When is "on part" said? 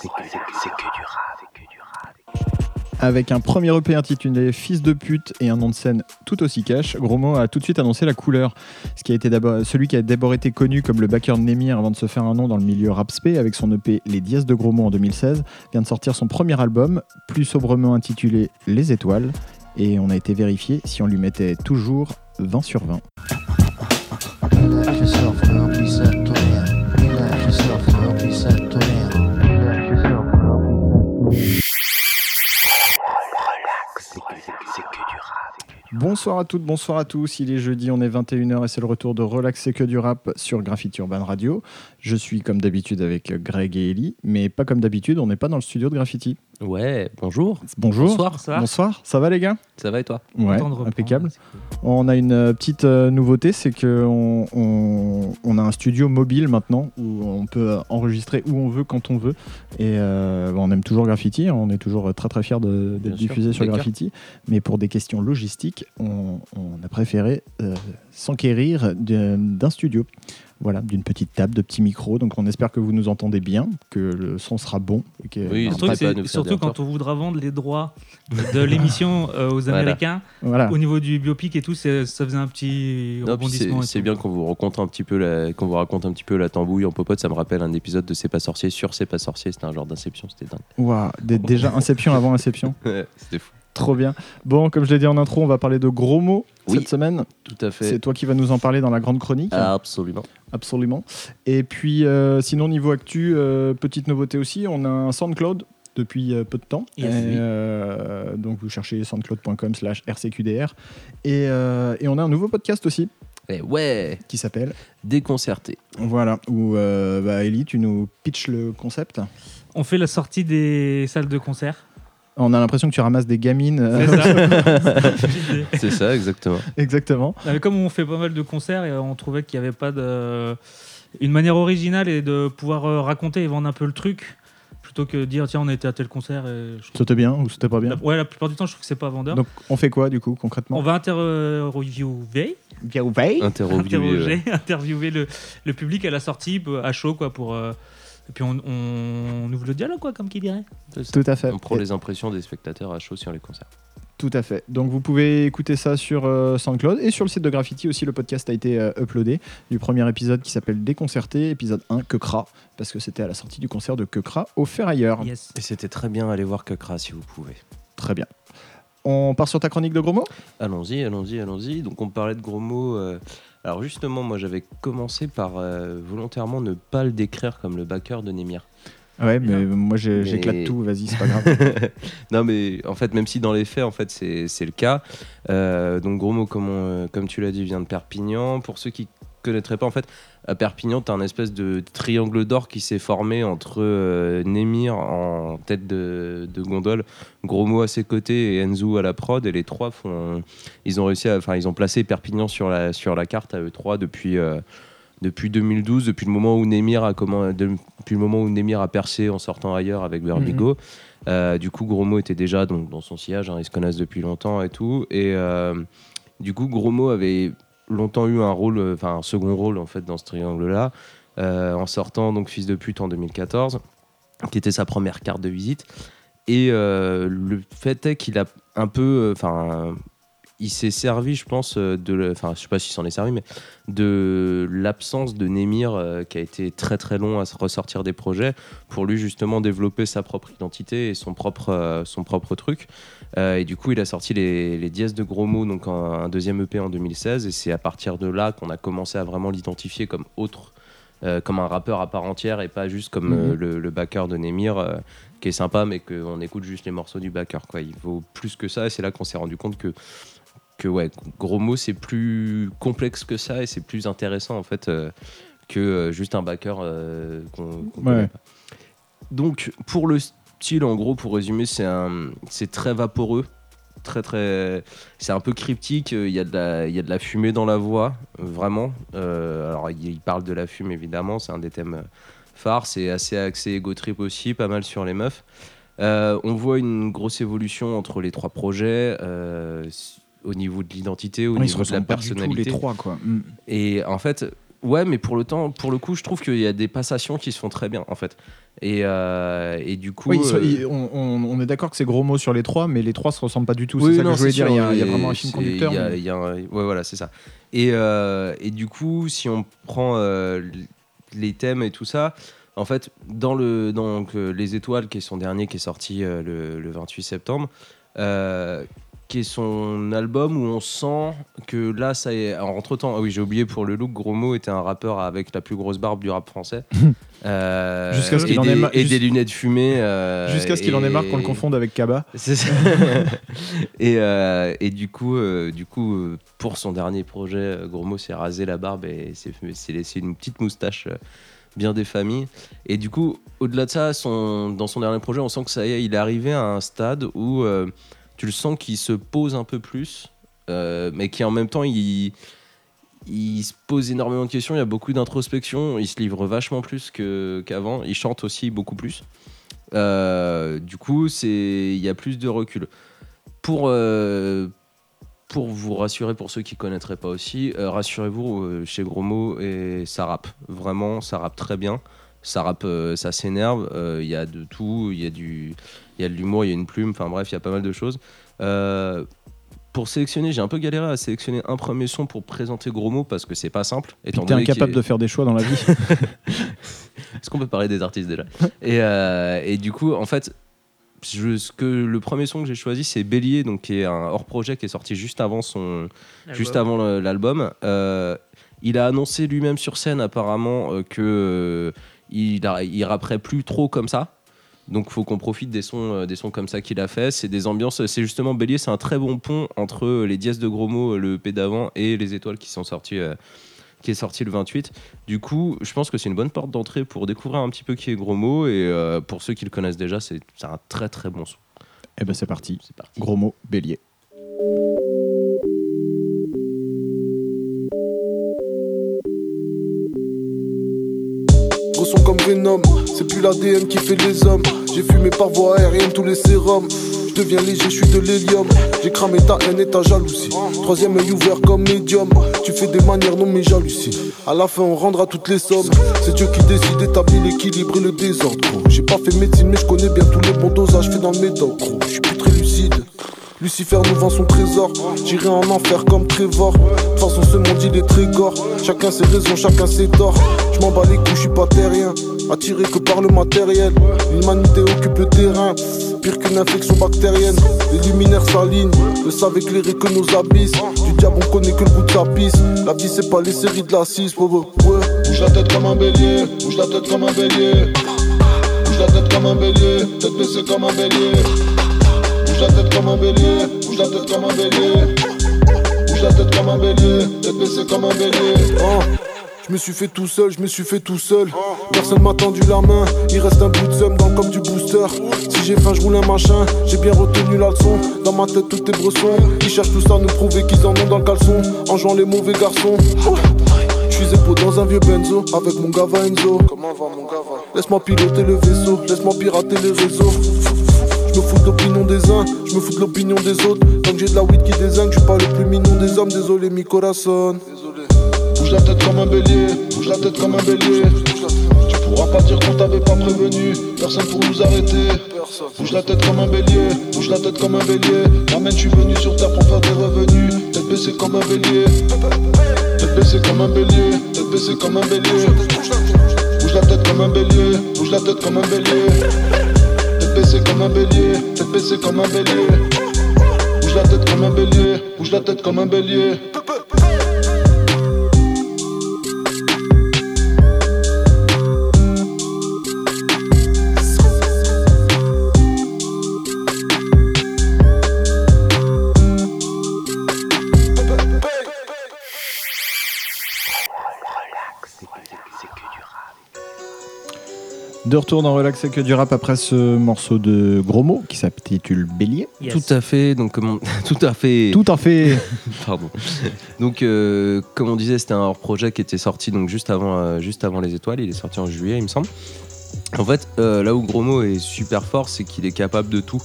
169.04-169.48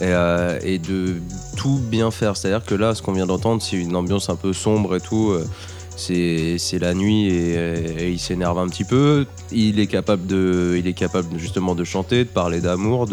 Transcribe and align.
et, 0.00 0.04
euh, 0.08 0.58
et 0.62 0.78
de 0.78 1.14
tout 1.56 1.80
bien 1.90 2.10
faire. 2.10 2.36
C'est-à-dire 2.36 2.66
que 2.66 2.74
là, 2.74 2.94
ce 2.94 3.00
qu'on 3.00 3.12
vient 3.12 3.24
d'entendre, 3.26 3.62
c'est 3.62 3.76
une 3.78 3.96
ambiance 3.96 4.28
un 4.28 4.36
peu 4.36 4.52
sombre 4.52 4.94
et 4.96 5.00
tout. 5.00 5.30
euh, 5.30 5.46
c'est 5.96 6.78
la 6.78 6.94
nuit 6.94 7.28
et, 7.28 8.10
il 8.10 8.18
s'énerve 8.18 8.58
un 8.58 8.68
petit 8.68 8.84
peu. 8.84 9.26
Il 9.52 9.80
est 9.80 9.86
capable 9.86 10.26
justement 11.36 11.74
de 11.74 11.84
chanter, 11.84 12.24
de 12.24 12.28
parler 12.28 12.60
d'amour, 12.60 13.08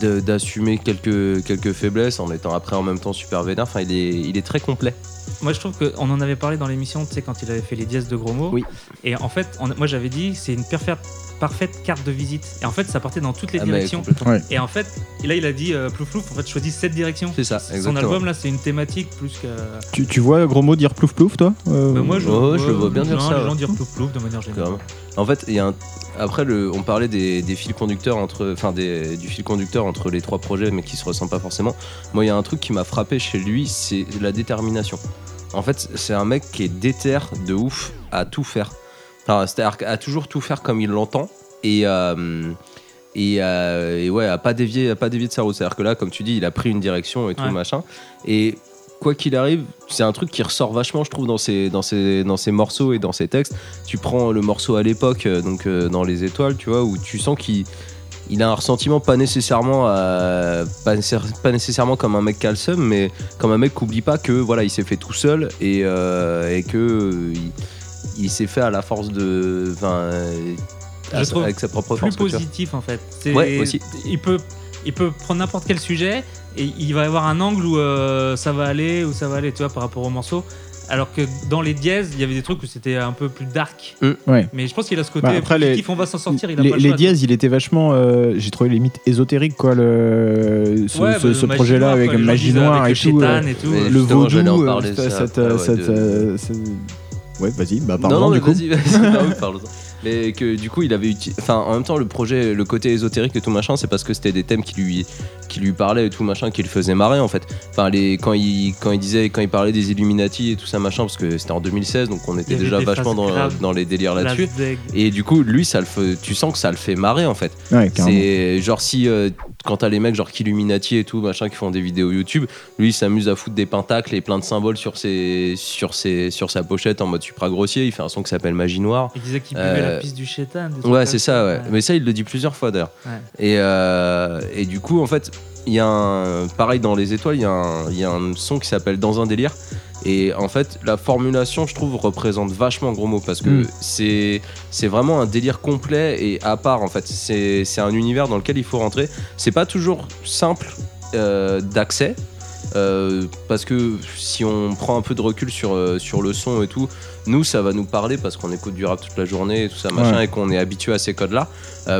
d'assumer 0.00 0.78
quelques 0.78 1.72
faiblesses 1.72 2.20
en 2.20 2.30
étant 2.30 2.54
après 2.54 2.76
en 2.76 2.82
même 2.82 2.98
temps 2.98 3.12
super 3.12 3.42
vénère. 3.42 3.64
Enfin, 3.64 3.80
il 3.82 3.90
il 3.90 4.36
est 4.36 4.46
très 4.46 4.60
complet. 4.60 4.94
Moi, 5.42 5.52
je 5.52 5.60
trouve 5.60 5.72
qu'on 5.76 6.10
en 6.10 6.20
avait 6.20 6.36
parlé 6.36 6.56
dans 6.56 6.66
l'émission, 6.66 7.04
tu 7.04 7.14
sais, 7.14 7.22
quand 7.22 7.42
il 7.42 7.50
avait 7.50 7.60
fait 7.60 7.76
les 7.76 7.84
dièses 7.86 8.08
de 8.08 8.16
gros 8.16 8.32
mots. 8.32 8.50
Oui. 8.52 8.64
Et 9.04 9.16
en 9.16 9.28
fait, 9.28 9.46
on- 9.60 9.68
moi, 9.76 9.86
j'avais 9.86 10.08
dit, 10.08 10.34
c'est 10.34 10.54
une 10.54 10.64
parfaite, 10.64 10.98
parfaite 11.40 11.82
carte 11.82 12.04
de 12.06 12.12
visite. 12.12 12.46
Et 12.62 12.64
en 12.66 12.70
fait, 12.70 12.88
ça 12.88 13.00
partait 13.00 13.20
dans 13.20 13.32
toutes 13.32 13.52
les 13.52 13.60
Ah, 13.60 13.64
directions. 13.64 14.02
Ouais. 14.26 14.40
Et 14.50 14.58
en 14.58 14.66
fait, 14.68 14.86
et 15.22 15.26
là, 15.26 15.34
il 15.34 15.44
a 15.44 15.52
dit, 15.52 15.74
euh, 15.74 15.90
plouf 15.90 16.10
plouf, 16.10 16.30
en 16.32 16.34
fait, 16.34 16.46
choisis 16.48 16.74
cette 16.74 16.94
direction. 16.94 17.32
C'est 17.34 17.44
ça, 17.44 17.58
Son 17.58 17.74
exactement. 17.74 18.00
album, 18.00 18.24
là, 18.24 18.34
c'est 18.34 18.48
une 18.48 18.58
thématique 18.58 19.10
plus 19.10 19.32
que. 19.42 19.48
Tu, 19.92 20.06
tu 20.06 20.20
vois 20.20 20.46
gros 20.46 20.62
mot 20.62 20.76
dire 20.76 20.94
plouf 20.94 21.12
plouf, 21.12 21.36
toi 21.36 21.52
Euh, 21.68 21.92
Bah, 21.92 22.00
moi, 22.00 22.18
je, 22.18 22.26
le 22.28 22.72
vois 22.72 22.90
bien 22.90 23.02
dire 23.02 23.16
non, 23.16 23.28
ça, 23.28 23.38
Les 23.38 23.44
gens 23.44 23.54
dire 23.54 23.68
plouf 23.74 23.94
plouf 23.94 24.12
de 24.12 24.18
manière 24.20 24.40
générale. 24.42 24.74
En 25.16 25.24
fait, 25.26 25.44
il 25.46 25.54
y 25.54 25.58
a 25.60 25.66
un... 25.68 25.74
après 26.18 26.44
le, 26.44 26.72
on 26.74 26.82
parlait 26.82 27.06
des, 27.06 27.40
des 27.42 27.54
fils 27.54 27.72
conducteurs 27.72 28.16
entre, 28.16 28.50
enfin 28.52 28.72
des, 28.72 29.16
du 29.16 29.28
fil 29.28 29.44
conducteur 29.44 29.84
entre 29.86 30.10
les 30.10 30.20
trois 30.20 30.38
projets, 30.38 30.72
mais 30.72 30.82
qui 30.82 30.96
se 30.96 31.04
ressemblent 31.04 31.30
pas 31.30 31.38
forcément. 31.38 31.76
Moi, 32.14 32.24
il 32.24 32.28
y 32.28 32.30
a 32.30 32.36
un 32.36 32.42
truc 32.42 32.58
qui 32.58 32.72
m'a 32.72 32.82
frappé 32.82 33.20
chez 33.20 33.38
lui, 33.38 33.68
c'est 33.68 34.06
la 34.20 34.32
détermination. 34.32 34.98
En 35.54 35.62
fait, 35.62 35.88
c'est 35.94 36.14
un 36.14 36.24
mec 36.24 36.42
qui 36.52 36.64
est 36.64 36.68
déter 36.68 37.18
de 37.46 37.54
ouf 37.54 37.92
à 38.12 38.24
tout 38.24 38.44
faire. 38.44 38.70
Enfin, 39.22 39.46
c'est-à-dire 39.46 39.76
à 39.88 39.96
toujours 39.96 40.28
tout 40.28 40.40
faire 40.40 40.62
comme 40.62 40.80
il 40.80 40.90
l'entend 40.90 41.28
et 41.62 41.86
euh, 41.86 42.52
et, 43.14 43.36
euh, 43.40 43.98
et 44.02 44.10
ouais, 44.10 44.26
à 44.26 44.38
pas 44.38 44.52
dévier, 44.54 44.90
à 44.90 44.96
pas 44.96 45.08
dévier 45.08 45.28
de 45.28 45.32
sa 45.32 45.42
route. 45.42 45.54
C'est-à-dire 45.54 45.76
que 45.76 45.82
là, 45.82 45.94
comme 45.94 46.10
tu 46.10 46.22
dis, 46.24 46.36
il 46.36 46.44
a 46.44 46.50
pris 46.50 46.70
une 46.70 46.80
direction 46.80 47.30
et 47.30 47.34
tout 47.34 47.42
Ouais. 47.44 47.50
machin. 47.52 47.82
Et 48.26 48.58
quoi 49.00 49.14
qu'il 49.14 49.36
arrive, 49.36 49.62
c'est 49.88 50.02
un 50.02 50.12
truc 50.12 50.30
qui 50.30 50.42
ressort 50.42 50.72
vachement, 50.72 51.04
je 51.04 51.10
trouve, 51.10 51.26
dans 51.26 51.38
ses, 51.38 51.70
dans 51.70 51.82
ses, 51.82 52.24
dans 52.24 52.36
ses 52.36 52.50
morceaux 52.50 52.92
et 52.92 52.98
dans 52.98 53.12
ses 53.12 53.28
textes. 53.28 53.54
Tu 53.86 53.98
prends 53.98 54.32
le 54.32 54.40
morceau 54.40 54.74
à 54.76 54.82
l'époque, 54.82 55.26
euh, 55.26 55.42
donc 55.42 55.66
euh, 55.66 55.88
dans 55.88 56.02
Les 56.02 56.24
Étoiles, 56.24 56.56
tu 56.56 56.70
vois, 56.70 56.82
où 56.82 56.98
tu 56.98 57.18
sens 57.18 57.38
qu'il 57.38 57.64
il 58.30 58.42
a 58.42 58.48
un 58.50 58.54
ressentiment 58.54 59.00
pas 59.00 59.16
nécessairement, 59.16 59.86
à- 59.86 60.64
pas, 60.84 60.94
nécessaire- 60.96 61.24
pas 61.42 61.52
nécessairement 61.52 61.96
comme 61.96 62.16
un 62.16 62.22
mec 62.22 62.38
qui 62.38 62.46
a 62.46 62.50
le 62.50 62.56
seum, 62.56 62.80
mais 62.82 63.10
comme 63.38 63.52
un 63.52 63.58
mec 63.58 63.74
qui 63.74 63.84
oublie 63.84 64.00
pas 64.02 64.18
que 64.18 64.32
voilà, 64.32 64.62
il 64.64 64.70
s'est 64.70 64.82
fait 64.84 64.96
tout 64.96 65.12
seul 65.12 65.48
et, 65.60 65.80
euh, 65.84 66.56
et 66.56 66.62
que 66.62 66.76
euh, 66.78 67.32
il, 67.34 68.24
il 68.24 68.30
s'est 68.30 68.46
fait 68.46 68.60
à 68.62 68.70
la 68.70 68.82
force 68.82 69.08
de, 69.08 69.72
enfin, 69.76 69.92
euh, 69.92 70.54
Je 71.12 71.16
à- 71.18 71.26
trouve 71.26 71.42
avec 71.44 71.60
sa 71.60 71.68
propre 71.68 71.96
Plus 71.96 72.12
force. 72.12 72.32
positif, 72.32 72.74
en 72.74 72.80
fait. 72.80 73.00
Ouais, 73.34 73.58
aussi. 73.58 73.80
Il 74.06 74.18
peut, 74.18 74.38
il 74.86 74.92
peut 74.92 75.10
prendre 75.10 75.38
n'importe 75.40 75.64
quel 75.66 75.78
sujet 75.80 76.24
et 76.56 76.64
il 76.78 76.94
va 76.94 77.02
y 77.02 77.06
avoir 77.06 77.26
un 77.26 77.40
angle 77.40 77.64
où 77.66 77.78
euh, 77.78 78.36
ça 78.36 78.52
va 78.52 78.64
aller, 78.66 79.04
où 79.04 79.12
ça 79.12 79.28
va 79.28 79.36
aller, 79.36 79.52
tu 79.52 79.58
vois, 79.62 79.72
par 79.72 79.82
rapport 79.82 80.04
au 80.04 80.10
morceau. 80.10 80.44
Alors 80.88 81.12
que 81.12 81.22
dans 81.48 81.62
les 81.62 81.74
dièses, 81.74 82.10
il 82.14 82.20
y 82.20 82.24
avait 82.24 82.34
des 82.34 82.42
trucs 82.42 82.62
où 82.62 82.66
c'était 82.66 82.96
un 82.96 83.12
peu 83.12 83.28
plus 83.28 83.46
dark. 83.46 83.96
Ouais. 84.26 84.48
Mais 84.52 84.66
je 84.66 84.74
pense 84.74 84.86
qu'il 84.86 84.98
a 84.98 85.04
ce 85.04 85.10
côté 85.10 85.26
Bah, 85.26 85.32
après, 85.36 85.58
les- 85.58 85.82
on 85.88 85.94
va 85.94 86.06
s'en 86.06 86.18
sortir, 86.18 86.50
il 86.50 86.60
a 86.60 86.62
les, 86.62 86.70
pas 86.70 86.76
le 86.76 86.82
les 86.82 86.88
choix, 86.90 86.96
dièses, 86.96 87.22
il 87.22 87.32
était 87.32 87.48
vachement. 87.48 87.92
euh, 87.94 88.34
J'ai 88.36 88.50
trouvé 88.50 88.70
limite 88.70 89.00
ésotérique, 89.06 89.56
quoi, 89.56 89.74
le, 89.74 90.84
ce, 90.88 90.98
Ouais, 90.98 91.14
ce- 91.18 91.28
bah, 91.28 91.34
ce 91.34 91.46
magie 91.46 91.56
projet-là 91.58 91.92
avec 91.92 92.10
quoi, 92.10 92.18
magie 92.18 92.52
noire 92.52 92.82
avec 92.82 93.02
et 93.02 93.06
le 93.06 93.10
tout. 93.12 93.20
chétan 93.20 93.32
euh, 93.32 93.40
et 93.48 93.54
tout. 93.54 93.72
Euh, 93.72 93.88
le 93.90 94.00
vaudou, 94.00 94.64
euh, 94.66 94.80
cette, 94.82 95.38
ouais, 95.38 97.48
euh, 97.48 97.52
vas-y, 97.56 97.80
bah 97.80 97.94
non, 97.94 97.98
pardon, 98.00 98.20
non, 98.20 98.30
mais 98.30 98.38
du 98.38 98.44
coup. 98.44 98.52
vas-y, 98.52 98.68
vas-y, 98.68 99.34
parle-en. 99.40 99.60
Mais 100.04 100.32
que 100.32 100.56
du 100.56 100.70
coup, 100.70 100.82
il 100.82 100.92
avait 100.92 101.08
uti- 101.08 101.32
Enfin, 101.40 101.54
en 101.56 101.72
même 101.74 101.82
temps, 101.84 101.96
le 101.96 102.06
projet, 102.06 102.54
le 102.54 102.64
côté 102.64 102.92
ésotérique 102.92 103.34
et 103.36 103.40
tout 103.40 103.50
machin, 103.50 103.76
c'est 103.76 103.86
parce 103.86 104.04
que 104.04 104.14
c'était 104.14 104.32
des 104.32 104.44
thèmes 104.44 104.62
qui 104.62 104.80
lui, 104.80 105.06
qui 105.48 105.60
lui 105.60 105.72
parlaient 105.72 106.06
et 106.06 106.10
tout 106.10 106.24
machin, 106.24 106.50
qui 106.50 106.62
le 106.62 106.68
faisaient 106.68 106.94
marrer 106.94 107.20
en 107.20 107.28
fait. 107.28 107.42
Enfin, 107.70 107.88
les, 107.90 108.18
quand, 108.18 108.32
il, 108.34 108.74
quand 108.80 108.92
il 108.92 108.98
disait, 108.98 109.30
quand 109.30 109.40
il 109.40 109.48
parlait 109.48 109.72
des 109.72 109.90
Illuminati 109.90 110.52
et 110.52 110.56
tout 110.56 110.66
ça 110.66 110.78
machin, 110.78 111.04
parce 111.04 111.16
que 111.16 111.38
c'était 111.38 111.52
en 111.52 111.60
2016, 111.60 112.08
donc 112.08 112.28
on 112.28 112.38
était 112.38 112.54
déjà 112.56 112.78
vachement 112.80 113.14
dans, 113.60 113.72
les 113.72 113.84
délires 113.84 114.14
là-dessus. 114.14 114.48
Et 114.94 115.10
du 115.10 115.24
coup, 115.24 115.42
lui, 115.42 115.64
ça 115.64 115.80
le 115.80 115.86
fait, 115.86 116.16
tu 116.20 116.34
sens 116.34 116.52
que 116.52 116.58
ça 116.58 116.70
le 116.70 116.76
fait 116.76 116.94
marrer 116.94 117.26
en 117.26 117.34
fait. 117.34 117.52
Ouais, 117.72 117.90
carrément. 117.90 118.16
C'est 118.18 118.60
genre 118.60 118.80
si 118.80 119.08
euh, 119.08 119.30
quand 119.64 119.78
t'as 119.78 119.88
les 119.88 119.98
mecs 119.98 120.14
genre 120.14 120.28
Illuminati 120.38 120.96
et 120.98 121.04
tout 121.04 121.20
machin 121.20 121.48
qui 121.48 121.54
font 121.56 121.70
des 121.70 121.80
vidéos 121.80 122.10
YouTube, 122.12 122.46
lui 122.78 122.88
il 122.88 122.92
s'amuse 122.92 123.28
à 123.28 123.36
foutre 123.36 123.56
des 123.56 123.66
pentacles 123.66 124.14
et 124.14 124.20
plein 124.20 124.38
de 124.38 124.44
symboles 124.44 124.76
sur 124.76 124.96
ses 124.96 125.54
sur 125.56 125.94
ses 125.94 126.30
sur 126.30 126.50
sa 126.50 126.62
pochette 126.62 127.00
en 127.00 127.06
mode 127.06 127.22
supra 127.22 127.48
grossier. 127.48 127.86
Il 127.86 127.92
fait 127.92 128.02
un 128.02 128.08
son 128.08 128.22
qui 128.22 128.28
s'appelle 128.30 128.54
Magie 128.54 128.80
Noire. 128.80 129.10
Il 129.16 129.22
disait 129.22 129.40
qu'il 129.40 129.56
buvait 129.56 129.68
Euh, 129.68 129.94
la 129.94 130.00
piste 130.00 130.16
du 130.16 130.26
chétan. 130.26 130.68
Ouais, 130.84 131.06
c'est 131.06 131.18
ça. 131.18 131.44
Ouais. 131.46 131.60
Mais 131.70 131.80
ça 131.80 131.94
il 131.94 132.04
le 132.04 132.12
dit 132.12 132.24
plusieurs 132.24 132.54
fois 132.54 132.70
d'ailleurs. 132.70 132.90
Ouais. 133.06 133.12
Et 133.38 133.58
euh, 133.58 134.40
et 134.54 134.66
du 134.66 134.80
coup 134.80 135.00
en 135.00 135.06
fait 135.06 135.30
il 135.66 135.72
y 135.72 135.78
a 135.80 135.86
un 135.86 136.46
pareil 136.48 136.78
dans 136.78 136.94
les 136.94 137.14
étoiles 137.14 137.36
il 137.36 137.40
y 137.40 137.44
a 137.46 137.50
un 137.50 137.90
il 137.90 137.98
y 137.98 138.04
a 138.04 138.10
un 138.10 138.34
son 138.36 138.58
qui 138.58 138.68
s'appelle 138.68 138.98
Dans 138.98 139.20
un 139.20 139.26
délire. 139.26 139.52
Et 140.04 140.34
en 140.34 140.48
fait, 140.48 140.78
la 140.84 140.96
formulation, 140.96 141.66
je 141.66 141.74
trouve, 141.74 141.96
représente 141.96 142.52
vachement 142.52 142.92
gros 142.92 143.06
mot 143.06 143.20
parce 143.20 143.40
que 143.40 143.48
Mm. 143.50 143.66
c'est 143.80 144.42
c'est 144.70 144.88
vraiment 144.88 145.20
un 145.20 145.26
délire 145.26 145.60
complet 145.60 146.22
et 146.22 146.42
à 146.42 146.56
part 146.56 146.82
en 146.82 146.88
fait. 146.88 147.06
C'est 147.06 147.64
c'est 147.64 147.80
un 147.80 147.90
univers 147.90 148.28
dans 148.28 148.36
lequel 148.36 148.58
il 148.58 148.64
faut 148.64 148.78
rentrer. 148.78 149.08
C'est 149.36 149.52
pas 149.52 149.66
toujours 149.66 150.06
simple 150.24 150.66
euh, 151.14 151.60
d'accès. 151.60 152.16
Euh, 152.76 153.24
parce 153.48 153.64
que 153.64 153.92
si 154.16 154.44
on 154.44 154.74
prend 154.74 154.96
un 154.96 155.02
peu 155.02 155.14
de 155.14 155.20
recul 155.22 155.50
sur, 155.50 155.74
euh, 155.74 155.98
sur 155.98 156.22
le 156.22 156.32
son 156.32 156.62
et 156.62 156.66
tout, 156.66 156.88
nous 157.26 157.44
ça 157.44 157.62
va 157.62 157.72
nous 157.72 157.84
parler 157.84 158.16
parce 158.18 158.36
qu'on 158.36 158.52
écoute 158.52 158.74
du 158.74 158.84
rap 158.84 159.00
toute 159.00 159.16
la 159.16 159.24
journée 159.24 159.64
et 159.64 159.68
tout 159.68 159.76
ça 159.76 159.90
machin 159.90 160.16
Ouais. 160.16 160.24
et 160.24 160.28
qu'on 160.28 160.50
est 160.50 160.58
habitué 160.58 160.92
à 160.92 160.98
ces 160.98 161.14
codes 161.14 161.32
là. 161.32 161.48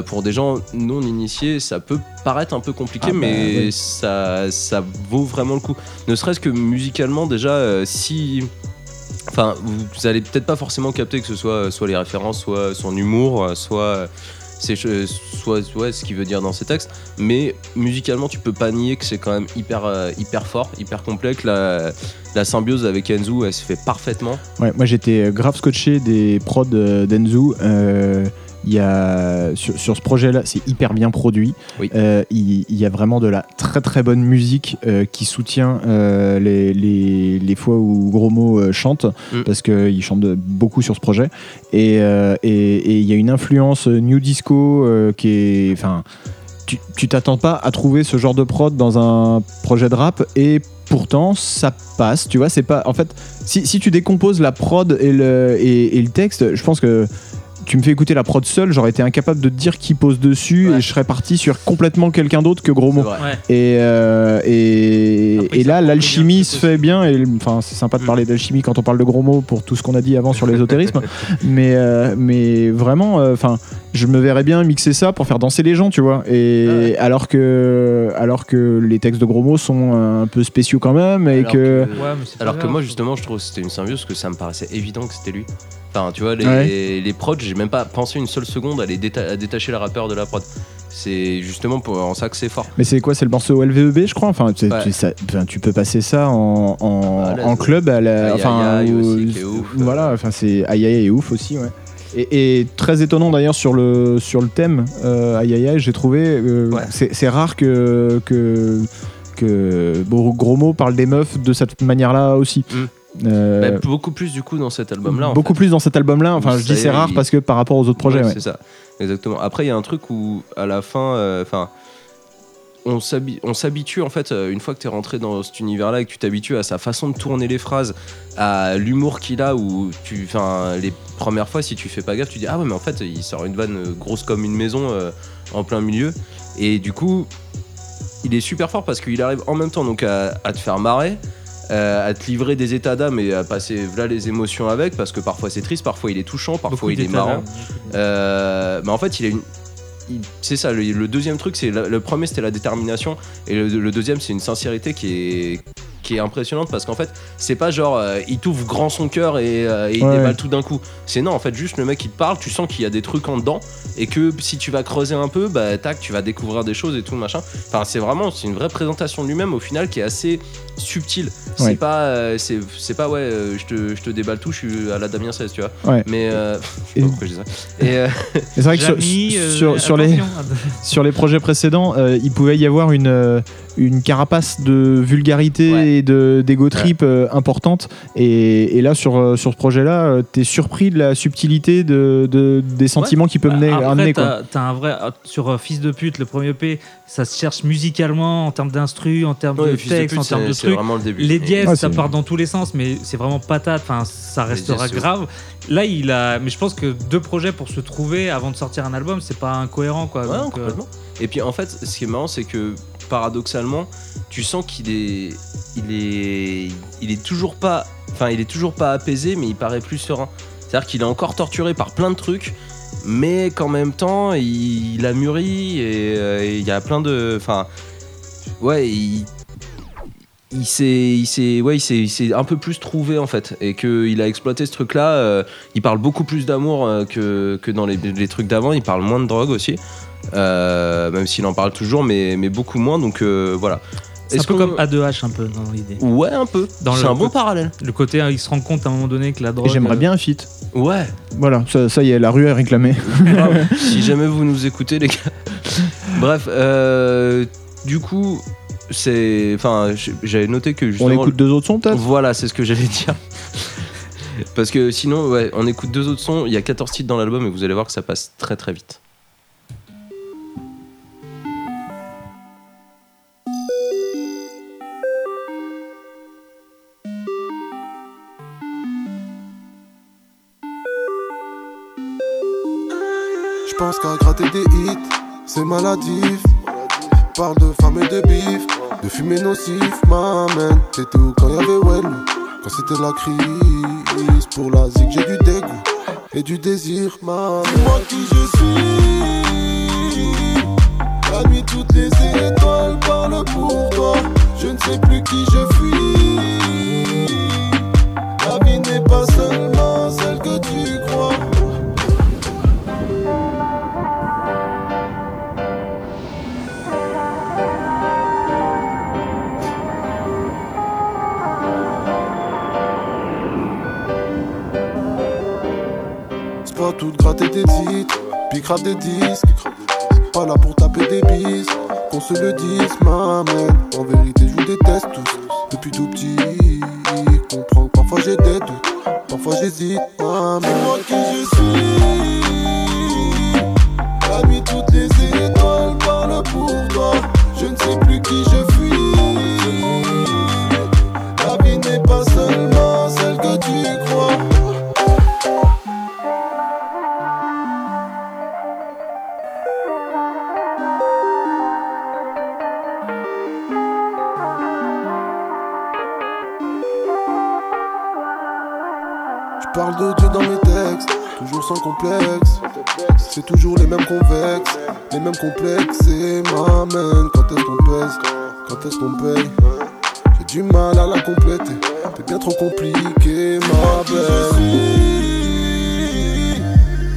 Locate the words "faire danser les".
75.27-75.75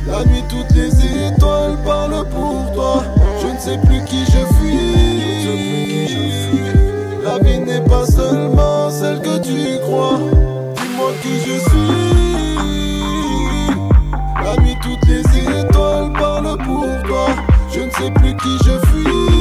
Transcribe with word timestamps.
La 0.08 0.24
nuit, 0.26 0.44
toutes 0.50 0.76
les 0.76 0.90
étoiles 1.28 1.78
parlent 1.86 2.26
pour 2.30 2.72
toi. 2.74 3.04
Je 3.42 3.48
ne 3.48 3.60
sais 3.60 3.78
plus 3.86 4.04
qui 4.06 4.26
je 4.26 4.46
fuis. 4.56 6.18
La 7.24 7.38
vie 7.40 7.60
n'est 7.60 7.82
pas 7.82 8.06
seulement 8.06 8.90
celle 8.90 9.20
que 9.22 9.38
tu 9.40 9.80
crois. 9.82 10.18
Dis-moi 10.76 11.12
qui 11.22 11.40
je 11.42 11.60
suis. 11.60 12.27
Sais 17.98 18.12
plus 18.12 18.36
qui 18.36 18.58
je 18.64 18.78
fuis. 18.88 19.37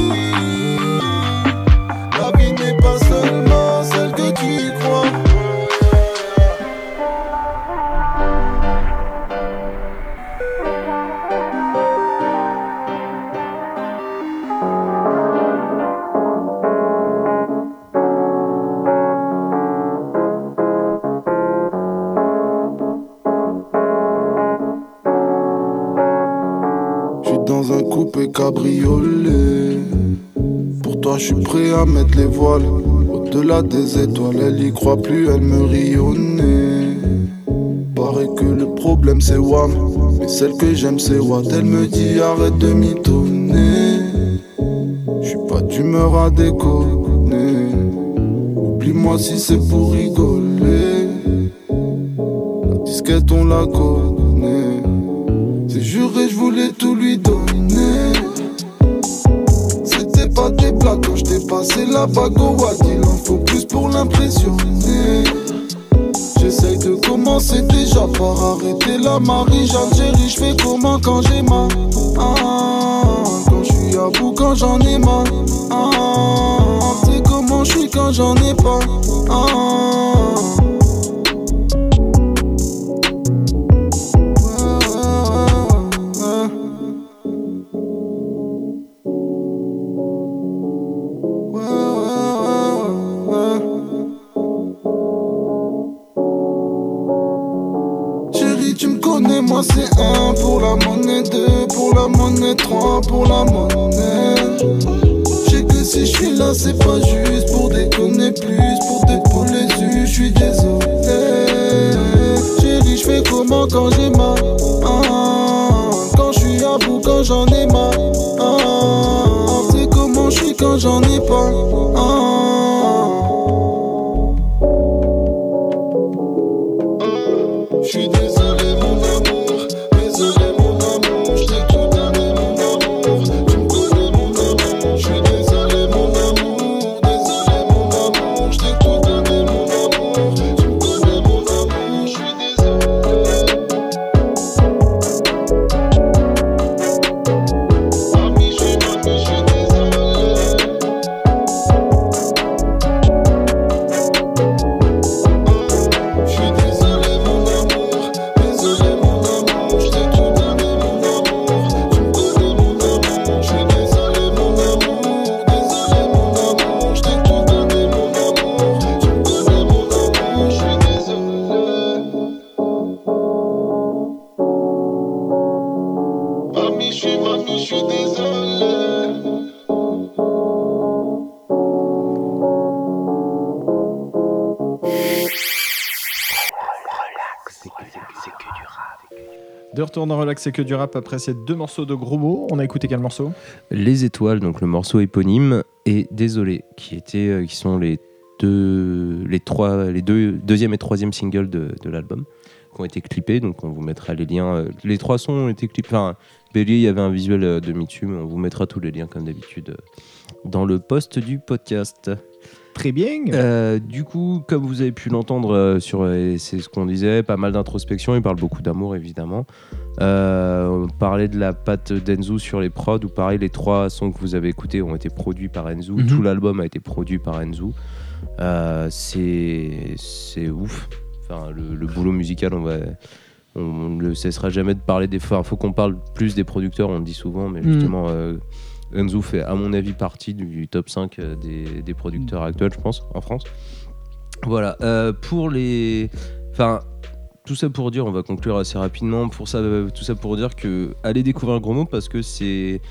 Mettre 31.87 32.17
les 32.17 32.25
voiles. 32.25 32.65
Au-delà 33.11 33.61
des 33.61 33.97
étoiles, 34.03 34.37
elle 34.47 34.61
y 34.61 34.71
croit 34.71 35.01
plus, 35.01 35.27
elle 35.29 35.41
me 35.41 35.63
rit 35.63 35.97
au 35.97 36.13
nez. 36.13 36.97
Paraît 37.95 38.29
que 38.37 38.45
le 38.45 38.67
problème 38.75 39.21
c'est 39.21 39.37
Wam, 39.37 39.71
mais 40.19 40.27
celle 40.27 40.53
que 40.53 40.73
j'aime 40.73 40.99
c'est 40.99 41.19
Watt. 41.19 41.47
Elle 41.51 41.65
me 41.65 41.87
dit 41.87 42.19
arrête 42.19 42.57
de 42.57 42.73
mitonner. 42.73 43.99
Je 45.21 45.29
suis 45.29 45.47
pas 45.49 45.61
d'humeur 45.61 46.15
à 46.17 46.29
déconner. 46.29 47.73
Oublie-moi 48.55 49.17
si 49.17 49.39
c'est 49.39 49.57
pour 49.69 49.93
rigoler. 49.93 51.07
La 51.69 52.77
disquette 52.85 53.31
on 53.31 53.45
la 53.45 53.65
connaît. 53.65 54.16
Passé 61.47 61.85
la 61.85 62.05
bague 62.07 62.39
au. 62.39 62.55
Il 62.85 63.03
en 63.05 63.17
faut 63.25 63.37
plus 63.37 63.65
pour 63.65 63.89
l'impressionner. 63.89 65.23
J'essaye 66.39 66.77
de 66.77 66.95
commencer 67.07 67.61
déjà 67.63 68.01
par 68.17 68.41
arrêter 68.43 68.97
la 68.99 69.19
Marie 69.19 69.67
J'Algérie, 69.67 70.29
je 70.29 70.37
fais 70.37 70.55
comment 70.63 70.99
quand 70.99 71.21
j'ai 71.23 71.41
mal? 71.41 71.67
Ah, 72.19 72.33
Quand 73.49 73.63
je 73.63 73.73
suis 73.73 73.97
à 73.97 74.09
bout, 74.19 74.33
quand 74.33 74.55
j'en 74.55 74.79
ai 74.79 74.97
mal. 74.97 75.25
Ah, 75.71 75.89
C'est 77.05 77.21
comment 77.27 77.63
je 77.63 77.71
suis 77.71 77.89
quand 77.89 78.11
j'en 78.11 78.35
ai 78.35 78.53
pas? 78.53 78.79
Ah, 79.29 79.43
retour 189.97 190.05
dans 190.07 190.19
Relax, 190.19 190.43
c'est 190.43 190.51
que 190.51 190.61
du 190.61 190.75
rap 190.75 190.95
après 190.95 191.17
ces 191.17 191.33
deux 191.33 191.55
morceaux 191.55 191.85
de 191.85 191.95
gros 191.95 192.19
mots. 192.19 192.45
On 192.51 192.59
a 192.59 192.63
écouté 192.63 192.87
quel 192.87 192.99
morceau? 192.99 193.31
Les 193.71 194.05
étoiles, 194.05 194.39
donc 194.39 194.61
le 194.61 194.67
morceau 194.67 194.99
éponyme, 194.99 195.63
et 195.87 196.07
Désolé, 196.11 196.63
qui 196.75 196.95
étaient, 196.95 197.29
euh, 197.29 197.45
qui 197.45 197.55
sont 197.55 197.79
les 197.79 197.99
deux, 198.39 199.23
les 199.27 199.39
trois, 199.39 199.85
les 199.89 200.03
deux, 200.03 200.33
deuxième 200.33 200.75
et 200.75 200.77
troisième 200.77 201.13
singles 201.13 201.49
de, 201.49 201.73
de 201.81 201.89
l'album, 201.89 202.25
qui 202.75 202.81
ont 202.81 202.85
été 202.85 203.01
clippés. 203.01 203.39
Donc 203.39 203.63
on 203.63 203.69
vous 203.69 203.81
mettra 203.81 204.13
les 204.13 204.27
liens. 204.27 204.55
euh, 204.57 204.69
Les 204.83 204.99
trois 204.99 205.17
sons 205.17 205.33
ont 205.33 205.49
été 205.49 205.67
clippés. 205.67 205.89
Enfin, 205.89 206.15
Bélier, 206.53 206.75
il 206.75 206.81
y 206.81 206.87
avait 206.87 207.01
un 207.01 207.09
visuel 207.09 207.43
euh, 207.43 207.59
de 207.59 207.71
dessus, 207.71 208.05
mais 208.05 208.17
on 208.21 208.27
vous 208.27 208.37
mettra 208.37 208.67
tous 208.67 208.79
les 208.79 208.91
liens 208.91 209.07
comme 209.07 209.23
d'habitude 209.23 209.77
dans 210.45 210.65
le 210.65 210.77
post 210.77 211.17
du 211.17 211.39
podcast. 211.39 212.11
Très 212.75 212.91
bien. 212.91 213.25
Euh, 213.33 213.79
du 213.79 214.03
coup, 214.03 214.43
comme 214.47 214.63
vous 214.63 214.81
avez 214.81 214.91
pu 214.91 215.09
l'entendre 215.09 215.55
euh, 215.55 215.79
sur, 215.79 216.03
euh, 216.03 216.35
c'est 216.37 216.59
ce 216.59 216.69
qu'on 216.69 216.85
disait, 216.85 217.23
pas 217.23 217.35
mal 217.35 217.51
d'introspection. 217.51 218.15
Il 218.15 218.21
parle 218.21 218.35
beaucoup 218.35 218.61
d'amour, 218.61 218.95
évidemment. 218.95 219.47
Euh, 219.99 220.67
on 220.67 220.87
parlait 220.87 221.27
de 221.27 221.39
la 221.39 221.53
patte 221.53 221.91
d'Enzo 221.91 222.37
sur 222.37 222.59
les 222.59 222.69
prods, 222.69 222.99
ou 223.03 223.09
pareil, 223.09 223.39
les 223.39 223.49
trois 223.49 223.89
sons 223.89 224.11
que 224.11 224.19
vous 224.19 224.35
avez 224.35 224.49
écoutés 224.49 224.81
ont 224.81 224.95
été 224.95 225.09
produits 225.09 225.49
par 225.49 225.69
Enzo. 225.69 225.95
Mhm. 225.95 226.05
Tout 226.07 226.21
l'album 226.21 226.59
a 226.59 226.65
été 226.65 226.79
produit 226.79 227.17
par 227.19 227.41
Enzo. 227.41 227.73
Euh, 228.39 228.87
c'est 228.91 230.49
ouf. 230.49 230.87
Enfin, 231.23 231.49
le, 231.51 231.75
le 231.75 231.87
boulot 231.87 232.11
musical, 232.11 232.53
on 232.53 232.61
va. 232.61 232.77
On 233.55 233.89
ne 233.89 234.13
cessera 234.13 234.49
jamais 234.49 234.75
de 234.75 234.79
parler 234.79 235.07
des. 235.07 235.17
Enfin, 235.17 235.41
faut 235.41 235.57
qu'on 235.57 235.73
parle 235.73 235.97
plus 236.13 236.35
des 236.35 236.43
producteurs, 236.43 236.89
on 236.89 236.99
le 236.99 237.03
dit 237.03 237.13
souvent, 237.15 237.49
mais 237.49 237.61
Mhm. 237.61 237.73
justement, 237.73 238.05
euh, 238.09 238.37
Enzo 238.95 239.21
fait, 239.21 239.41
à 239.41 239.55
mon 239.55 239.73
avis, 239.73 239.93
partie 239.93 240.33
du 240.35 240.67
top 240.67 240.89
5 240.89 241.17
euh, 241.19 241.35
des, 241.35 241.81
des 241.81 241.93
producteurs 241.95 242.43
actuels, 242.43 242.71
je 242.73 242.79
pense, 242.79 243.03
en 243.15 243.21
France. 243.21 243.43
Voilà. 244.45 244.77
euh, 244.81 245.11
pour 245.11 245.49
les. 245.49 246.09
Enfin. 246.51 246.81
Tout 247.47 247.55
ça 247.55 247.69
pour 247.69 247.91
dire, 247.91 248.05
on 248.05 248.11
va 248.11 248.23
conclure 248.23 248.57
assez 248.57 248.77
rapidement. 248.77 249.29
Pour 249.29 249.47
ça, 249.47 249.61
tout 249.95 250.03
ça 250.03 250.15
pour 250.15 250.35
dire 250.35 250.53
que 250.53 250.93
allez 251.01 251.23
découvrir 251.23 251.61
Gros 251.61 251.73
Mot 251.73 251.85
parce 251.85 252.09
que 252.09 252.21
c'est 252.21 252.81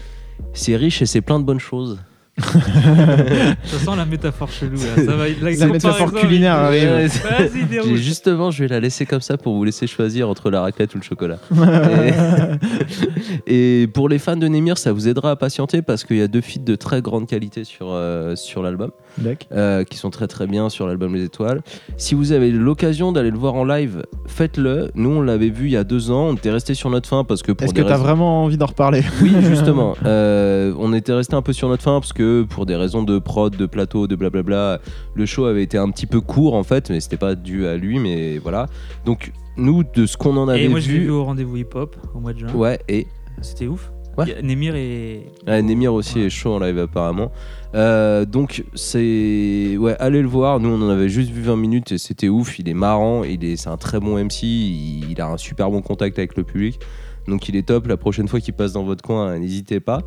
c'est 0.54 0.76
riche 0.76 1.02
et 1.02 1.06
c'est 1.06 1.20
plein 1.20 1.38
de 1.38 1.44
bonnes 1.44 1.60
choses. 1.60 1.98
Ça 2.38 3.78
sent 3.78 3.96
la 3.96 4.04
métaphore 4.04 4.50
chelou. 4.50 4.76
Là. 4.76 5.04
Ça 5.06 5.16
va, 5.16 5.24
la, 5.28 5.50
La 5.52 5.66
métaphore 5.68 6.12
culinaire 6.12 6.54
arrive. 6.54 6.90
Ouais, 6.90 7.96
Justement, 7.96 8.50
je 8.50 8.62
vais 8.62 8.68
la 8.68 8.78
laisser 8.78 9.06
comme 9.06 9.22
ça 9.22 9.38
pour 9.38 9.54
vous 9.54 9.64
laisser 9.64 9.86
choisir 9.86 10.28
entre 10.28 10.50
la 10.50 10.60
raclette 10.60 10.94
ou 10.94 10.98
le 10.98 11.02
chocolat. 11.02 11.38
et, 13.46 13.82
et 13.82 13.86
pour 13.86 14.10
les 14.10 14.18
fans 14.18 14.36
de 14.36 14.46
Nemir, 14.48 14.76
ça 14.76 14.92
vous 14.92 15.08
aidera 15.08 15.30
à 15.30 15.36
patienter 15.36 15.80
parce 15.80 16.04
qu'il 16.04 16.18
y 16.18 16.22
a 16.22 16.28
deux 16.28 16.42
feats 16.42 16.60
de 16.60 16.76
très 16.76 17.00
grande 17.00 17.26
qualité 17.26 17.64
sur, 17.64 17.88
euh, 17.90 18.36
sur 18.36 18.62
l'album. 18.62 18.90
Euh, 19.52 19.84
qui 19.84 19.96
sont 19.96 20.10
très 20.10 20.26
très 20.26 20.46
bien 20.46 20.68
sur 20.68 20.86
l'album 20.86 21.14
Les 21.14 21.24
Étoiles. 21.24 21.62
Si 21.96 22.14
vous 22.14 22.32
avez 22.32 22.50
l'occasion 22.50 23.12
d'aller 23.12 23.30
le 23.30 23.38
voir 23.38 23.54
en 23.54 23.64
live, 23.64 24.02
faites-le. 24.26 24.90
Nous, 24.94 25.10
on 25.10 25.22
l'avait 25.22 25.48
vu 25.50 25.66
il 25.66 25.72
y 25.72 25.76
a 25.76 25.84
deux 25.84 26.10
ans. 26.10 26.28
On 26.28 26.34
était 26.34 26.50
resté 26.50 26.74
sur 26.74 26.90
notre 26.90 27.08
fin 27.08 27.24
parce 27.24 27.42
que 27.42 27.52
pour 27.52 27.64
Est-ce 27.64 27.74
que 27.74 27.82
t'as 27.82 27.88
raisons- 27.92 28.02
vraiment 28.04 28.44
envie 28.44 28.56
d'en 28.56 28.66
reparler 28.66 29.02
oui, 29.22 29.32
justement. 29.42 29.94
Euh, 30.04 30.72
on 30.78 30.92
était 30.92 31.12
resté 31.12 31.34
un 31.34 31.42
peu 31.42 31.52
sur 31.52 31.68
notre 31.68 31.82
fin 31.82 32.00
parce 32.00 32.12
que 32.12 32.42
pour 32.42 32.66
des 32.66 32.76
raisons 32.76 33.02
de 33.02 33.18
prod, 33.18 33.56
de 33.56 33.66
plateau, 33.66 34.06
de 34.06 34.16
blablabla, 34.16 34.80
le 35.14 35.26
show 35.26 35.44
avait 35.46 35.62
été 35.62 35.78
un 35.78 35.90
petit 35.90 36.06
peu 36.06 36.20
court 36.20 36.54
en 36.54 36.62
fait, 36.62 36.90
mais 36.90 37.00
c'était 37.00 37.16
pas 37.16 37.34
dû 37.34 37.66
à 37.66 37.76
lui, 37.76 37.98
mais 37.98 38.38
voilà. 38.38 38.66
Donc 39.04 39.32
nous, 39.56 39.84
de 39.94 40.04
ce 40.06 40.16
qu'on 40.16 40.36
en 40.36 40.48
avait 40.48 40.64
Et 40.64 40.68
moi, 40.68 40.80
vu, 40.80 41.00
vu 41.00 41.10
au 41.10 41.24
rendez-vous 41.24 41.56
hip-hop 41.56 41.96
au 42.14 42.20
mois 42.20 42.32
de 42.34 42.40
juin. 42.40 42.52
ouais, 42.54 42.78
et 42.88 43.06
C'était 43.40 43.66
ouf. 43.66 43.90
Ouais. 44.18 44.40
Nemir 44.42 44.74
Nemir 45.46 45.92
aussi 45.94 46.18
Ouais. 46.20 46.26
est 46.26 46.30
chaud 46.30 46.54
en 46.54 46.58
live 46.58 46.78
apparemment. 46.78 47.30
Euh, 47.74 48.24
donc 48.24 48.64
c'est 48.74 49.76
ouais, 49.78 49.96
allez 49.98 50.22
le 50.22 50.28
voir. 50.28 50.60
Nous, 50.60 50.68
on 50.70 50.80
en 50.82 50.88
avait 50.88 51.08
juste 51.08 51.30
vu 51.30 51.42
20 51.42 51.56
minutes 51.56 51.92
et 51.92 51.98
c'était 51.98 52.28
ouf. 52.28 52.58
Il 52.58 52.68
est 52.68 52.74
marrant, 52.74 53.24
il 53.24 53.44
est, 53.44 53.56
c'est 53.56 53.68
un 53.68 53.76
très 53.76 54.00
bon 54.00 54.16
MC. 54.18 54.42
Il, 54.44 55.10
il 55.10 55.20
a 55.20 55.28
un 55.28 55.36
super 55.36 55.70
bon 55.70 55.82
contact 55.82 56.18
avec 56.18 56.36
le 56.36 56.44
public. 56.44 56.78
Donc 57.28 57.48
il 57.48 57.56
est 57.56 57.66
top. 57.66 57.88
La 57.88 57.96
prochaine 57.96 58.28
fois 58.28 58.38
qu'il 58.40 58.54
passe 58.54 58.72
dans 58.72 58.84
votre 58.84 59.02
coin, 59.02 59.36
n'hésitez 59.38 59.80
pas. 59.80 60.00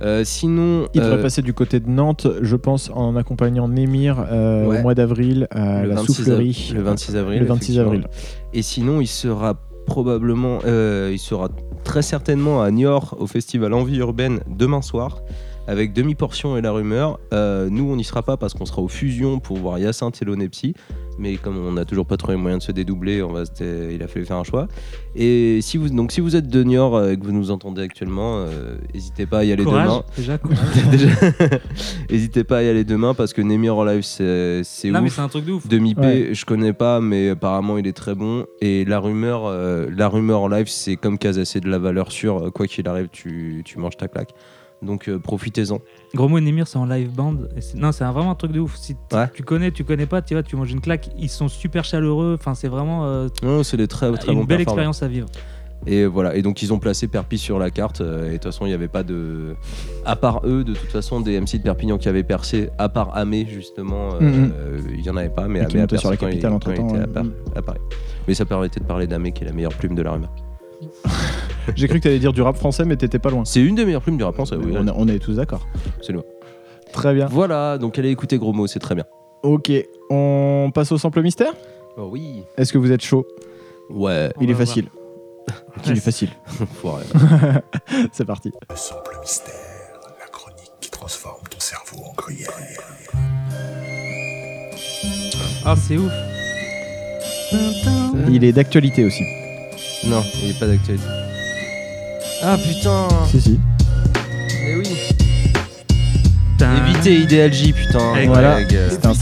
Euh, 0.00 0.24
sinon, 0.24 0.88
Il 0.94 1.02
devrait 1.02 1.18
euh, 1.18 1.22
passer 1.22 1.42
du 1.42 1.52
côté 1.52 1.80
de 1.80 1.88
Nantes, 1.90 2.26
je 2.40 2.56
pense, 2.56 2.90
en 2.94 3.14
accompagnant 3.14 3.68
Némir 3.68 4.24
euh, 4.30 4.66
Ouais. 4.66 4.78
au 4.78 4.82
mois 4.82 4.94
d'avril 4.94 5.46
à 5.50 5.82
le 5.82 5.90
la 5.90 5.94
26 5.96 6.12
soufflerie. 6.14 6.66
av- 6.70 6.76
le 6.78 6.82
26 6.82 7.16
avril. 7.16 7.40
Le 7.40 7.44
26 7.46 7.72
effectivement. 7.72 7.82
avril. 7.92 8.08
Et 8.54 8.62
sinon, 8.62 9.00
il 9.02 9.06
sera 9.06 9.54
probablement, 9.92 10.60
euh, 10.64 11.10
il 11.12 11.18
sera 11.18 11.50
très 11.84 12.00
certainement 12.00 12.62
à 12.62 12.70
Niort 12.70 13.14
au 13.18 13.26
festival 13.26 13.74
Envie 13.74 13.98
Urbaine 13.98 14.40
demain 14.46 14.80
soir 14.80 15.20
avec 15.66 15.92
demi-portion 15.92 16.56
et 16.56 16.62
la 16.62 16.72
rumeur. 16.72 17.20
Euh, 17.34 17.68
nous, 17.70 17.92
on 17.92 17.96
n'y 17.96 18.04
sera 18.04 18.22
pas 18.22 18.38
parce 18.38 18.54
qu'on 18.54 18.64
sera 18.64 18.80
aux 18.80 18.88
fusions 18.88 19.38
pour 19.38 19.58
voir 19.58 19.78
Hyacinthe 19.78 20.22
et 20.22 20.24
l'Onepsi. 20.24 20.72
Mais 21.18 21.36
comme 21.36 21.56
on 21.58 21.72
n'a 21.72 21.84
toujours 21.84 22.06
pas 22.06 22.16
trouvé 22.16 22.36
moyen 22.36 22.58
de 22.58 22.62
se 22.62 22.72
dédoubler, 22.72 23.22
on 23.22 23.32
va 23.32 23.42
il 23.60 24.02
a 24.02 24.08
fallu 24.08 24.24
faire 24.24 24.36
un 24.36 24.44
choix. 24.44 24.66
Et 25.14 25.60
si 25.60 25.76
vous, 25.76 25.88
donc, 25.90 26.10
si 26.12 26.20
vous 26.20 26.36
êtes 26.36 26.48
de 26.48 26.62
Niort 26.62 26.96
euh, 26.96 27.12
et 27.12 27.16
que 27.18 27.24
vous 27.24 27.32
nous 27.32 27.50
entendez 27.50 27.82
actuellement, 27.82 28.38
euh, 28.38 28.76
n'hésitez 28.94 29.26
pas 29.26 29.40
à 29.40 29.44
y 29.44 29.52
aller 29.52 29.64
Courage, 29.64 29.86
demain. 29.88 30.02
déjà, 30.16 30.38
courage. 30.38 30.58
Déjà, 30.90 31.08
n'hésitez 32.10 32.44
pas 32.44 32.58
à 32.58 32.62
y 32.62 32.68
aller 32.68 32.84
demain 32.84 33.14
parce 33.14 33.32
que 33.32 33.42
Nemir 33.42 33.76
en 33.76 33.84
live, 33.84 34.02
c'est 34.02 34.62
c'est 34.64 34.90
Non, 34.90 35.00
mais 35.00 35.08
ouf. 35.08 35.14
c'est 35.16 35.20
un 35.22 35.28
truc 35.28 35.44
de 35.44 35.52
ouf. 35.52 35.66
Demi 35.68 35.94
P, 35.94 36.00
Ouais. 36.00 36.28
je 36.32 36.44
connais 36.44 36.72
pas, 36.72 37.00
mais 37.00 37.30
apparemment 37.30 37.78
il 37.78 37.86
est 37.86 37.92
très 37.96 38.14
bon. 38.14 38.46
Et 38.60 38.84
la 38.84 38.98
rumeur, 38.98 39.46
euh, 39.46 39.86
la 39.94 40.08
rumeur 40.08 40.40
en 40.40 40.48
live, 40.48 40.66
c'est 40.68 40.96
comme 40.96 41.18
c'est 41.44 41.60
de 41.60 41.68
la 41.68 41.78
valeur 41.78 42.10
sûre. 42.12 42.50
Quoi 42.54 42.66
qu'il 42.66 42.88
arrive, 42.88 43.08
tu, 43.12 43.62
tu 43.64 43.78
manges 43.78 43.96
ta 43.96 44.08
claque. 44.08 44.30
Donc 44.82 45.08
euh, 45.08 45.18
profitez-en. 45.18 45.78
Gros 46.14 46.28
mot 46.28 46.40
Nemir, 46.40 46.66
c'est 46.66 46.76
en 46.78 46.86
live 46.86 47.10
band. 47.14 47.36
Et 47.56 47.76
non, 47.78 47.92
c'est 47.92 48.04
un- 48.04 48.12
vraiment 48.12 48.32
un 48.32 48.34
truc 48.34 48.52
de 48.52 48.60
ouf. 48.60 48.76
Si 48.76 48.96
Ouais. 49.12 49.28
tu 49.32 49.42
connais, 49.44 49.70
tu 49.70 49.84
connais 49.84 50.06
pas, 50.06 50.22
tu 50.22 50.34
vois, 50.34 50.42
tu 50.42 50.56
manges 50.56 50.72
une 50.72 50.80
claque. 50.80 51.08
Ils 51.18 51.28
sont 51.30 51.48
super 51.48 51.84
chaleureux. 51.84 52.36
Enfin, 52.38 52.54
c'est 52.54 52.68
vraiment 52.68 53.06
euh, 53.06 53.28
Non, 53.42 53.62
c'est 53.62 53.76
des 53.76 53.86
très 53.88 54.10
très 54.12 54.32
une 54.32 54.40
bons 54.40 54.44
belle 54.44 54.60
expérience 54.60 55.02
à 55.02 55.08
vivre. 55.08 55.28
Et 55.86 56.06
voilà. 56.06 56.36
Et 56.36 56.42
donc 56.42 56.62
ils 56.62 56.72
ont 56.72 56.78
placé 56.78 57.08
Perpi 57.08 57.38
sur 57.38 57.58
la 57.58 57.70
carte. 57.70 58.00
euh, 58.00 58.26
et 58.26 58.30
de 58.30 58.32
toute 58.34 58.44
façon, 58.44 58.66
il 58.66 58.68
n'y 58.68 58.74
avait 58.74 58.86
pas 58.88 59.02
de, 59.02 59.54
à 60.04 60.14
part 60.16 60.40
eux, 60.44 60.62
de 60.64 60.74
toute 60.74 60.90
façon, 60.90 61.20
des 61.20 61.40
MC 61.40 61.58
de 61.58 61.62
Perpignan 61.62 61.98
qui 61.98 62.08
avaient 62.08 62.22
percé. 62.22 62.70
À 62.78 62.88
part 62.88 63.16
Amé 63.16 63.46
justement, 63.48 64.14
euh, 64.14 64.20
Mhm. 64.20 64.52
euh, 64.56 64.78
il 64.96 65.00
y 65.04 65.10
en 65.10 65.16
avait 65.16 65.28
pas. 65.28 65.48
Mais 65.48 65.60
Amé 65.60 65.80
a 65.80 65.96
sur 65.98 66.10
la 66.10 66.16
capitale 66.16 66.52
ouais. 66.54 67.06
Par- 67.12 67.24
à 67.56 67.62
Paris. 67.62 67.80
Mais 68.28 68.34
ça 68.34 68.44
permettait 68.44 68.78
de 68.80 68.84
parler 68.84 69.06
d'Amé 69.08 69.32
qui 69.32 69.42
est 69.42 69.46
la 69.46 69.52
meilleure 69.52 69.74
plume 69.74 69.94
de 69.96 70.02
la 70.02 70.12
rumeur. 70.12 70.30
J'ai 71.76 71.88
cru 71.88 71.98
que 71.98 72.04
t'allais 72.04 72.18
dire 72.18 72.32
du 72.32 72.42
rap 72.42 72.56
français, 72.56 72.84
mais 72.84 72.96
t'étais 72.96 73.18
pas 73.18 73.30
loin. 73.30 73.44
C'est 73.44 73.60
une 73.60 73.74
des 73.74 73.84
meilleures 73.84 74.02
plumes 74.02 74.16
du 74.16 74.24
rap 74.24 74.34
français. 74.34 74.56
Oui, 74.56 74.74
on, 74.76 74.86
est- 74.86 74.92
on 74.94 75.08
est 75.08 75.18
tous 75.18 75.34
d'accord. 75.36 75.66
absolument. 75.98 76.24
Très 76.92 77.14
bien. 77.14 77.26
Voilà, 77.26 77.78
donc 77.78 77.98
allez 77.98 78.10
écouter 78.10 78.38
Gros 78.38 78.52
mots, 78.52 78.66
c'est 78.66 78.78
très 78.80 78.94
bien. 78.94 79.04
Ok, 79.42 79.70
on 80.10 80.70
passe 80.74 80.92
au 80.92 80.98
sample 80.98 81.22
mystère? 81.22 81.52
Oh 81.96 82.08
oui. 82.10 82.42
Est-ce 82.56 82.72
que 82.72 82.78
vous 82.78 82.92
êtes 82.92 83.02
chaud? 83.02 83.26
Ouais. 83.90 84.30
Il 84.40 84.50
est 84.50 84.54
facile. 84.54 84.86
Il 85.86 85.92
est 85.92 85.96
facile. 86.00 86.28
C'est 88.12 88.24
parti. 88.24 88.52
Le 88.70 88.76
simple 88.76 89.16
mystère, 89.20 89.54
la 90.20 90.26
chronique 90.26 90.70
qui 90.80 90.90
transforme 90.90 91.42
ton 91.50 91.58
cerveau 91.60 92.02
en 92.08 92.12
gruyère. 92.14 92.50
Ah, 95.64 95.74
c'est 95.76 95.96
ouf. 95.96 96.12
Il 98.28 98.44
est 98.44 98.52
d'actualité 98.52 99.04
aussi. 99.04 99.22
non, 100.06 100.22
il 100.42 100.48
n'est 100.48 100.58
pas 100.58 100.66
d'actualité. 100.66 101.04
Ah 102.44 102.58
putain 102.58 103.06
Si, 103.30 103.40
si. 103.40 103.60
Mais 106.60 106.74
oui. 106.74 106.91
Évitez 107.04 107.22
Idéal 107.24 107.52
J, 107.52 107.72
putain. 107.72 108.12
Avec- 108.14 108.28
Voilà. 108.28 108.58
C'était 108.90 109.06
un 109.06 109.14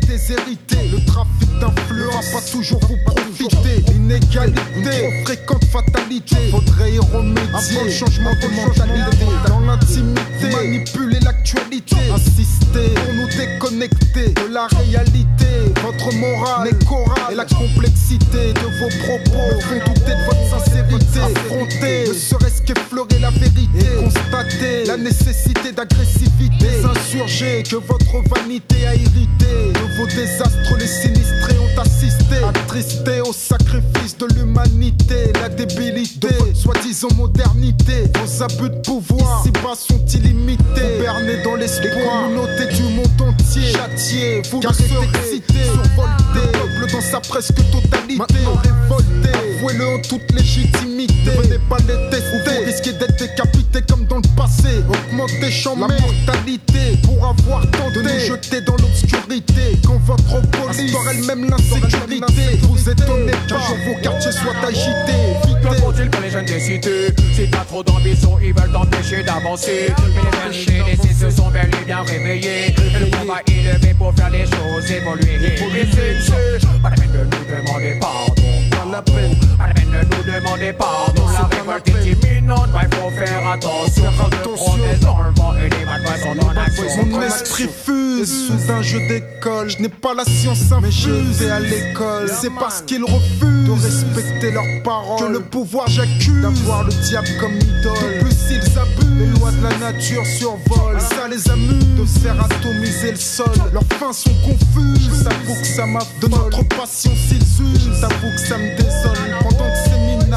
déshérités. 0.00 0.90
Le 0.92 1.04
trafic 1.04 1.48
d'influence 1.60 2.32
va 2.32 2.40
toujours 2.50 2.80
vous 2.80 2.96
profiter. 3.06 3.82
L'inégalité, 3.92 4.60
une 4.76 4.84
trop 4.84 5.24
fréquente 5.24 5.64
fatalité. 5.66 6.36
Faudrait 6.50 6.92
y 6.92 6.98
remédier. 6.98 7.80
Un 7.86 7.90
changement 7.90 8.30
de 8.42 8.48
mentalité. 8.56 9.26
Dans 9.48 9.60
l'intimité, 9.60 10.50
manipuler 10.52 11.20
l'actualité. 11.20 11.96
Insister 12.12 12.90
pour 12.94 13.14
nous 13.14 13.28
déconnecter 13.28 14.28
de 14.34 14.52
la 14.52 14.66
réalité. 14.66 15.72
Votre 15.82 16.12
morale 16.16 16.68
n'est 16.70 16.84
chorale. 16.86 17.32
Et 17.32 17.34
la 17.36 17.44
complexité 17.44 18.52
de 18.54 18.66
vos 18.78 18.88
propos 19.04 19.60
font 19.60 19.92
douter 19.92 20.12
de 20.12 20.24
votre 20.26 20.64
sincérité. 20.64 21.20
Affronter, 21.20 22.08
ne 22.08 22.14
serait-ce 22.14 22.62
qu'effleurer 22.62 23.18
la 23.20 23.30
vérité. 23.30 23.66
Et 23.78 24.02
constater 24.04 24.84
la 24.86 24.96
nécessité 24.96 25.72
d'agressivité. 26.16 26.66
Insurgés 26.84 27.62
que 27.62 27.76
votre 27.76 28.28
vanité 28.34 28.86
a 28.86 28.94
irrité. 28.94 29.72
De 29.74 29.96
vos 29.96 30.06
désastres, 30.06 30.76
les 30.78 30.86
sinistrés 30.86 31.58
ont 31.58 31.80
assisté. 31.80 32.36
Attristés 32.46 33.20
au 33.20 33.32
sacrifice 33.32 34.16
de 34.18 34.26
l'humanité. 34.34 35.32
La 35.40 35.48
débilité, 35.48 36.28
de 36.28 36.34
votre 36.34 36.56
soi-disant 36.56 37.08
modernité. 37.16 38.04
Vos 38.14 38.42
abus 38.42 38.70
de 38.70 38.80
pouvoir, 38.82 39.42
ici-bas 39.42 39.74
sont 39.76 40.04
illimités. 40.06 41.00
Bernés 41.00 41.42
dans 41.42 41.56
l'espoir, 41.56 42.28
les 42.28 42.34
communautés 42.34 42.74
du 42.74 42.82
monde 42.82 43.06
entier. 43.20 43.72
Châtiés, 43.72 44.42
vous 44.50 44.60
car 44.60 44.72
excité, 44.72 45.54
survolté. 45.64 46.40
Le 46.44 46.50
peuple 46.52 46.92
dans 46.92 47.00
sa 47.00 47.20
presque 47.20 47.56
totalité. 47.70 48.16
Maintenant 48.16 48.60
révolté, 48.62 49.30
avouez-le 49.58 49.86
en 49.86 50.00
toute 50.02 50.32
légitimité. 50.32 51.14
Ne 51.26 51.42
venez 51.42 51.58
pas 51.68 51.78
les 51.78 52.10
tester. 52.10 52.26
Vous 52.58 52.64
risquez 52.64 52.92
d'être 52.92 53.16
décapité 53.16 53.55
Que 64.62 64.72
Vitez, 64.72 65.80
faut-il 65.80 66.10
pour 66.10 66.20
les 66.20 66.30
jeunes 66.30 66.44
des 66.44 66.60
cités. 66.60 67.14
Si 67.34 67.50
t'as 67.50 67.64
trop 67.64 67.82
d'ambition, 67.82 68.38
ils 68.42 68.54
veulent 68.54 68.72
t'empêcher 68.72 69.22
d'avancer. 69.22 69.92
Mais 69.98 70.50
les 70.50 70.64
jeunes 70.64 70.86
laissés 70.86 71.14
se 71.14 71.30
sont 71.30 71.50
bel 71.50 71.70
et 71.80 71.84
bien 71.84 72.02
réveillés. 72.02 72.68
Et 72.68 72.98
le 72.98 73.06
combat 73.16 73.40
est 73.46 73.72
levé 73.72 73.94
pour 73.94 74.14
faire 74.14 74.30
les 74.30 74.44
choses 74.44 74.90
évoluer. 74.90 75.34
Et 75.44 75.56
c'est 75.56 76.82
pas 76.82 76.90
la 76.90 76.96
peine 76.96 77.12
de 77.12 77.18
nous 77.18 77.64
demander 77.64 77.98
pardon. 78.00 78.32
Pas 78.70 78.86
la 78.90 79.02
peine, 79.02 79.36
de 79.86 80.16
nous 80.16 80.32
demander 80.32 80.72
pardon 80.72 81.22
La 81.32 81.56
révolte 81.56 81.88
est 81.88 82.28
imminente, 82.28 82.68
il 82.74 82.96
faut 82.96 83.10
faire 83.10 83.48
attention 83.48 84.04
Quand 84.18 84.28
de 84.28 84.54
promesses 84.56 85.00
dans 85.00 85.22
le 85.22 85.30
vent 85.34 85.54
et 85.56 85.68
les 85.68 85.84
bad 85.84 86.20
sont 86.22 86.46
en 86.46 86.56
action 86.56 87.06
Mon 87.06 87.22
esprit 87.22 87.68
fuse 87.84 88.06
sous 88.24 88.70
un 88.70 88.82
jeu 88.82 89.00
d'école. 89.08 89.68
Je 89.68 89.78
n'ai 89.78 89.88
pas 89.88 90.14
la 90.14 90.24
science 90.24 90.72
infuse. 90.72 91.42
Et 91.42 91.50
à 91.50 91.60
l'école, 91.60 92.28
c'est 92.28 92.52
parce 92.58 92.82
qu'ils 92.82 93.04
refusent 93.04 93.66
de 93.66 93.72
respecter 93.72 94.50
leurs 94.50 94.82
paroles 94.82 95.18
que 95.18 95.32
le 95.32 95.40
pouvoir 95.40 95.88
j'accuse 95.88 96.42
d'avoir 96.42 96.84
le 96.84 96.92
diable 97.08 97.28
comme 97.40 97.56
idole. 97.56 97.92
De 97.92 98.20
plus 98.20 98.36
ils 98.50 98.78
abusent, 98.78 99.18
les 99.18 99.38
lois 99.38 99.50
de 99.50 99.62
la 99.62 99.92
nature 99.92 100.24
survolent. 100.24 101.00
Ça 101.00 101.28
les 101.28 101.50
amuse 101.50 101.84
de 101.96 102.04
faire 102.20 102.36
atomiser 102.42 103.10
le 103.12 103.16
sol. 103.16 103.46
Leurs 103.72 103.84
fins 103.98 104.12
sont 104.12 104.34
confuses. 104.44 105.22
J'avoue 105.22 105.60
que 105.60 105.66
ça 105.66 105.86
m'affole. 105.86 106.06
De 106.20 106.28
notre 106.28 106.62
passion 106.68 107.12
s'ils 107.14 107.64
usent. 107.64 108.00
J'avoue 108.00 108.32
que 108.34 108.40
ça 108.40 108.58
me 108.58 108.76
désole. 108.76 109.36
Pendant 109.40 109.70
que 109.70 109.85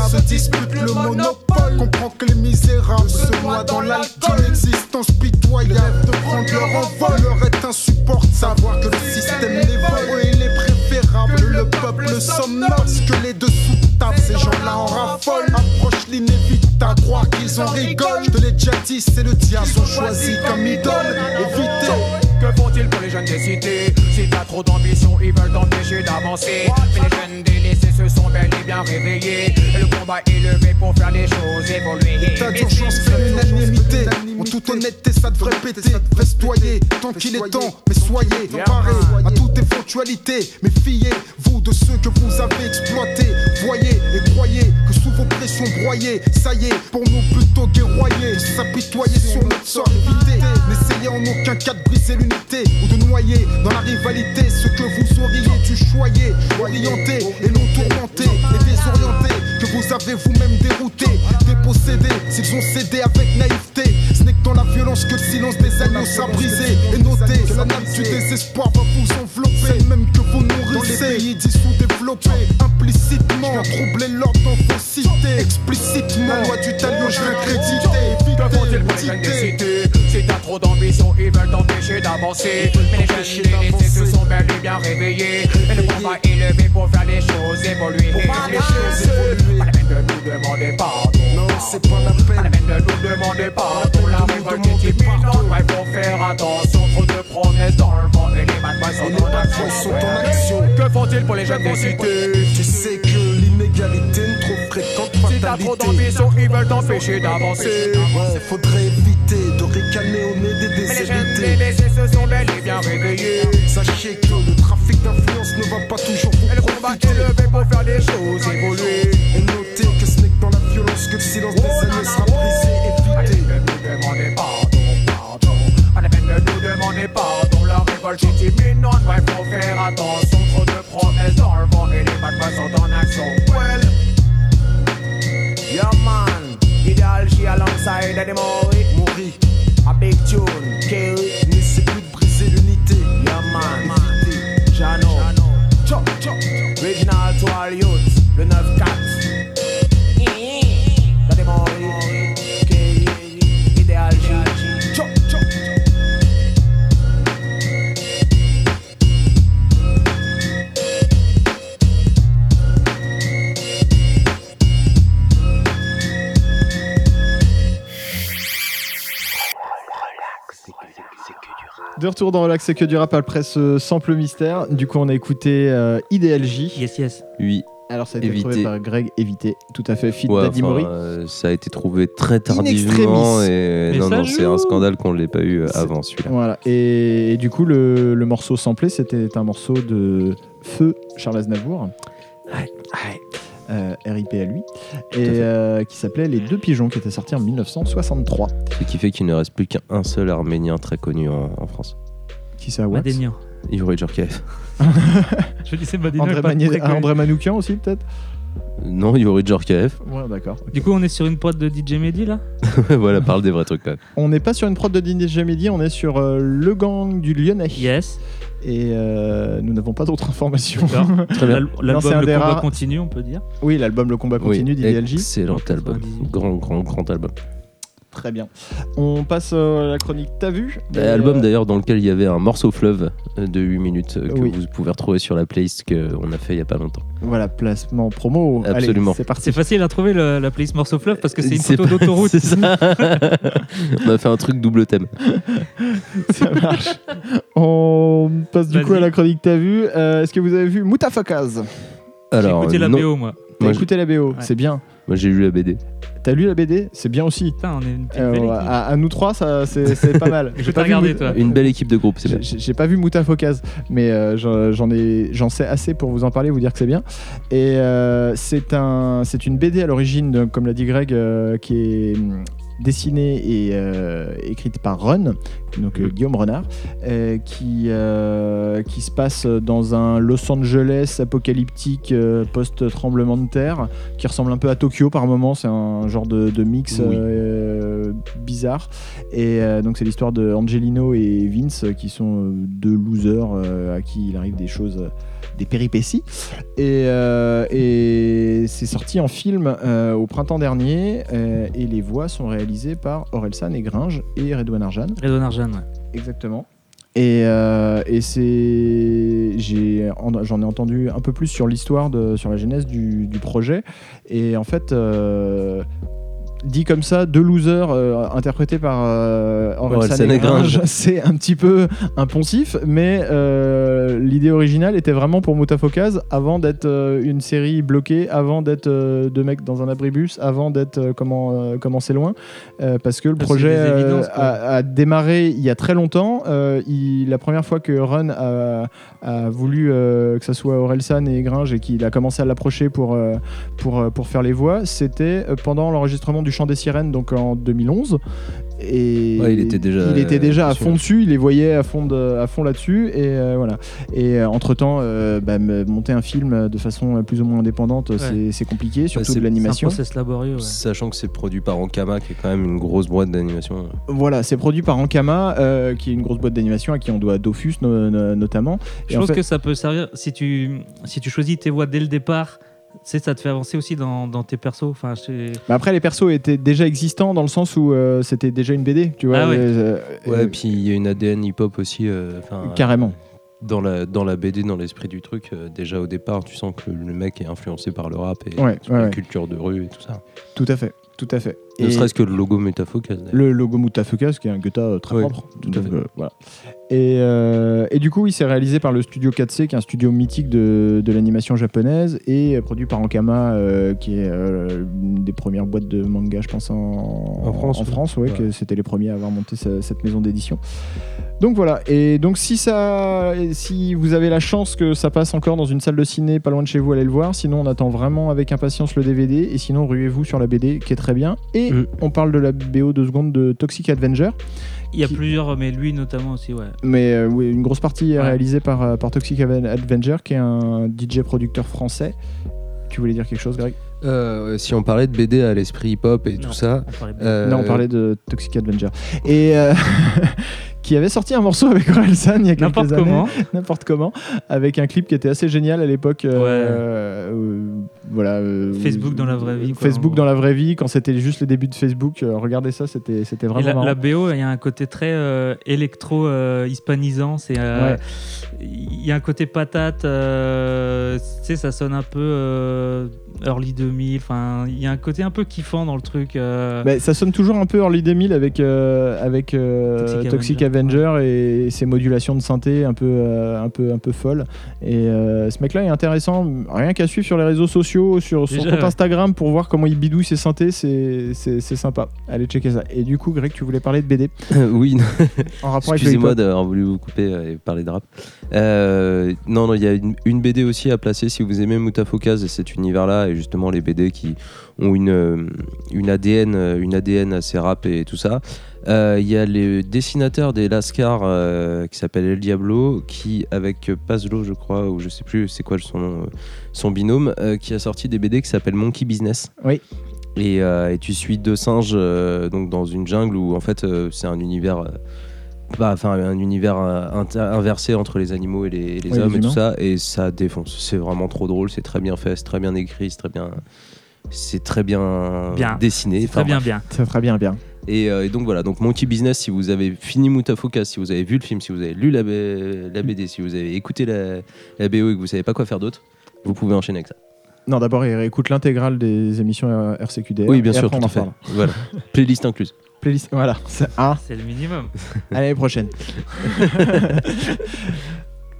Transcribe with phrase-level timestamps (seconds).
[0.08, 1.78] se disputent le monopole.
[1.78, 4.38] Comprends que les misérables se noient dans l'alcool.
[4.48, 8.34] L'existence pitoyable de prendre leur envol leur est insupportable.
[8.34, 11.42] Savoir que le système les vole et il est préférable.
[11.42, 12.70] Le peuple somnole,
[13.08, 15.46] que les dessous de table, ces gens-là en raffolent.
[15.54, 18.24] Approche l'inévitable, croire qu'ils en rigolent.
[18.26, 21.18] Je te l'ai déjà dit, c'est le diable, ils ont choisi comme idole.
[21.40, 22.30] Évitez.
[22.40, 23.94] Que font-ils pour les jeunes des cités?
[24.16, 27.89] Si t'as trop d'ambition, ils veulent t'empêcher d'avancer Mais les jeunes délaissés
[28.36, 33.00] et bien réveillés Et le combat est levé pour faire les choses évoluer L'état d'urgence
[33.00, 34.06] fait l'unanimité.
[34.40, 35.82] En toute honnêteté, ça devrait péter.
[36.18, 38.92] Festoyer, tant qu'il est temps, mais soyez parés
[39.26, 40.50] à toute éventualité.
[40.64, 43.28] Méfiez-vous de ceux que vous avez exploités.
[43.66, 48.40] Voyez et croyez que sous vos pressions broyées, ça y est, pour nous plutôt guerroyer,
[48.40, 50.40] s'apitoyer sur notre sort évité.
[51.00, 54.84] N'essayez en aucun cas de briser l'unité ou de noyer dans la rivalité ce que
[54.84, 61.06] vous auriez dû choyer, orienter et non tourmenter et désorienter que vous avez vous-même dérouté,
[61.46, 63.96] dépossédé s'ils ont cédé avec naïveté.
[64.14, 66.78] Ce n'est que dans la violence que le silence des agneaux sera brisé.
[66.94, 69.84] Et notez que la nappe du désespoir va vous envelopper.
[69.88, 70.98] Même que vous nourrissez.
[71.00, 75.40] Dans les pays dissous développés, implicitement, troubler l'ordre dans vos cités.
[75.40, 78.00] Explicitement, la loi du talion, je viens créditer.
[79.58, 82.72] Que pour Si t'as trop d'ambition, ils veulent t'empêcher d'avancer.
[82.92, 85.44] Mais les jeunes se sont bel et bien réveillés.
[85.44, 88.12] Et le combat est levé pour faire les choses évoluer.
[88.12, 89.60] faire les choses évoluer.
[89.60, 91.20] Pas la peine de nous demander pardon.
[91.36, 92.52] Non, c'est pas la Pas la peine.
[92.52, 94.08] peine de nous demander pardon.
[94.08, 95.46] La révolte est imminente.
[95.50, 96.82] Ouais, faut faire attention.
[96.94, 98.30] Trop de promesses dans le vent.
[98.36, 100.64] Et les bad boys sont en action.
[100.76, 102.32] Que font-ils pour les jeunes des cités?
[102.56, 103.29] Tu sais que
[103.80, 107.92] trop fréquente Si t'as trop d'ambition, ils veulent t'empêcher d'avancer.
[107.96, 112.48] Ouais, faudrait éviter de ricaner au nez des Mais les jeunes délaissés se sont bel
[112.58, 113.42] et bien réveillés.
[113.68, 117.44] Sachez que le trafic d'influence ne va pas toujours Et le vous combat est levé
[117.52, 119.12] pour faire les choses évoluer.
[119.36, 122.26] Et notez que ce n'est que dans la violence que le silence des années sera
[122.26, 122.70] brisé,
[123.28, 123.38] évité.
[123.48, 124.59] nous
[128.16, 130.40] est imminente, ouais, faut faire attention.
[130.56, 133.24] Trop de promesses dans le vent et les boys sont en action.
[133.50, 133.82] Well,
[135.72, 138.86] yeah man, Ideal J alongside Eddie Mori.
[138.98, 139.34] Maury,
[139.88, 140.46] A big tune,
[140.90, 141.32] Kerry.
[141.50, 142.96] n'essaie plus de briser l'unité.
[143.26, 143.96] Yeah man.
[144.74, 145.18] Jano.
[145.86, 146.36] Chop, chop.
[146.82, 147.48] Original to
[172.00, 174.68] De retour dans Relax, c'est que du rap après ce sample mystère.
[174.70, 176.72] Du coup, on a écouté euh, Ideal J.
[176.80, 177.24] Yes, yes.
[177.40, 177.64] Oui.
[177.90, 178.44] Alors, ça a été Éviter.
[178.50, 179.56] trouvé par Greg Évité.
[179.74, 180.12] Tout à fait.
[180.12, 180.84] Fit Ouais, Daddy enfin, Mori.
[180.88, 184.52] euh, ça a été trouvé très tardivement et Mais non ça non c'est joue.
[184.52, 186.30] un scandale qu'on l'ait pas eu euh, avant celui-là.
[186.32, 186.60] Voilà.
[186.66, 191.90] Et, et du coup, le, le morceau samplé, c'était un morceau de Feu Charles Aznavour.
[193.70, 194.62] Euh, RIP à lui.
[195.14, 198.48] Et euh, qui s'appelait Les Deux Pigeons, qui était sorti en 1963.
[198.80, 201.96] Ce qui fait qu'il ne reste plus qu'un seul Arménien très connu en, en France.
[202.58, 203.34] Qui ça, what Madénian.
[203.72, 204.44] Yuri Djorkaeff.
[205.66, 206.24] Je disais Madénian.
[206.24, 206.82] André, pas Magné-.
[206.82, 208.04] André Manoukian aussi, peut-être?
[208.84, 210.00] Non, Yuri Djorkaeff.
[210.10, 210.58] Ouais, d'accord.
[210.74, 212.40] Du coup, on est sur une prod de DJ Mehdi là?
[212.90, 214.00] Voilà, parle des vrais trucs quand même.
[214.16, 217.22] On n'est pas sur une prod de DJ Mehdi, on est sur euh, Le Gang
[217.22, 217.68] du Lyonnais.
[217.68, 218.20] Yes.
[218.64, 220.82] Et euh, nous n'avons pas d'autres informations.
[221.82, 223.42] L'album un Le des combat rares- continue, on peut dire?
[223.62, 225.14] oui, l'album Le Combat continue Oui, d'IDLJ.
[225.14, 226.00] Excellent album.
[226.00, 226.32] 98.
[226.32, 227.32] Grand, grand, grand album.
[228.12, 228.48] Très bien.
[228.98, 232.06] On passe euh, à la chronique T'as vu Bah, album euh, d'ailleurs dans lequel il
[232.06, 234.52] y avait un morceau fleuve euh, de 8 minutes euh, que Oui.
[234.54, 237.04] vous pouvez retrouver sur la playlist qu'on a fait il y a pas longtemps.
[237.22, 238.64] Voilà, placement promo.
[238.66, 239.14] Absolument.
[239.14, 239.44] c'est parti.
[239.44, 241.84] C'est facile à trouver le- la playlist Morceau Fleuve parce que c'est une C'est photo
[241.84, 242.30] pas- d'autoroute.
[242.32, 242.56] C'est ça.
[244.06, 245.06] On a fait un truc double thème.
[246.32, 246.90] Ça marche.
[247.56, 249.84] On passe du coup à la chronique T'as vu.
[249.96, 251.64] Euh, Est-ce que vous avez vu Moutafakaz
[252.32, 253.34] J'ai Alors, écouté la non, BO, moi.
[253.60, 254.36] T'as Moi, écouté la BO, Ouais.
[254.40, 254.80] c'est bien.
[255.08, 255.76] moi, j'ai lu la BD.
[256.24, 257.52] T'as lu la BD, c'est bien aussi.
[257.52, 258.52] Putain, on est une petite Euh, belle équipe.
[258.52, 260.54] à, à nous trois, ça, c'est c'est pas mal.
[260.58, 261.34] Je J'ai vais pas Mout- toi.
[261.36, 262.38] Une belle équipe de groupe, c'est bien.
[262.42, 266.24] J'ai j'ai pas vu Moutafokaz, mais euh, j'en j'en ai, j'en sais assez pour vous
[266.24, 267.04] en parler, vous dire que c'est bien.
[267.52, 271.58] Et euh, c'est un, c'est une BD à l'origine, de- comme l'a dit Greg, euh,
[271.58, 272.14] qui est
[272.80, 275.34] dessinée et euh, écrite par Run,
[275.78, 276.10] donc euh.
[276.10, 276.64] Guillaume Renard,
[277.06, 277.90] euh, qui
[278.92, 283.88] qui se passe dans un Los Angeles apocalyptique euh, post tremblement de terre,
[284.18, 285.54] qui ressemble un peu à Tokyo par moment.
[285.56, 287.18] C'est un genre de, de mix Oui.
[288.46, 288.90] bizarre.
[289.32, 293.54] Et donc c'est l'histoire de Angelino et Vince qui sont deux losers
[293.96, 295.10] à qui il arrive des choses,
[295.60, 296.24] des péripéties.
[296.78, 302.28] Et, euh, et c'est sorti en film euh, au printemps dernier euh, et les voix
[302.28, 305.08] sont réalisées par Orelsan et Gringe et Redouane Arjan.
[305.22, 305.86] Redouane Arjan, ouais.
[306.14, 306.66] Exactement.
[307.16, 310.10] Et, euh, et c'est, j'ai,
[310.44, 313.84] j'en ai entendu un peu plus sur l'histoire, de, sur la genèse du, du projet.
[314.30, 315.84] Et en fait, euh,
[316.66, 320.16] dit comme ça, deux losers euh, interprétés par euh, Orelsan
[320.86, 326.86] c'est un petit peu impensif, mais euh, l'idée originale était vraiment pour Moutafokaz avant d'être
[326.86, 331.14] euh, une série bloquée, avant d'être euh, deux mecs dans un abribus, avant d'être euh,
[331.14, 332.34] comment, euh, comment c'est loin,
[332.82, 333.76] euh, parce que le projet
[334.34, 336.44] a euh, démarré il y a très longtemps.
[336.48, 338.86] Euh, il- la première fois que Run a,
[339.22, 342.90] a voulu euh, que ça soit Orelsan et Gringe et qu'il a commencé à l'approcher
[342.90, 343.36] pour, euh,
[343.78, 347.56] pour, euh, pour faire les voix, c'était pendant l'enregistrement du Chant des Sirènes, donc en
[347.56, 348.18] 2011.
[348.82, 351.84] Et Ouais, il était déjà, il était déjà à fond dessus, il les voyait à
[351.84, 353.10] fond, de- à fond là-dessus.
[353.10, 353.78] Et euh, voilà.
[354.14, 355.02] Et entre temps,
[355.88, 359.32] monter un film de façon euh, plus ou moins indépendante, c'est- c'est compliqué, surtout c'est-
[359.34, 359.88] de C'est un l'animation.
[359.90, 360.56] process laborieux.
[360.56, 360.62] ouais.
[360.62, 363.88] Sachant que c'est produit par Ankama, qui est quand même une grosse boîte d'animation.
[364.08, 367.20] Voilà, c'est produit par Ankama, euh, qui est une grosse boîte d'animation à qui on
[367.20, 368.80] doit Dofus no- no- notamment.
[369.10, 371.70] Et Je en pense fait- que ça peut servir si tu, si tu choisis tes
[371.70, 372.60] voix dès le départ
[373.10, 374.84] sais, ça te fait avancer aussi dans, dans tes persos.
[374.84, 375.14] Enfin,
[375.70, 379.12] après, les persos étaient déjà existants dans le sens où euh, c'était déjà une BD,
[379.18, 379.40] tu vois.
[379.40, 379.56] Ah ouais.
[379.60, 382.08] euh, Ouais, euh, et puis il y a une ADN hip-hop aussi.
[382.08, 382.40] euh,
[382.76, 383.14] Carrément.
[383.62, 386.74] Dans la, dans la BD, dans l'esprit du truc, euh, déjà au départ, tu sens
[386.76, 389.88] que le mec est influencé par le rap et Ouais, la culture de rue et
[389.90, 390.22] tout ça.
[390.56, 391.58] Tout à fait, tout à fait.
[391.86, 393.18] Ne serait-ce que le logo d'ailleurs.
[393.32, 395.48] le logo Mutafuka, qui est un Gotha euh, très Oui, propre.
[395.62, 396.08] tout à Donc, fait.
[396.16, 396.32] voilà.
[396.92, 399.82] Et, euh, et du coup, il s'est réalisé par le studio 4C, qui est un
[399.82, 404.86] studio mythique de, de l'animation japonaise, et euh, produit par Ankama, euh, qui est euh,
[405.02, 406.76] une des premières boîtes de manga, je pense, en,
[407.46, 407.88] En France, En oui.
[407.92, 408.38] France, ouais, Ouais.
[408.38, 410.58] que c'était les premiers à avoir monté ce- cette maison d'édition.
[411.42, 411.80] Donc voilà.
[411.88, 415.80] Et donc si ça, si vous avez la chance que ça passe encore dans une
[415.80, 417.34] salle de ciné pas loin de chez vous, allez le voir.
[417.34, 419.48] Sinon, on attend vraiment avec impatience le DVD.
[419.50, 421.38] Et sinon, ruez-vous sur la BD, qui est très bien.
[421.54, 421.86] Et Mm.
[422.02, 424.30] on parle de la BO de secondes de Toxic Avenger.
[424.94, 426.66] il y a Qui- plusieurs, mais lui notamment aussi, ouais.
[426.84, 428.24] Mais euh, oui, une grosse partie est Ouais.
[428.24, 432.16] réalisée par, euh, par Toxic Aven- Avenger, qui est un DJ producteur français.
[432.90, 433.74] Tu voulais dire quelque chose, Greg?
[434.04, 436.40] Euh, si on parlait de BD à l'esprit hip-hop et Non.
[436.48, 436.86] tout ça.
[437.02, 438.88] On euh, Non, on parlait de Toxic Avenger.
[439.26, 439.74] Et euh,
[440.90, 443.04] qui avait sorti un morceau avec Orelsan il y a quelques N'importe années.
[443.04, 443.28] comment.
[443.54, 444.12] n'importe comment,
[444.50, 446.26] avec un clip qui était assez génial à l'époque.
[446.26, 447.62] euh, euh,
[448.10, 448.38] voilà.
[448.38, 451.42] euh, Facebook dans la vraie vie, quoi, Facebook dans la vraie vie, quand c'était juste
[451.42, 452.24] les débuts de Facebook.
[452.24, 453.86] euh, regardez ça, c'était c'était Et vraiment la, marrant.
[453.86, 455.14] la BO, il y a un côté très
[455.68, 457.38] électro-hispanisant.
[457.38, 457.96] c'est Ouais.
[458.60, 460.00] Il y a un côté patate.
[460.02, 463.10] tu sais, ça sonne un peu
[463.46, 464.18] early 2000.
[464.18, 466.36] Enfin, il y a un côté un peu kiffant dans le truc.
[466.36, 470.62] euh, Bah, ça sonne toujours un peu early 2000 avec, euh, avec euh, Toxic Toxic,
[470.64, 474.46] Avenger, Avenger, et ses modulations de synthé un peu, euh, un peu, un peu folles.
[474.82, 476.46] Et euh, ce mec-là est intéressant.
[476.70, 478.86] Rien qu'à suivre sur les réseaux sociaux, sur son Déjà, compte ouais.
[478.86, 481.34] Instagram pour voir comment il bidouille ses synthés, c'est
[481.76, 482.10] sympa.
[482.28, 482.84] Allez checker ça.
[482.90, 484.30] Et du coup, Greg, tu voulais parler de BD
[484.72, 484.98] oui,
[485.64, 488.04] en rapport excusez-moi d'avoir voulu vous couper et parler de rap.
[488.54, 491.78] Euh, non, non, il y a une, une BD aussi à placer si vous aimez
[491.78, 494.36] Mutafokaz et cet univers-là, et justement les BD qui
[494.80, 495.48] ont une, euh,
[495.92, 498.42] une, ADN, euh, une ADN assez rap et tout ça.
[498.88, 503.92] Euh, Il y a les dessinateurs des Lascar euh, qui s'appelle El Diablo, qui, avec
[504.08, 506.26] Pazlo, je crois, ou je sais plus c'est quoi son nom,
[506.72, 509.52] son binôme, qui a sorti des BD qui s'appellent Monkey Business.
[509.64, 509.82] Oui.
[510.38, 514.40] Et, et tu suis deux singes donc dans une jungle où en fait c'est un
[514.40, 514.86] univers
[515.72, 519.18] euh, bah, enfin un univers euh, inversé entre les animaux et les, et les Oui,
[519.18, 522.16] les hommes et tout ça et ça défonce c'est vraiment trop drôle c'est très bien
[522.18, 523.52] fait c'est très bien écrit c'est très bien
[524.32, 525.78] c'est très bien, Bien.
[525.80, 526.82] dessiné très bien, bien.
[526.92, 527.58] Fera bien, bien.
[527.88, 531.10] et, euh, et donc voilà, donc Monkey Business, si vous avez fini Mutafocus, si vous
[531.12, 533.74] avez vu le film, si vous avez lu la, B- la BD, si vous avez
[533.76, 534.42] écouté la,
[534.78, 536.04] la BO et que vous savez pas quoi faire d'autre,
[536.46, 537.16] vous pouvez enchaîner avec ça.
[537.68, 540.46] Non, d'abord, il écoute l'intégrale des émissions RCQDR.
[540.48, 541.20] oui, bien et sûr, après, tout on en à fait.
[541.20, 541.32] parle.
[541.54, 541.74] Voilà,
[542.14, 542.74] playlist incluse.
[543.02, 543.58] Playlist, voilà.
[543.68, 544.18] C'est un.
[544.26, 544.88] C'est le minimum.
[545.32, 545.88] À l'année prochaine.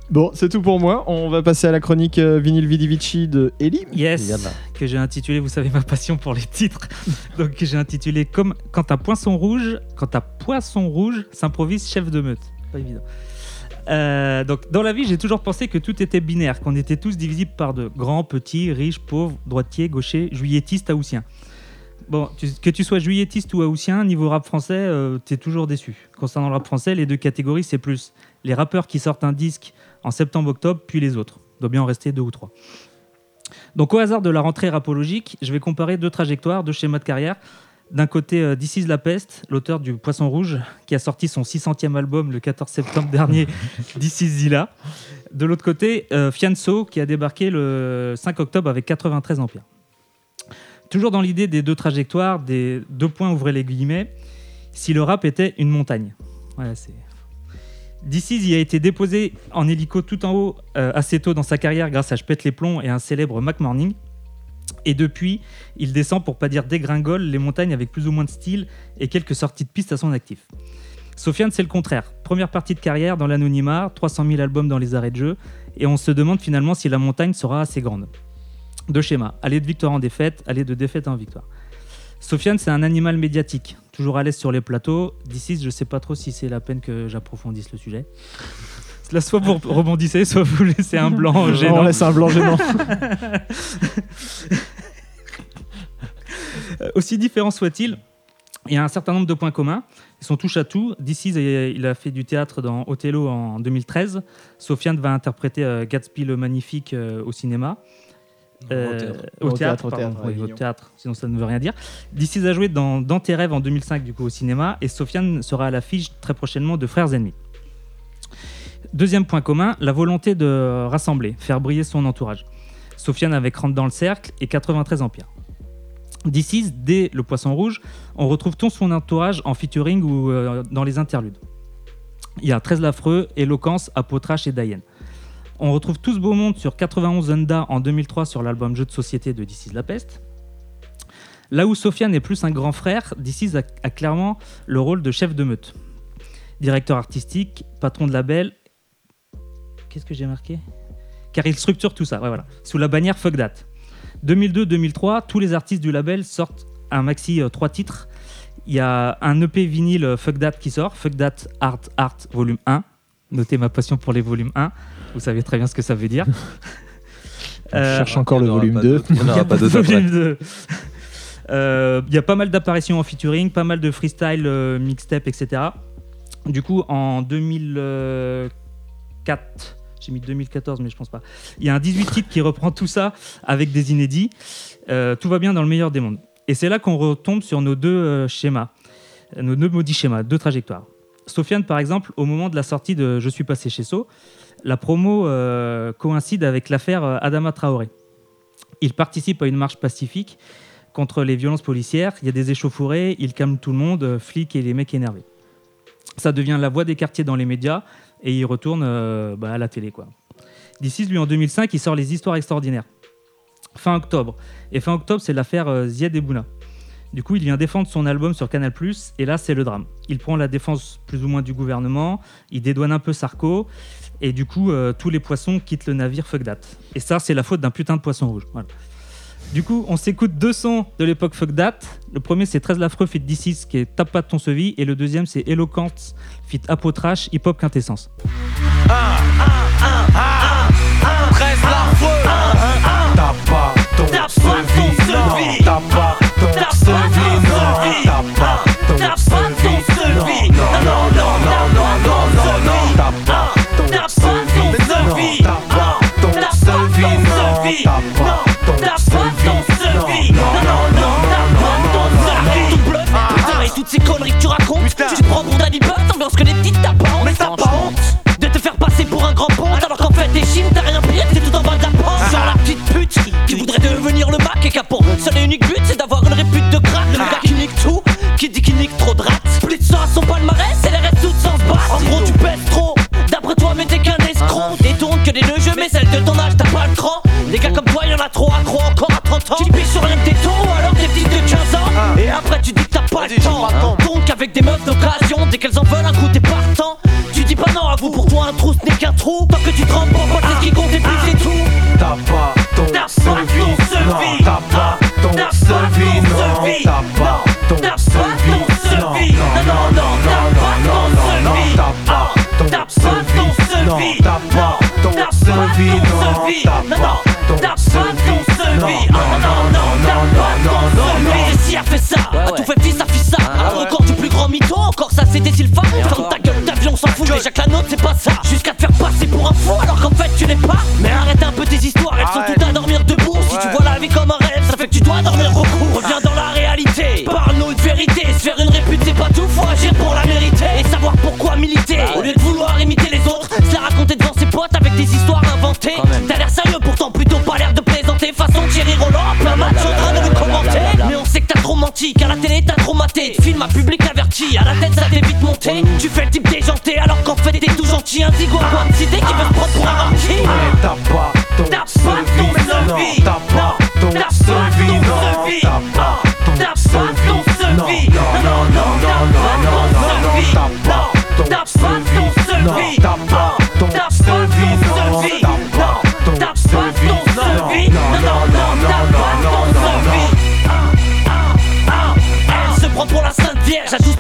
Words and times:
bon, 0.10 0.32
c'est 0.34 0.50
tout 0.50 0.62
pour 0.62 0.80
moi. 0.80 1.04
On 1.08 1.30
va 1.30 1.42
passer 1.44 1.68
à 1.68 1.72
la 1.72 1.80
chronique 1.80 2.18
euh, 2.20 2.40
vinyle 2.40 2.68
Vidi 2.68 2.88
Vici 2.88 3.28
de 3.28 3.52
Ellie. 3.60 3.86
Yes, 3.94 4.28
Yalla. 4.30 4.52
que 4.74 4.88
j'ai 4.88 4.98
intitulé, 4.98 5.40
vous 5.40 5.50
savez 5.50 5.70
ma 5.70 5.82
passion 5.82 6.18
pour 6.18 6.34
les 6.34 6.42
titres, 6.42 6.88
donc 7.38 7.52
que 7.56 7.66
j'ai 7.66 7.78
intitulé 7.78 8.26
comme 8.26 8.54
quand 8.72 8.92
un 8.92 8.98
poisson 8.98 9.38
rouge, 9.38 9.80
quand 9.96 10.16
un 10.16 10.22
poisson 10.22 10.88
rouge 10.90 11.26
s'improvise 11.32 11.88
chef 11.90 12.10
de 12.10 12.22
meute. 12.22 12.40
Pas 12.72 12.80
évident. 12.80 13.02
Euh, 13.90 14.44
donc 14.44 14.70
dans 14.72 14.84
la 14.84 14.94
vie, 14.94 15.06
j'ai 15.06 15.18
toujours 15.18 15.42
pensé 15.42 15.68
que 15.68 15.78
tout 15.78 16.02
était 16.02 16.20
binaire, 16.20 16.60
qu'on 16.60 16.76
était 16.76 16.98
tous 16.98 17.18
divisibles 17.18 17.54
par 17.58 17.74
deux, 17.74 17.90
grands, 17.90 18.24
petits, 18.24 18.72
riches, 18.72 19.00
pauvres, 19.00 19.38
droitiers, 19.48 19.90
gauchers, 19.90 20.30
juilletistes, 20.32 20.90
haussiens. 20.90 21.24
Bon, 22.08 22.30
que 22.62 22.70
tu 22.70 22.84
sois 22.84 22.98
juillettiste 23.00 23.54
ou 23.54 23.62
haussien, 23.62 24.04
niveau 24.04 24.30
rap 24.30 24.46
français, 24.46 24.74
euh, 24.74 25.20
t'es 25.24 25.38
toujours 25.38 25.68
déçu. 25.68 26.10
Concernant 26.18 26.50
le 26.50 26.56
rap 26.56 26.66
français, 26.66 26.96
les 26.96 27.06
deux 27.06 27.18
catégories, 27.18 27.64
c'est 27.64 27.78
plus 27.78 28.14
les 28.44 28.54
rappeurs 28.54 28.88
qui 28.88 28.98
sortent 28.98 29.24
un 29.24 29.34
disque 29.34 29.74
en 30.04 30.12
septembre-octobre, 30.12 30.82
puis 30.88 31.00
les 31.00 31.18
autres. 31.18 31.40
Il 31.58 31.62
doit 31.62 31.70
bien 31.70 31.82
en 31.84 31.86
rester 31.86 32.12
deux 32.12 32.22
ou 32.22 32.32
trois. 32.32 32.52
Donc 33.76 33.94
au 33.94 34.00
hasard 34.00 34.22
de 34.22 34.30
la 34.30 34.42
rentrée 34.42 34.70
rapologique, 34.70 35.38
je 35.42 35.52
vais 35.52 35.60
comparer 35.60 35.98
deux 35.98 36.10
trajectoires, 36.10 36.64
deux 36.64 36.72
schémas 36.72 37.00
de 37.00 37.04
carrière. 37.04 37.36
D'un 37.92 38.06
côté, 38.06 38.42
euh, 38.42 38.56
This 38.56 38.78
is 38.78 38.86
la 38.86 39.00
peste, 39.00 39.44
l'auteur 39.50 39.80
du 39.80 39.96
Poisson 39.96 40.30
Rouge, 40.30 40.60
qui 40.86 40.94
a 40.94 41.00
sorti 41.00 41.28
son 41.28 41.42
600e 41.42 41.96
album 41.96 42.32
le 42.32 42.40
14 42.40 42.70
septembre 42.70 43.10
dernier, 43.10 43.48
This 44.00 44.22
is 44.22 44.28
Zilla. 44.28 44.70
De 45.34 45.46
l'autre 45.46 45.64
côté, 45.64 46.06
euh, 46.12 46.32
Fianso, 46.32 46.86
qui 46.86 47.02
a 47.02 47.06
débarqué 47.06 47.50
le 47.50 48.14
5 48.16 48.40
octobre 48.40 48.70
avec 48.70 48.86
93 48.86 49.40
empires. 49.40 49.64
Toujours 50.90 51.12
dans 51.12 51.22
l'idée 51.22 51.48
des 51.48 51.62
deux 51.62 51.76
trajectoires, 51.76 52.40
des 52.40 52.82
deux 52.90 53.10
points, 53.10 53.32
ouvrez 53.32 53.52
les 53.52 53.64
guillemets, 53.64 54.14
si 54.72 54.94
le 54.94 55.02
rap 55.02 55.26
était 55.26 55.56
une 55.58 55.70
montagne. 55.70 56.16
Voilà, 56.56 56.76
c'est... 56.76 56.94
This 58.10 58.32
Is 58.32 58.50
y 58.50 58.56
a 58.56 58.60
été 58.60 58.80
déposé 58.80 59.34
en 59.52 59.68
hélico 59.68 60.02
tout 60.02 60.26
en 60.26 60.34
haut 60.34 60.56
euh, 60.78 60.92
assez 60.96 61.20
tôt 61.20 61.34
dans 61.34 61.44
sa 61.44 61.58
carrière 61.58 61.90
grâce 61.90 62.12
à 62.12 62.16
Je 62.16 62.24
pète 62.24 62.44
les 62.46 62.52
plombs 62.52 62.80
et 62.82 62.88
un 62.88 63.00
célèbre 63.00 63.42
Mac 63.42 63.60
Morning. 63.60 63.94
Et 64.90 64.96
depuis, 64.96 65.42
il 65.78 65.94
descend 65.94 66.26
pour 66.26 66.40
pas 66.40 66.50
dire 66.50 66.64
dégringole 66.64 67.22
les 67.22 67.38
montagnes 67.38 67.76
avec 67.76 67.92
plus 67.92 68.08
ou 68.08 68.12
moins 68.12 68.24
de 68.24 68.30
style 68.32 68.66
et 69.00 69.08
quelques 69.08 69.36
sorties 69.36 69.64
de 69.64 69.70
piste 69.70 69.92
à 69.92 69.98
son 69.98 70.12
actif. 70.12 70.48
Sofiane, 71.16 71.52
c'est 71.52 71.62
le 71.62 71.68
contraire. 71.68 72.12
Première 72.24 72.50
partie 72.50 72.74
de 72.74 72.80
carrière 72.80 73.16
dans 73.16 73.28
l'anonymat, 73.28 73.92
300 73.94 74.26
000 74.26 74.42
albums 74.42 74.68
dans 74.68 74.80
les 74.80 74.96
arrêts 74.96 75.12
de 75.12 75.16
jeu, 75.16 75.38
et 75.78 75.86
on 75.86 75.96
se 75.96 76.10
demande 76.10 76.42
finalement 76.42 76.74
si 76.74 76.90
la 76.90 76.98
montagne 76.98 77.34
sera 77.34 77.62
assez 77.62 77.84
grande. 77.84 78.08
Deux 78.88 79.04
schémas, 79.04 79.36
aller 79.44 79.60
de 79.60 79.68
victoire 79.68 79.92
en 79.92 80.00
défaite, 80.00 80.42
aller 80.48 80.64
de 80.64 80.74
défaite 80.74 81.08
en 81.08 81.16
victoire. 81.16 81.46
Sofiane, 82.20 82.58
c'est 82.58 82.72
un 82.72 82.82
animal 82.82 83.16
médiatique, 83.16 83.78
toujours 83.92 84.18
à 84.18 84.24
l'aise 84.24 84.38
sur 84.38 84.52
les 84.52 84.62
plateaux. 84.62 85.14
D'ici, 85.28 85.62
je 85.62 85.70
sais 85.70 85.86
pas 85.86 86.00
trop 86.00 86.16
si 86.16 86.32
c'est 86.32 86.50
la 86.50 86.62
peine 86.62 86.82
que 86.82 87.08
j'approfondisse 87.08 87.72
le 87.72 87.78
sujet. 87.78 88.08
Là, 89.12 89.22
soit 89.22 89.40
vous 89.40 89.60
rebondissez, 89.64 90.24
soit 90.26 90.44
vous 90.44 90.64
laissez 90.64 90.98
un 90.98 91.10
blanc 91.12 91.34
On 91.36 91.54
gênant. 91.54 91.82
laisse 91.84 92.02
un 92.02 92.12
blanc 92.12 92.30
gênant. 92.30 92.58
Euh, 96.82 96.90
Aussi 96.96 97.18
différent 97.18 97.52
soit-il, 97.52 97.98
il 98.68 98.74
y 98.76 98.78
a 98.78 98.84
un 98.84 98.88
certain 98.88 99.14
nombre 99.14 99.26
de 99.26 99.34
points 99.34 99.52
communs. 99.52 99.84
Ils 100.22 100.26
sont 100.26 100.38
touche 100.38 100.58
à 100.58 100.64
tout. 100.64 100.96
D'ici, 101.00 101.30
il 101.30 101.86
a 101.86 101.96
fait 101.96 102.12
du 102.12 102.26
théâtre 102.26 102.62
dans 102.62 102.84
Othello 102.88 103.28
en 103.28 103.60
2013. 103.60 104.22
Sofiane 104.58 104.98
va 104.98 105.12
interpréter 105.14 105.64
euh, 105.64 105.86
Gatsby 105.86 106.26
le 106.26 106.38
Magnifique 106.38 106.94
euh, 106.94 107.24
au 107.26 107.32
cinéma. 107.32 107.78
Euh, 108.72 109.14
au 109.40 109.52
théâtre. 109.54 109.86
au 109.86 109.92
théâtre, 109.92 110.22
au 110.24 110.28
Oui, 110.28 110.42
au 110.42 110.48
théâtre, 110.48 110.92
sinon 110.98 111.14
ça 111.14 111.28
ne 111.30 111.38
veut 111.38 111.46
rien 111.46 111.60
dire. 111.60 111.74
D'ici 112.12 112.46
a 112.46 112.52
joué 112.54 112.68
dans, 112.68 113.00
dans 113.02 113.22
tes 113.22 113.34
rêves 113.34 113.54
en 113.54 113.62
2005 113.62 114.04
du 114.04 114.14
coup 114.14 114.26
au 114.26 114.30
cinéma 114.30 114.78
et 114.82 114.90
Sofiane 114.90 115.42
sera 115.42 115.68
à 115.68 115.72
l'affiche 115.72 116.12
très 116.20 116.34
prochainement 116.34 116.76
de 116.76 116.86
Frères 116.86 117.14
ennemis. 117.14 117.34
Deuxième 118.94 119.26
point 119.26 119.42
commun, 119.42 119.76
la 119.80 119.92
volonté 119.92 120.36
de 120.36 120.86
rassembler, 120.88 121.36
faire 121.38 121.62
briller 121.62 121.84
son 121.84 122.06
entourage. 122.06 122.46
Sofiane 122.98 123.34
avec 123.34 123.56
Rentre 123.56 123.76
dans 123.76 123.86
le 123.86 123.92
cercle 123.92 124.32
et 124.42 124.48
93 124.48 125.02
Empire. 125.02 125.28
D'ici, 126.26 126.72
dès 126.72 127.10
Le 127.14 127.24
Poisson 127.24 127.56
Rouge, 127.56 127.82
on 128.16 128.28
retrouve 128.28 128.58
tout 128.58 128.70
son 128.70 128.92
entourage 128.92 129.42
en 129.46 129.54
featuring 129.54 130.02
ou 130.02 130.32
euh, 130.32 130.64
dans 130.70 130.84
les 130.84 130.98
interludes. 130.98 131.38
Il 132.42 132.50
y 132.50 132.52
a 132.52 132.60
13 132.60 132.82
Lafreux, 132.82 133.30
Éloquence, 133.38 133.90
Apotrache 133.96 134.48
et 134.48 134.52
Dayen. 134.52 134.82
On 135.60 135.72
retrouve 135.74 136.00
tout 136.00 136.14
ce 136.14 136.20
beau 136.20 136.34
monde 136.34 136.58
sur 136.58 136.76
91 136.76 137.32
Honda 137.32 137.66
en 137.70 137.80
2003 137.80 138.26
sur 138.26 138.44
l'album 138.44 138.76
Jeu 138.76 138.86
de 138.86 138.92
société 138.92 139.34
de 139.34 139.44
is 139.44 139.72
la 139.74 139.84
peste. 139.84 140.22
Là 141.52 141.68
où 141.68 141.76
Sofiane 141.76 142.14
est 142.14 142.20
plus 142.20 142.44
un 142.44 142.52
grand 142.52 142.72
frère, 142.72 143.14
a, 143.18 143.58
a 143.84 143.90
clairement 143.90 144.38
le 144.68 144.80
rôle 144.80 145.02
de 145.02 145.12
chef 145.12 145.36
de 145.36 145.44
meute. 145.44 145.74
Directeur 146.62 146.98
artistique, 146.98 147.64
patron 147.80 148.08
de 148.08 148.14
label. 148.14 148.54
Qu'est-ce 149.90 150.06
que 150.06 150.14
j'ai 150.14 150.26
marqué? 150.26 150.60
Car 151.34 151.46
il 151.46 151.56
structure 151.56 151.94
tout 151.94 152.06
ça, 152.06 152.22
ouais, 152.22 152.28
voilà. 152.28 152.46
Sous 152.64 152.78
la 152.78 152.88
bannière 152.88 153.18
Fuck 153.18 153.38
That. 153.38 153.54
2002-2003, 154.26 155.24
tous 155.28 155.40
les 155.40 155.54
artistes 155.54 155.82
du 155.82 155.92
label 155.92 156.24
sortent 156.24 156.66
un 156.92 157.02
maxi 157.04 157.42
3 157.52 157.70
titres. 157.70 158.08
Il 158.68 158.74
y 158.74 158.80
a 158.80 159.18
un 159.22 159.42
EP 159.42 159.66
vinyle 159.66 160.06
euh, 160.06 160.18
Fuck 160.18 160.40
That 160.40 160.52
qui 160.54 160.72
sort, 160.72 160.96
Fuck 160.96 161.18
That 161.18 161.36
Art 161.60 161.82
Art 161.98 162.18
volume 162.32 162.58
1. 162.66 162.84
Notez 163.32 163.58
ma 163.58 163.70
passion 163.70 163.98
pour 163.98 164.14
les 164.14 164.22
volumes 164.22 164.52
1. 164.56 164.72
Vous 165.14 165.20
savez 165.20 165.44
très 165.44 165.58
bien 165.58 165.68
ce 165.68 165.76
que 165.76 165.82
ça 165.82 165.96
veut 165.96 166.08
dire. 166.08 166.26
Euh, 167.76 167.98
cherche 167.98 168.18
encore 168.18 168.40
le 168.40 168.48
volume 168.48 168.74
pas 168.74 168.82
2. 168.82 168.90
d'autres. 168.90 169.06
Il 169.12 169.18
y 169.18 169.20
en 169.20 169.24
il 169.26 169.28
y 169.28 169.30
aura 169.30 169.42
a 169.42 169.46
pas 169.46 169.58
de. 169.58 170.38
Euh, 171.52 172.02
Il 172.08 172.14
y 172.16 172.18
a 172.18 172.22
pas 172.24 172.36
mal 172.36 172.50
d'apparitions 172.50 173.00
en 173.00 173.04
featuring, 173.04 173.52
pas 173.52 173.64
mal 173.64 173.80
de 173.80 173.92
freestyle, 173.92 174.48
euh, 174.48 174.80
mixtape, 174.80 175.28
etc. 175.28 175.62
Du 176.48 176.64
coup, 176.64 176.82
en 176.88 177.22
2004, 177.22 179.78
j'ai 180.00 180.12
mis 180.12 180.20
2014, 180.20 180.80
mais 180.82 180.90
je 180.90 180.96
pense 180.96 181.10
pas. 181.10 181.22
Il 181.60 181.66
y 181.66 181.70
a 181.70 181.76
un 181.76 181.80
18 181.80 182.06
titres 182.12 182.30
qui 182.30 182.42
reprend 182.42 182.72
tout 182.72 182.88
ça 182.88 183.14
avec 183.44 183.72
des 183.72 183.92
inédits. 183.92 184.30
Euh, 184.90 185.16
tout 185.16 185.30
va 185.30 185.40
bien 185.40 185.54
dans 185.54 185.62
le 185.62 185.68
meilleur 185.68 185.92
des 185.92 186.00
mondes. 186.00 186.20
Et 186.48 186.54
c'est 186.54 186.70
là 186.70 186.80
qu'on 186.80 186.98
retombe 186.98 187.44
sur 187.44 187.62
nos 187.62 187.76
deux 187.76 187.90
euh, 187.90 188.28
schémas, 188.28 188.70
nos 189.38 189.56
deux 189.56 189.70
maudits 189.70 189.94
schémas, 189.94 190.24
deux 190.24 190.38
trajectoires. 190.38 190.86
Sofiane, 191.30 191.64
par 191.64 191.80
exemple, 191.80 192.12
au 192.18 192.26
moment 192.26 192.50
de 192.50 192.56
la 192.56 192.64
sortie 192.64 192.96
de 192.96 193.20
Je 193.20 193.30
suis 193.30 193.44
passé 193.44 193.70
chez 193.70 193.84
So, 193.84 194.08
la 194.64 194.78
promo 194.78 195.28
euh, 195.28 195.94
coïncide 195.94 196.44
avec 196.44 196.70
l'affaire 196.70 197.04
euh, 197.04 197.18
Adama 197.22 197.52
Traoré. 197.52 197.90
Il 198.82 198.94
participe 198.94 199.42
à 199.42 199.48
une 199.48 199.56
marche 199.56 199.78
pacifique 199.78 200.38
contre 200.94 201.24
les 201.24 201.36
violences 201.36 201.62
policières. 201.62 202.14
Il 202.22 202.26
y 202.26 202.30
a 202.30 202.32
des 202.32 202.52
échauffourées, 202.52 203.16
il 203.20 203.34
calme 203.34 203.58
tout 203.58 203.72
le 203.72 203.78
monde, 203.78 204.04
euh, 204.04 204.20
flics 204.20 204.56
et 204.56 204.62
les 204.62 204.74
mecs 204.74 204.94
énervés. 204.94 205.24
Ça 206.18 206.32
devient 206.32 206.58
la 206.60 206.70
voix 206.70 206.84
des 206.84 206.96
quartiers 206.96 207.24
dans 207.24 207.36
les 207.36 207.46
médias 207.46 207.84
et 208.24 208.34
il 208.34 208.46
retourne 208.46 208.82
euh, 208.84 209.36
bah, 209.36 209.54
à 209.54 209.58
la 209.58 209.68
télé. 209.68 209.92
quoi. 209.92 210.08
D'ici, 210.82 211.06
lui, 211.06 211.18
en 211.18 211.26
2005, 211.26 211.74
il 211.74 211.80
sort 211.80 211.96
Les 211.96 212.14
Histoires 212.14 212.36
extraordinaires. 212.36 212.86
Fin 213.76 213.96
octobre. 213.96 214.36
Et 214.72 214.80
fin 214.80 214.94
octobre, 214.94 215.22
c'est 215.22 215.34
l'affaire 215.34 215.68
euh, 215.68 215.88
Ziad 215.88 216.16
et 216.16 216.22
Bouna. 216.22 216.46
Du 217.12 217.24
coup, 217.24 217.36
il 217.36 217.44
vient 217.44 217.58
défendre 217.58 217.88
son 217.88 218.06
album 218.06 218.34
sur 218.34 218.50
Canal+, 218.50 218.72
et 219.18 219.26
là, 219.26 219.38
c'est 219.38 219.56
le 219.56 219.64
drame. 219.64 219.86
Il 220.10 220.20
prend 220.20 220.36
la 220.36 220.48
défense 220.48 221.00
plus 221.08 221.24
ou 221.24 221.28
moins 221.28 221.42
du 221.42 221.54
gouvernement, 221.54 222.22
il 222.52 222.62
dédouane 222.62 222.92
un 222.92 223.00
peu 223.00 223.14
Sarko, 223.14 223.68
et 224.22 224.32
du 224.32 224.46
coup, 224.46 224.72
euh, 224.72 224.94
tous 224.94 225.10
les 225.10 225.20
poissons 225.20 225.60
quittent 225.60 225.88
le 225.88 225.94
navire 225.94 226.28
Fuck. 226.28 226.44
Et 226.94 227.00
ça, 227.00 227.18
c'est 227.20 227.34
la 227.34 227.42
faute 227.42 227.62
d'un 227.62 227.72
putain 227.72 227.96
de 227.96 228.02
poisson 228.02 228.28
rouge. 228.28 228.46
Voilà. 228.54 228.68
Du 229.54 229.64
coup, 229.64 229.84
on 229.88 229.98
s'écoute 229.98 230.38
deux 230.38 230.54
sons 230.54 230.86
de 231.00 231.06
l'époque 231.06 231.34
Fuck 231.34 231.56
That. 231.56 231.80
Le 232.14 232.20
premier, 232.20 232.46
c'est 232.46 232.60
13 232.60 232.78
Lafreux 232.78 233.08
fit 233.08 233.20
D6, 233.20 233.66
qui 233.68 233.80
est 233.80 233.96
Tape 233.96 234.12
pas 234.12 234.22
de 234.22 234.28
ton 234.28 234.38
sevi, 234.38 234.76
et 234.78 234.86
le 234.86 234.96
deuxième, 234.96 235.26
c'est 235.26 235.44
Eloquence 235.48 236.14
fit 236.46 236.62
Apotrache, 236.68 237.30
hip 237.32 237.42
hop 237.46 237.60
quintessence. 237.60 238.12
13 238.86 238.96
l'affreux 241.64 242.08
T'as 243.16 243.34
pas 243.52 243.74
ton 243.98 244.08
sevi, 244.30 245.12
non, 245.12 245.56
t'as 245.64 245.74
pas 245.74 245.82
ton 245.82 245.89
ces 263.90 264.00
conneries 264.00 264.32
que 264.32 264.42
tu 264.42 264.48
racontes, 264.48 264.96
tu 264.96 265.16
te 265.16 265.24
prends 265.24 265.44
pour 265.44 265.56
Danny 265.56 265.80
Butt, 265.80 265.98
ambiance 266.14 266.36
que 266.36 266.44
les 266.44 266.54
petites 266.54 266.80
t'as 266.82 266.94
pas 266.94 267.10
honte. 267.16 267.26
Mais 267.26 267.34
t'as 267.34 267.56
pas 267.56 267.72
honte 267.74 268.40
de 268.40 268.48
te 268.48 268.60
faire 268.60 268.76
passer 268.76 269.04
pour 269.04 269.26
un 269.26 269.34
grand 269.34 269.48
ponte 269.48 269.84
alors 269.84 269.98
qu'en 269.98 270.12
fait 270.12 270.28
t'es 270.28 270.46
chine, 270.46 270.66
t'as 270.74 270.82
rien 270.82 271.02
pire, 271.02 271.19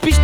Puis 0.01 0.13
je 0.13 0.21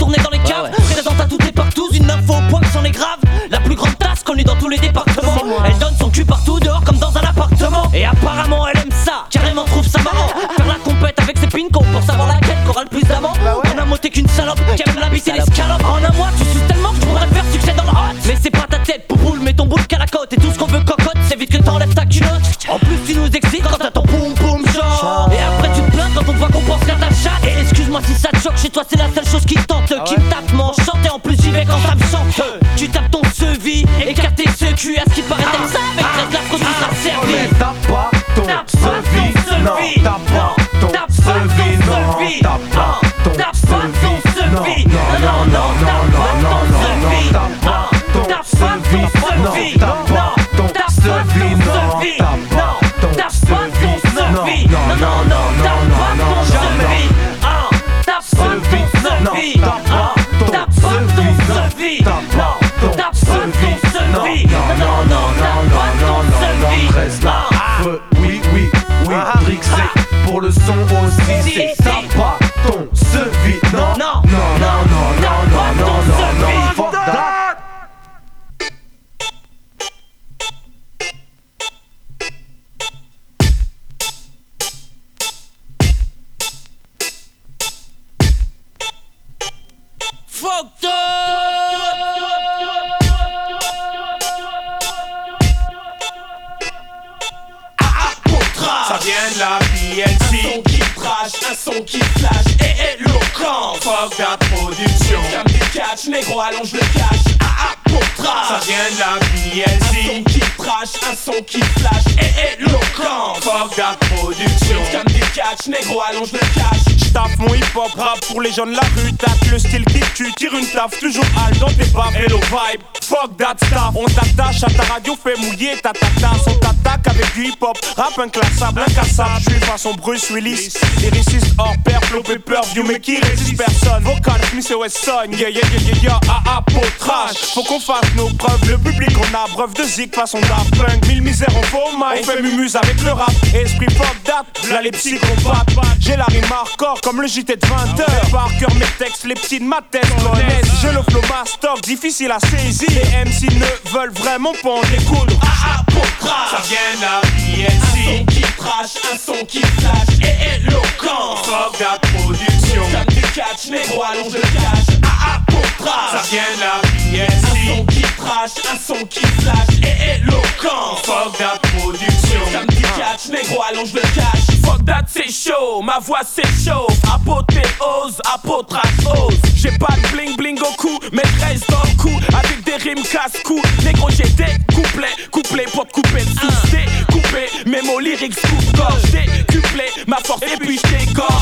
la 109.00 109.20
BLC. 109.20 109.66
Un 109.66 110.16
son 110.16 110.24
qui 110.24 110.40
trash, 110.58 110.90
un 111.10 111.16
son 111.16 111.42
qui 111.44 111.60
flash 111.60 112.04
et 112.20 112.62
éloquent. 112.62 113.36
Fuck 113.42 113.76
that 113.76 113.98
production. 114.16 114.78
Comme 114.92 115.12
du 115.12 115.22
catch, 115.34 115.68
négro, 115.68 116.02
allonge 116.02 116.32
le 116.32 116.40
cash. 116.40 117.05
Mon 117.40 117.54
hip-hop 117.54 117.92
rap. 117.96 118.20
Pour 118.28 118.42
les 118.42 118.52
jeunes 118.52 118.74
la 118.74 118.82
rue 118.82 119.14
Tape 119.14 119.50
le 119.50 119.58
style 119.58 119.86
qui 119.86 120.02
tue, 120.14 120.34
tire 120.34 120.54
une 120.54 120.68
taf 120.68 121.00
Toujours 121.00 121.24
hal 121.38 121.58
dans 121.60 121.68
tes 121.68 121.86
baffes 121.86 122.14
Hello 122.16 122.38
vibe, 122.38 122.82
fuck 123.02 123.38
that 123.38 123.56
stuff. 123.66 123.94
On 123.96 124.06
t'attache 124.06 124.64
à 124.64 124.68
ta 124.68 124.94
radio, 124.94 125.16
fait 125.16 125.38
mouiller 125.40 125.76
ta 125.82 125.94
tata. 125.94 126.32
On 126.48 126.54
t'attaque 126.56 127.08
avec 127.08 127.34
du 127.34 127.46
hip-hop, 127.46 127.78
rap 127.96 128.20
inclassable, 128.20 128.82
incassable. 128.82 129.30
J'suis 129.40 129.60
façon 129.62 129.94
Bruce 129.94 130.30
Willis. 130.30 130.74
Lyriciste 131.00 131.54
hors 131.58 131.76
pair, 131.86 132.02
flow 132.04 132.22
paper 132.22 132.62
view 132.74 132.84
Mais 132.86 133.00
qui 133.00 133.18
résiste? 133.22 133.58
Personne. 133.58 134.04
Vocal 134.04 134.42
Smith 134.52 134.70
et 134.72 134.76
Wesson 134.76 135.32
Yeah 135.32 135.50
yeah 135.50 135.62
yeah 135.72 135.82
yeah 135.88 136.02
yeah, 136.04 136.20
ah 136.28 136.44
ah 136.46 136.64
Faut 137.54 137.64
qu'on 137.64 137.80
fasse 137.80 138.14
nos 138.18 138.28
preuves, 138.30 138.70
le 138.70 138.78
public 138.78 139.12
on 139.18 139.36
a 139.36 139.48
preuve 139.48 139.74
de 139.74 139.84
zik 139.84 140.14
Façon 140.14 140.40
Daft 140.42 141.08
mille 141.08 141.22
misères 141.22 141.56
en 141.56 141.64
faux 141.64 141.80
On 141.96 142.24
fait 142.24 142.42
mumuse 142.42 142.76
avec 142.76 143.02
le 143.04 143.12
rap, 143.12 143.32
esprit 143.54 143.88
fuck 143.96 144.24
that. 144.26 144.44
Là 144.70 144.82
les 144.82 144.92
psychopathes, 144.92 145.70
j'ai 146.00 146.18
la 146.18 146.26
rime 146.26 146.44
comme 147.06 147.22
le 147.22 147.28
JT 147.28 147.56
de 147.56 147.62
20h 147.62 148.32
Par 148.32 148.50
cœur 148.58 148.74
mes 148.74 148.86
textes, 148.98 149.26
les 149.26 149.36
petits 149.36 149.60
de 149.60 149.64
ma 149.64 149.80
tête 149.92 150.10
connaissent 150.24 150.82
J'ai 150.82 150.92
le 150.92 151.04
flow 151.04 151.22
master, 151.30 151.76
difficile 151.84 152.32
à 152.32 152.40
saisir 152.40 152.90
Les 152.90 153.30
MC 153.30 153.44
ne 153.54 153.92
veulent 153.92 154.12
vraiment 154.12 154.54
pas 154.64 154.72
en 154.72 154.82
découdre 154.82 155.40
Ah 155.44 155.78
ah, 155.78 155.84
pour. 155.92 156.04
Ça 156.28 156.62
vient 156.68 156.80
la 157.02 157.22
BLC. 157.38 157.70
Un 157.70 158.18
son 158.18 158.26
qui 158.26 158.42
trash, 158.58 158.96
un 159.14 159.18
son 159.18 159.46
qui 159.46 159.60
flash 159.60 160.20
et 160.20 160.66
éloquent. 160.66 161.36
Fuck 161.44 161.78
that 161.78 162.00
production. 162.00 163.25
Catch, 163.36 163.70
négro, 163.70 164.02
allonge 164.02 164.34
le 164.34 164.40
cash. 164.40 164.96
Ah 165.04 165.10
ah, 165.28 165.42
pour 165.48 165.62
trash. 165.86 166.12
Ça 166.14 166.22
vient 166.32 166.42
de 166.56 166.62
la. 166.62 167.26
Un 167.26 167.68
son 167.68 167.86
qui 167.88 168.02
trash, 168.02 168.52
un 168.72 168.78
son 168.78 169.06
qui 169.08 169.20
flash 169.20 169.76
et 169.84 170.22
éloquent. 170.22 170.96
Fuck 171.04 171.38
that 171.38 171.60
production. 171.78 172.40
Catch, 172.96 173.28
négro, 173.30 173.62
allonge 173.70 173.92
le 173.92 174.00
cash. 174.00 174.56
Fuck 174.64 174.86
that, 174.86 175.04
c'est 175.08 175.30
chaud, 175.30 175.82
ma 175.82 176.00
voix 176.00 176.22
c'est 176.24 176.48
chaud. 176.64 176.88
Apothéose, 177.14 178.22
apotrachose. 178.34 179.38
J'ai 179.54 179.78
pas 179.80 179.94
de 180.02 180.16
bling 180.16 180.38
bling 180.38 180.60
au 180.62 180.74
cou, 180.78 180.98
mais 181.12 181.24
reste 181.46 181.70
dans 181.70 181.84
le 181.84 182.02
coup. 182.02 182.18
Avec 182.38 182.64
des 182.64 182.76
rimes 182.78 183.04
casse-cou. 183.04 183.62
Négro, 183.84 184.10
j'ai 184.12 184.30
des 184.30 184.56
couplets, 184.74 185.14
couplets 185.30 185.68
pour 185.74 185.86
te 185.86 185.92
couper 185.92 186.22
le 186.22 186.40
sous. 186.40 187.15
Découpé, 187.36 187.70
mes 187.70 187.82
mots 187.82 188.00
lyriques 188.00 188.40
coupe 188.42 188.76
gorge. 188.76 189.02
Décuplé, 189.12 189.86
ma 190.08 190.18
force 190.18 190.42
et 190.44 190.58
puis. 190.58 190.80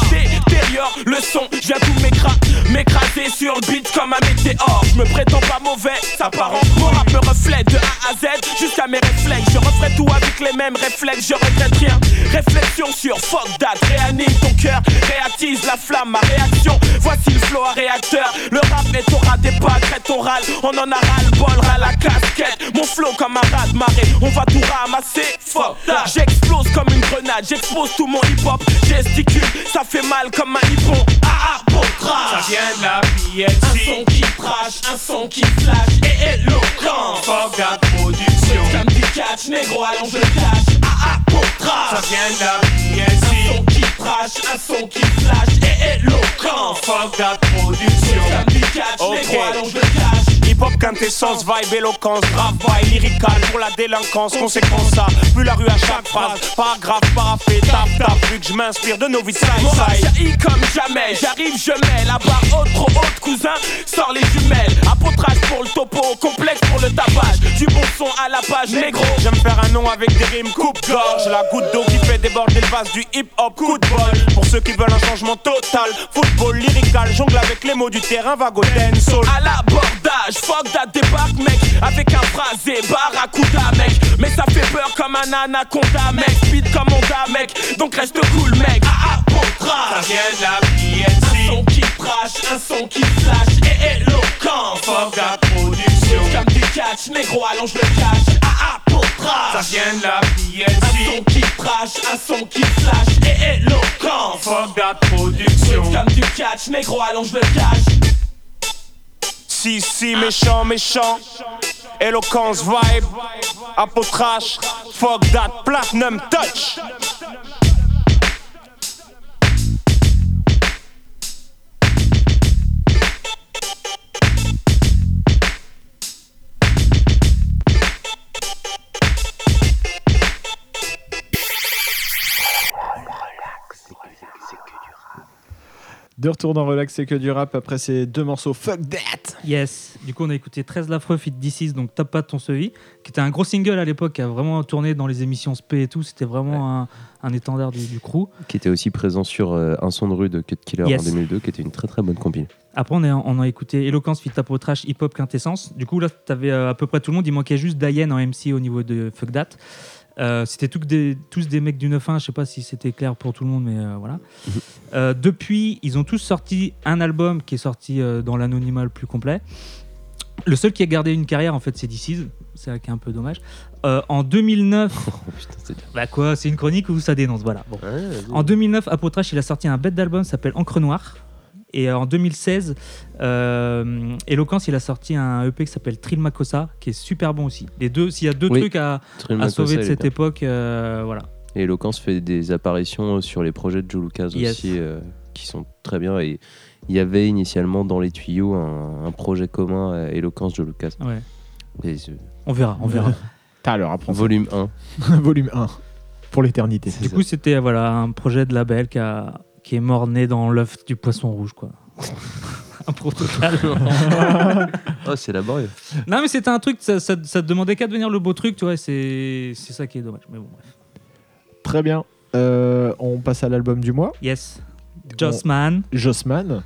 Détériore 0.10 0.98
le 1.06 1.18
son, 1.18 1.48
viens 1.64 1.76
tout 1.80 2.02
m'écra- 2.02 2.36
m'écraser 2.72 3.30
sur 3.36 3.54
le 3.56 3.62
beat 3.68 3.92
comme 3.94 4.14
un 4.14 4.26
météore. 4.28 4.84
Je 4.92 5.00
me 5.00 5.06
prétends 5.06 5.40
pas 5.42 5.60
mauvais, 5.64 6.00
ça 6.18 6.30
part 6.30 6.54
en 6.54 6.80
Mon 6.80 6.92
me 6.92 7.28
reflète 7.28 7.68
de 7.72 7.78
A 7.78 8.12
à 8.12 8.14
Z 8.14 8.42
jusqu'à 8.60 8.88
mes 8.88 9.00
réflexes. 9.00 9.52
Je 9.54 9.58
referai 9.58 9.92
tout 9.96 10.08
avec 10.16 10.40
les 10.40 10.56
mêmes 10.58 10.76
réflexes, 10.76 11.28
je 11.28 11.34
regrette 11.36 11.76
rien. 11.78 12.00
Réflexion 12.32 12.88
sur 12.92 13.18
fuck 13.20 13.48
réanime 13.90 14.34
ton 14.42 14.54
cœur, 14.62 14.82
réattise 15.08 15.64
la 15.66 15.78
flamme, 15.78 16.12
ma 16.12 16.20
réaction. 16.20 16.80
Voici 17.02 17.32
le 17.32 17.40
flow 17.40 17.64
à 17.64 17.74
réacteur. 17.74 18.34
Le 18.52 18.60
rap 18.60 18.86
est 18.94 19.14
au 19.14 19.18
ras 19.18 19.38
des 19.38 19.52
pâquerettes, 19.52 20.10
on 20.10 20.20
râle, 20.20 20.44
on 20.64 20.70
en 20.70 20.92
a 20.92 20.96
ras 20.96 21.24
le 21.24 21.38
bol, 21.38 21.60
ras 21.66 21.78
la 21.78 21.94
casquette. 21.94 22.74
Mon 22.76 22.84
flow 22.84 23.14
comme 23.18 23.38
un 23.38 23.56
rat 23.58 23.68
de 23.68 23.78
marée, 23.78 24.08
on 24.22 24.30
va 24.30 24.46
tout 24.46 24.62
ramasser. 24.72 25.38
Fuck 25.46 25.78
j'explose 26.06 26.70
comme 26.74 26.88
une 26.94 27.02
grenade, 27.02 27.46
j'expose 27.48 27.90
tout 27.98 28.08
mon 28.08 28.22
hip 28.22 28.46
hop, 28.46 28.64
gesticule, 28.88 29.44
ça 29.72 29.82
fait 29.84 30.02
mal 30.04 30.30
comme 30.32 30.56
un 30.56 30.68
hippon. 30.72 31.06
Ah 31.26 31.28
ah. 31.48 31.64
Ça 32.04 32.42
vient 32.48 32.60
de 32.78 32.84
la 32.84 33.02
BLC. 33.02 33.50
Un 33.64 33.86
son 33.86 34.06
qui 34.06 34.22
trash, 34.22 34.82
un 34.92 34.98
son 34.98 35.28
qui 35.28 35.42
flash 35.42 35.94
et 36.04 36.40
éloquent. 36.40 37.22
Fuck 37.24 37.58
that 37.58 37.80
production. 37.96 38.62
Comme 38.72 38.94
du 38.94 39.02
catch, 39.02 39.48
négro, 39.50 39.84
allonge 39.84 40.14
le 40.14 40.20
cash. 40.20 40.78
Ah 40.84 40.88
ah. 41.06 41.96
Ça 41.96 42.02
vient 42.10 42.30
de 42.30 42.40
la 42.40 42.60
BLC. 42.60 43.26
Un 43.50 43.56
son 43.56 43.64
qui 43.66 43.82
trash, 43.82 44.54
un 44.54 44.58
son 44.58 44.88
qui 44.88 45.02
flash 45.22 45.54
et 45.62 46.00
éloquent. 46.00 46.76
Fuck 46.84 47.18
that 47.18 47.38
production. 47.58 48.22
Comme 48.30 48.54
du 48.54 48.62
catch, 48.62 49.00
négro, 49.00 49.42
allonge 49.44 49.74
le 49.74 49.82
cash. 49.82 50.23
Hip-hop, 50.64 50.80
quintessence, 50.80 51.44
vibe, 51.44 51.74
éloquence, 51.74 52.22
grave 52.22 52.56
lyrical 52.90 53.42
pour 53.52 53.60
la 53.60 53.70
délinquance, 53.72 54.38
conséquence 54.38 54.92
ça, 54.96 55.08
plus 55.34 55.44
la 55.44 55.56
rue 55.56 55.68
à 55.68 55.78
chaque 55.78 56.08
phrase, 56.08 56.40
paragraphe, 56.56 57.14
parapé, 57.14 57.60
tap 57.62 57.90
tap, 57.98 58.26
vu 58.32 58.40
que 58.40 58.46
je 58.46 58.54
m'inspire 58.54 58.98
de 58.98 59.08
nos 59.08 59.22
vies 59.24 59.34
side 59.34 60.42
comme 60.42 60.62
jamais, 60.74 61.16
j'arrive, 61.20 61.54
je 61.58 61.72
mets 61.72 62.06
la 62.06 62.18
barre 62.20 62.42
haute, 62.62 62.74
trop 62.74 62.88
haute, 62.88 63.20
cousin, 63.20 63.56
sors 63.86 64.14
les 64.14 64.22
jumelles. 64.32 64.80
Apotrage 64.90 65.40
pour 65.50 65.64
le 65.64 65.70
topo, 65.70 66.02
complexe 66.22 66.62
pour 66.72 66.80
le 66.80 66.90
tapage. 66.92 67.40
Du 67.58 67.66
bon 67.66 67.82
son 67.98 68.08
à 68.24 68.30
la 68.30 68.40
page, 68.42 68.72
négro. 68.72 69.04
J'aime 69.20 69.36
faire 69.36 69.60
un 69.64 69.70
nom 69.70 69.90
avec 69.90 70.18
des 70.18 70.26
rimes 70.26 70.52
coupe-gorge 70.54 71.28
La 71.30 71.44
goutte 71.52 71.72
d'eau 71.74 71.84
qui 71.88 71.98
fait 72.06 72.18
déborder 72.18 72.62
le 72.62 72.68
vase 72.68 72.92
du 72.92 73.02
hip-hop 73.14 73.56
Coup 73.56 73.78
de 73.78 73.88
bol 73.88 74.34
Pour 74.34 74.46
ceux 74.46 74.60
qui 74.60 74.72
veulent 74.72 74.92
un 74.92 75.08
changement 75.08 75.36
total 75.36 75.90
Football 76.12 76.58
lyrical 76.58 77.12
Jongle 77.14 77.38
avec 77.38 77.64
les 77.64 77.74
mots 77.74 77.90
du 77.90 78.02
terrain 78.02 78.36
Vago 78.36 78.62
dancehall 78.76 79.26
À 79.38 79.42
l'abordage, 80.04 80.36
fuck 80.36 80.72
that 80.72 80.88
débarque 80.94 81.38
mec. 81.38 81.60
Avec 81.82 82.14
un 82.14 82.22
phrasé, 82.22 82.80
barracuda 82.90 83.72
mec. 83.78 83.92
Mais 84.20 84.30
ça 84.30 84.44
fait 84.52 84.66
peur 84.72 84.90
comme 84.96 85.16
un 85.16 85.34
anaconda 85.34 86.12
mec. 86.14 86.30
Speed 86.46 86.72
comme 86.72 86.88
Honda 86.94 87.26
mec, 87.32 87.78
donc 87.78 87.96
reste 87.96 88.20
cool 88.32 88.56
mec. 88.58 88.82
Ah 88.86 88.90
ah, 89.06 89.20
pour 89.28 89.68
trash. 89.68 90.06
Ça 90.06 90.14
vient 90.14 90.42
la 90.42 90.60
BLC 90.78 91.48
Un 91.48 91.48
son 91.48 91.64
qui 91.66 91.82
trash, 91.82 92.52
un 92.52 92.60
son 92.60 92.88
qui 92.88 93.02
flash. 93.02 93.48
Et 93.66 94.02
éloquent 94.02 94.76
Fuck 94.84 95.16
that 95.16 95.38
production. 95.56 96.22
Comme 96.34 96.54
du 96.54 96.62
catch, 96.62 97.10
négro 97.14 97.46
allonge 97.52 97.74
le 97.74 97.82
cash. 97.82 98.38
Ah 98.42 98.48
ah, 98.62 98.80
pour 98.86 99.02
trash. 99.18 99.54
Ça 99.54 99.62
vient 99.70 100.02
la 100.04 100.18
Un 100.18 100.22
BLC 100.36 101.06
son 101.06 101.24
qui 101.24 101.42
trash, 101.42 101.92
un 102.12 102.18
son 102.18 102.46
qui 102.46 102.62
flash. 102.62 103.18
Et 103.26 103.58
éloquent 103.58 104.38
Fuck 104.40 104.76
that 104.76 104.96
production. 105.12 105.84
Comme 105.84 106.14
du 106.14 106.22
catch, 106.36 106.68
négro 106.70 107.02
allonge 107.02 107.34
le 107.34 107.42
cash 107.42 107.94
Si 109.64 109.80
si 109.80 110.14
méchant 110.18 110.66
méchant. 110.66 111.20
Éloquence 112.02 112.64
vibe. 112.64 113.06
Apotrash 113.78 114.60
Fuck 114.92 115.22
that 115.32 115.64
platinum 115.64 116.22
touch 116.30 116.78
De 136.24 136.30
retour 136.30 136.54
dans 136.54 136.66
Relax, 136.66 136.94
c'est 136.94 137.06
que 137.06 137.16
du 137.16 137.32
rap 137.32 137.54
après 137.54 137.78
ces 137.78 138.06
deux 138.06 138.24
morceaux 138.24 138.54
Fuck 138.54 138.80
That 138.90 139.36
Yes. 139.44 139.98
Du 140.06 140.14
coup, 140.14 140.24
on 140.24 140.30
a 140.30 140.36
écouté 140.36 140.64
13 140.64 140.88
Lafreux 140.88 141.18
Fit 141.18 141.34
This 141.34 141.74
donc 141.74 141.94
Tape 141.94 142.12
pas 142.12 142.24
ton 142.24 142.40
Sevi, 142.40 142.72
qui 143.04 143.10
était 143.10 143.20
un 143.20 143.30
gros 143.30 143.44
single 143.44 143.78
à 143.78 143.84
l'époque, 143.84 144.14
qui 144.14 144.22
a 144.22 144.28
vraiment 144.28 144.64
tourné 144.64 144.94
dans 144.96 145.06
les 145.06 145.22
émissions 145.22 145.54
SP 145.54 145.84
et 145.84 145.88
tout. 145.90 146.02
C'était 146.02 146.24
vraiment 146.24 146.80
un, 146.80 146.88
un 147.24 147.34
étendard 147.34 147.72
du, 147.72 147.86
du 147.88 148.00
crew. 148.00 148.30
Qui 148.48 148.56
était 148.56 148.70
aussi 148.70 148.90
présent 148.90 149.26
sur 149.26 149.52
euh, 149.52 149.76
Un 149.82 149.92
son 149.92 150.08
de 150.08 150.14
rue 150.14 150.30
de 150.30 150.40
Cut 150.40 150.56
Killer 150.66 150.86
Yes. 150.88 151.02
en 151.02 151.04
2002, 151.12 151.40
qui 151.40 151.50
était 151.50 151.62
une 151.62 151.72
très 151.72 151.90
très 151.90 152.02
bonne 152.02 152.16
compile. 152.16 152.48
Après, 152.74 152.96
on, 152.96 153.04
est, 153.04 153.12
on 153.12 153.42
a 153.42 153.48
écouté 153.50 153.86
Eloquence 153.86 154.22
Fit 154.22 154.30
Tapo 154.30 154.58
Trash 154.58 154.86
Hip 154.86 154.96
Hop 155.02 155.14
Quintessence. 155.14 155.76
Du 155.76 155.86
coup, 155.86 156.00
là, 156.00 156.08
t'avais 156.10 156.52
euh, 156.52 156.70
à 156.70 156.74
peu 156.74 156.88
près 156.88 157.02
tout 157.02 157.12
le 157.12 157.16
monde. 157.18 157.28
Il 157.28 157.34
manquait 157.34 157.58
juste 157.58 157.78
Diane 157.78 158.14
en 158.14 158.18
MC 158.18 158.54
au 158.54 158.62
niveau 158.62 158.82
de 158.82 159.12
Fuck 159.14 159.34
That. 159.34 159.50
Euh, 160.20 160.46
c'était 160.46 160.68
des- 160.80 161.18
tous 161.32 161.48
des 161.48 161.60
mecs 161.60 161.78
du 161.78 161.90
9-1. 161.90 162.20
Je 162.20 162.26
sais 162.26 162.32
pas 162.32 162.46
si 162.46 162.62
c'était 162.62 162.92
clair 162.92 163.16
pour 163.16 163.34
tout 163.34 163.44
le 163.44 163.50
monde, 163.50 163.64
mais 163.64 163.78
euh, 163.80 163.96
voilà. 163.98 164.20
Euh, 164.94 165.14
depuis, 165.14 165.80
ils 165.82 165.98
ont 165.98 166.04
tous 166.04 166.20
sorti 166.20 166.74
un 166.86 167.02
album 167.02 167.42
qui 167.42 167.56
est 167.56 167.60
sorti 167.60 168.00
dans 168.24 168.38
l'anonymat 168.38 168.84
le 168.84 168.90
plus 168.90 169.08
complet. 169.08 169.42
Le 170.46 170.56
seul 170.56 170.72
qui 170.74 170.84
a 170.84 170.86
gardé 170.88 171.14
une 171.14 171.26
carrière, 171.26 171.56
en 171.56 171.60
fait, 171.60 171.78
c'est 171.78 171.88
DC's. 171.88 172.26
C'est 172.56 172.70
là 172.70 172.78
qui 172.80 172.90
est 172.90 172.94
un 172.94 172.98
peu 172.98 173.12
dommage. 173.12 173.42
En 173.84 174.24
2009, 174.24 174.94
Oh 175.08 175.12
putain, 175.38 175.74
bah 175.94 176.06
quoi, 176.08 176.36
c'est 176.36 176.48
une 176.50 176.56
chronique 176.58 176.90
où 176.90 177.00
ça 177.00 177.16
dénonce, 177.16 177.42
voilà. 177.42 177.64
Bon. 177.70 177.78
Ouais, 177.84 178.08
vas-y. 178.08 178.32
En 178.32 178.44
2009, 178.44 178.88
Apotrash, 178.88 179.32
il 179.34 179.38
a 179.40 179.42
sorti 179.42 179.68
un 179.68 179.78
bête 179.78 179.96
d'album 179.96 180.24
qui 180.24 180.30
s'appelle 180.30 180.52
Encre 180.56 180.80
Noire. 180.80 181.18
Et 181.74 181.92
en 181.92 182.06
2016, 182.06 182.76
euh, 183.20 184.16
Eloquence, 184.28 184.68
il 184.68 184.76
a 184.76 184.80
sorti 184.80 185.16
un 185.16 185.44
EP 185.44 185.66
qui 185.66 185.72
s'appelle 185.72 186.00
Trill 186.00 186.20
Makossa, 186.20 186.70
qui 186.80 186.92
est 186.92 186.94
super 186.94 187.34
bon 187.34 187.46
aussi. 187.46 187.66
Les 187.80 187.90
deux, 187.90 188.12
s'il 188.12 188.28
y 188.28 188.30
a 188.30 188.34
deux 188.34 188.50
Oui. 188.50 188.60
trucs 188.60 188.76
à, 188.76 189.02
sauver 189.50 189.78
de 189.78 189.82
cette 189.82 190.06
époque, 190.06 190.44
euh, 190.44 191.02
voilà. 191.06 191.24
Et 191.56 191.64
Eloquence 191.64 192.00
fait 192.00 192.22
des 192.22 192.52
apparitions 192.52 193.22
sur 193.22 193.44
les 193.44 193.52
projets 193.52 193.82
de 193.82 193.90
Joe 193.90 194.04
Lucas 194.04 194.28
Yes. 194.30 194.52
aussi, 194.52 194.78
euh, 194.78 195.00
qui 195.34 195.48
sont 195.48 195.66
très 195.84 196.00
bien. 196.00 196.20
Et 196.20 196.40
il 196.90 196.96
y 196.96 197.00
avait 197.00 197.28
initialement 197.28 197.86
dans 197.86 198.00
les 198.00 198.12
tuyaux 198.12 198.54
un, 198.54 199.06
un 199.06 199.12
projet 199.12 199.48
commun 199.48 199.94
à 199.94 200.10
Eloquence 200.10 200.56
Joe 200.56 200.68
Lucas. 200.68 200.96
Ouais. 201.00 201.22
Et, 201.84 201.96
euh, 202.10 202.16
On 202.46 202.54
verra, 202.54 202.78
on 202.82 202.88
verra. 202.88 203.12
T'as 203.64 203.78
français. 203.98 204.20
volume 204.20 204.48
1. 204.52 204.70
Volume 205.22 205.50
1. 205.54 205.68
Pour 206.32 206.44
l'éternité. 206.44 206.92
du 207.02 207.10
coup, 207.10 207.22
c'était 207.22 207.58
voilà, 207.60 207.94
un 207.94 208.12
projet 208.12 208.46
de 208.46 208.54
label 208.54 208.88
qui, 208.88 209.00
a, 209.00 209.40
qui 209.64 209.76
est 209.76 209.80
mort-né 209.80 210.28
dans 210.28 210.50
l'œuf 210.50 210.86
du 210.86 210.96
poisson 210.96 211.32
rouge, 211.32 211.54
quoi. 211.54 211.70
un 212.88 212.92
protocole. 212.94 213.60
Oh, 215.06 215.18
c'est 215.18 215.34
laborieux. 215.34 215.70
non, 216.08 216.22
mais 216.22 216.30
c'était 216.30 216.50
un 216.50 216.60
truc, 216.60 216.78
ça, 216.80 216.98
ça, 217.02 217.16
ça 217.24 217.42
te 217.42 217.48
demandait 217.48 217.76
qu'à 217.76 217.88
devenir 217.88 218.10
le 218.10 218.20
beau 218.20 218.32
truc, 218.32 218.56
tu 218.56 218.64
vois, 218.64 218.78
c'est 218.78 219.52
c'est 219.54 219.74
ça 219.74 219.86
qui 219.86 219.98
est 219.98 220.02
dommage. 220.02 220.22
Mais 220.32 220.40
bon, 220.40 220.48
bref. 220.54 220.66
Très 221.62 221.84
bien. 221.84 222.06
Euh, 222.36 222.94
on 223.00 223.20
passe 223.20 223.44
à 223.44 223.50
l'album 223.50 223.82
du 223.82 223.92
mois. 223.92 224.14
Yes. 224.22 224.62
Jossman. 225.18 225.84
Jossman, 225.92 226.64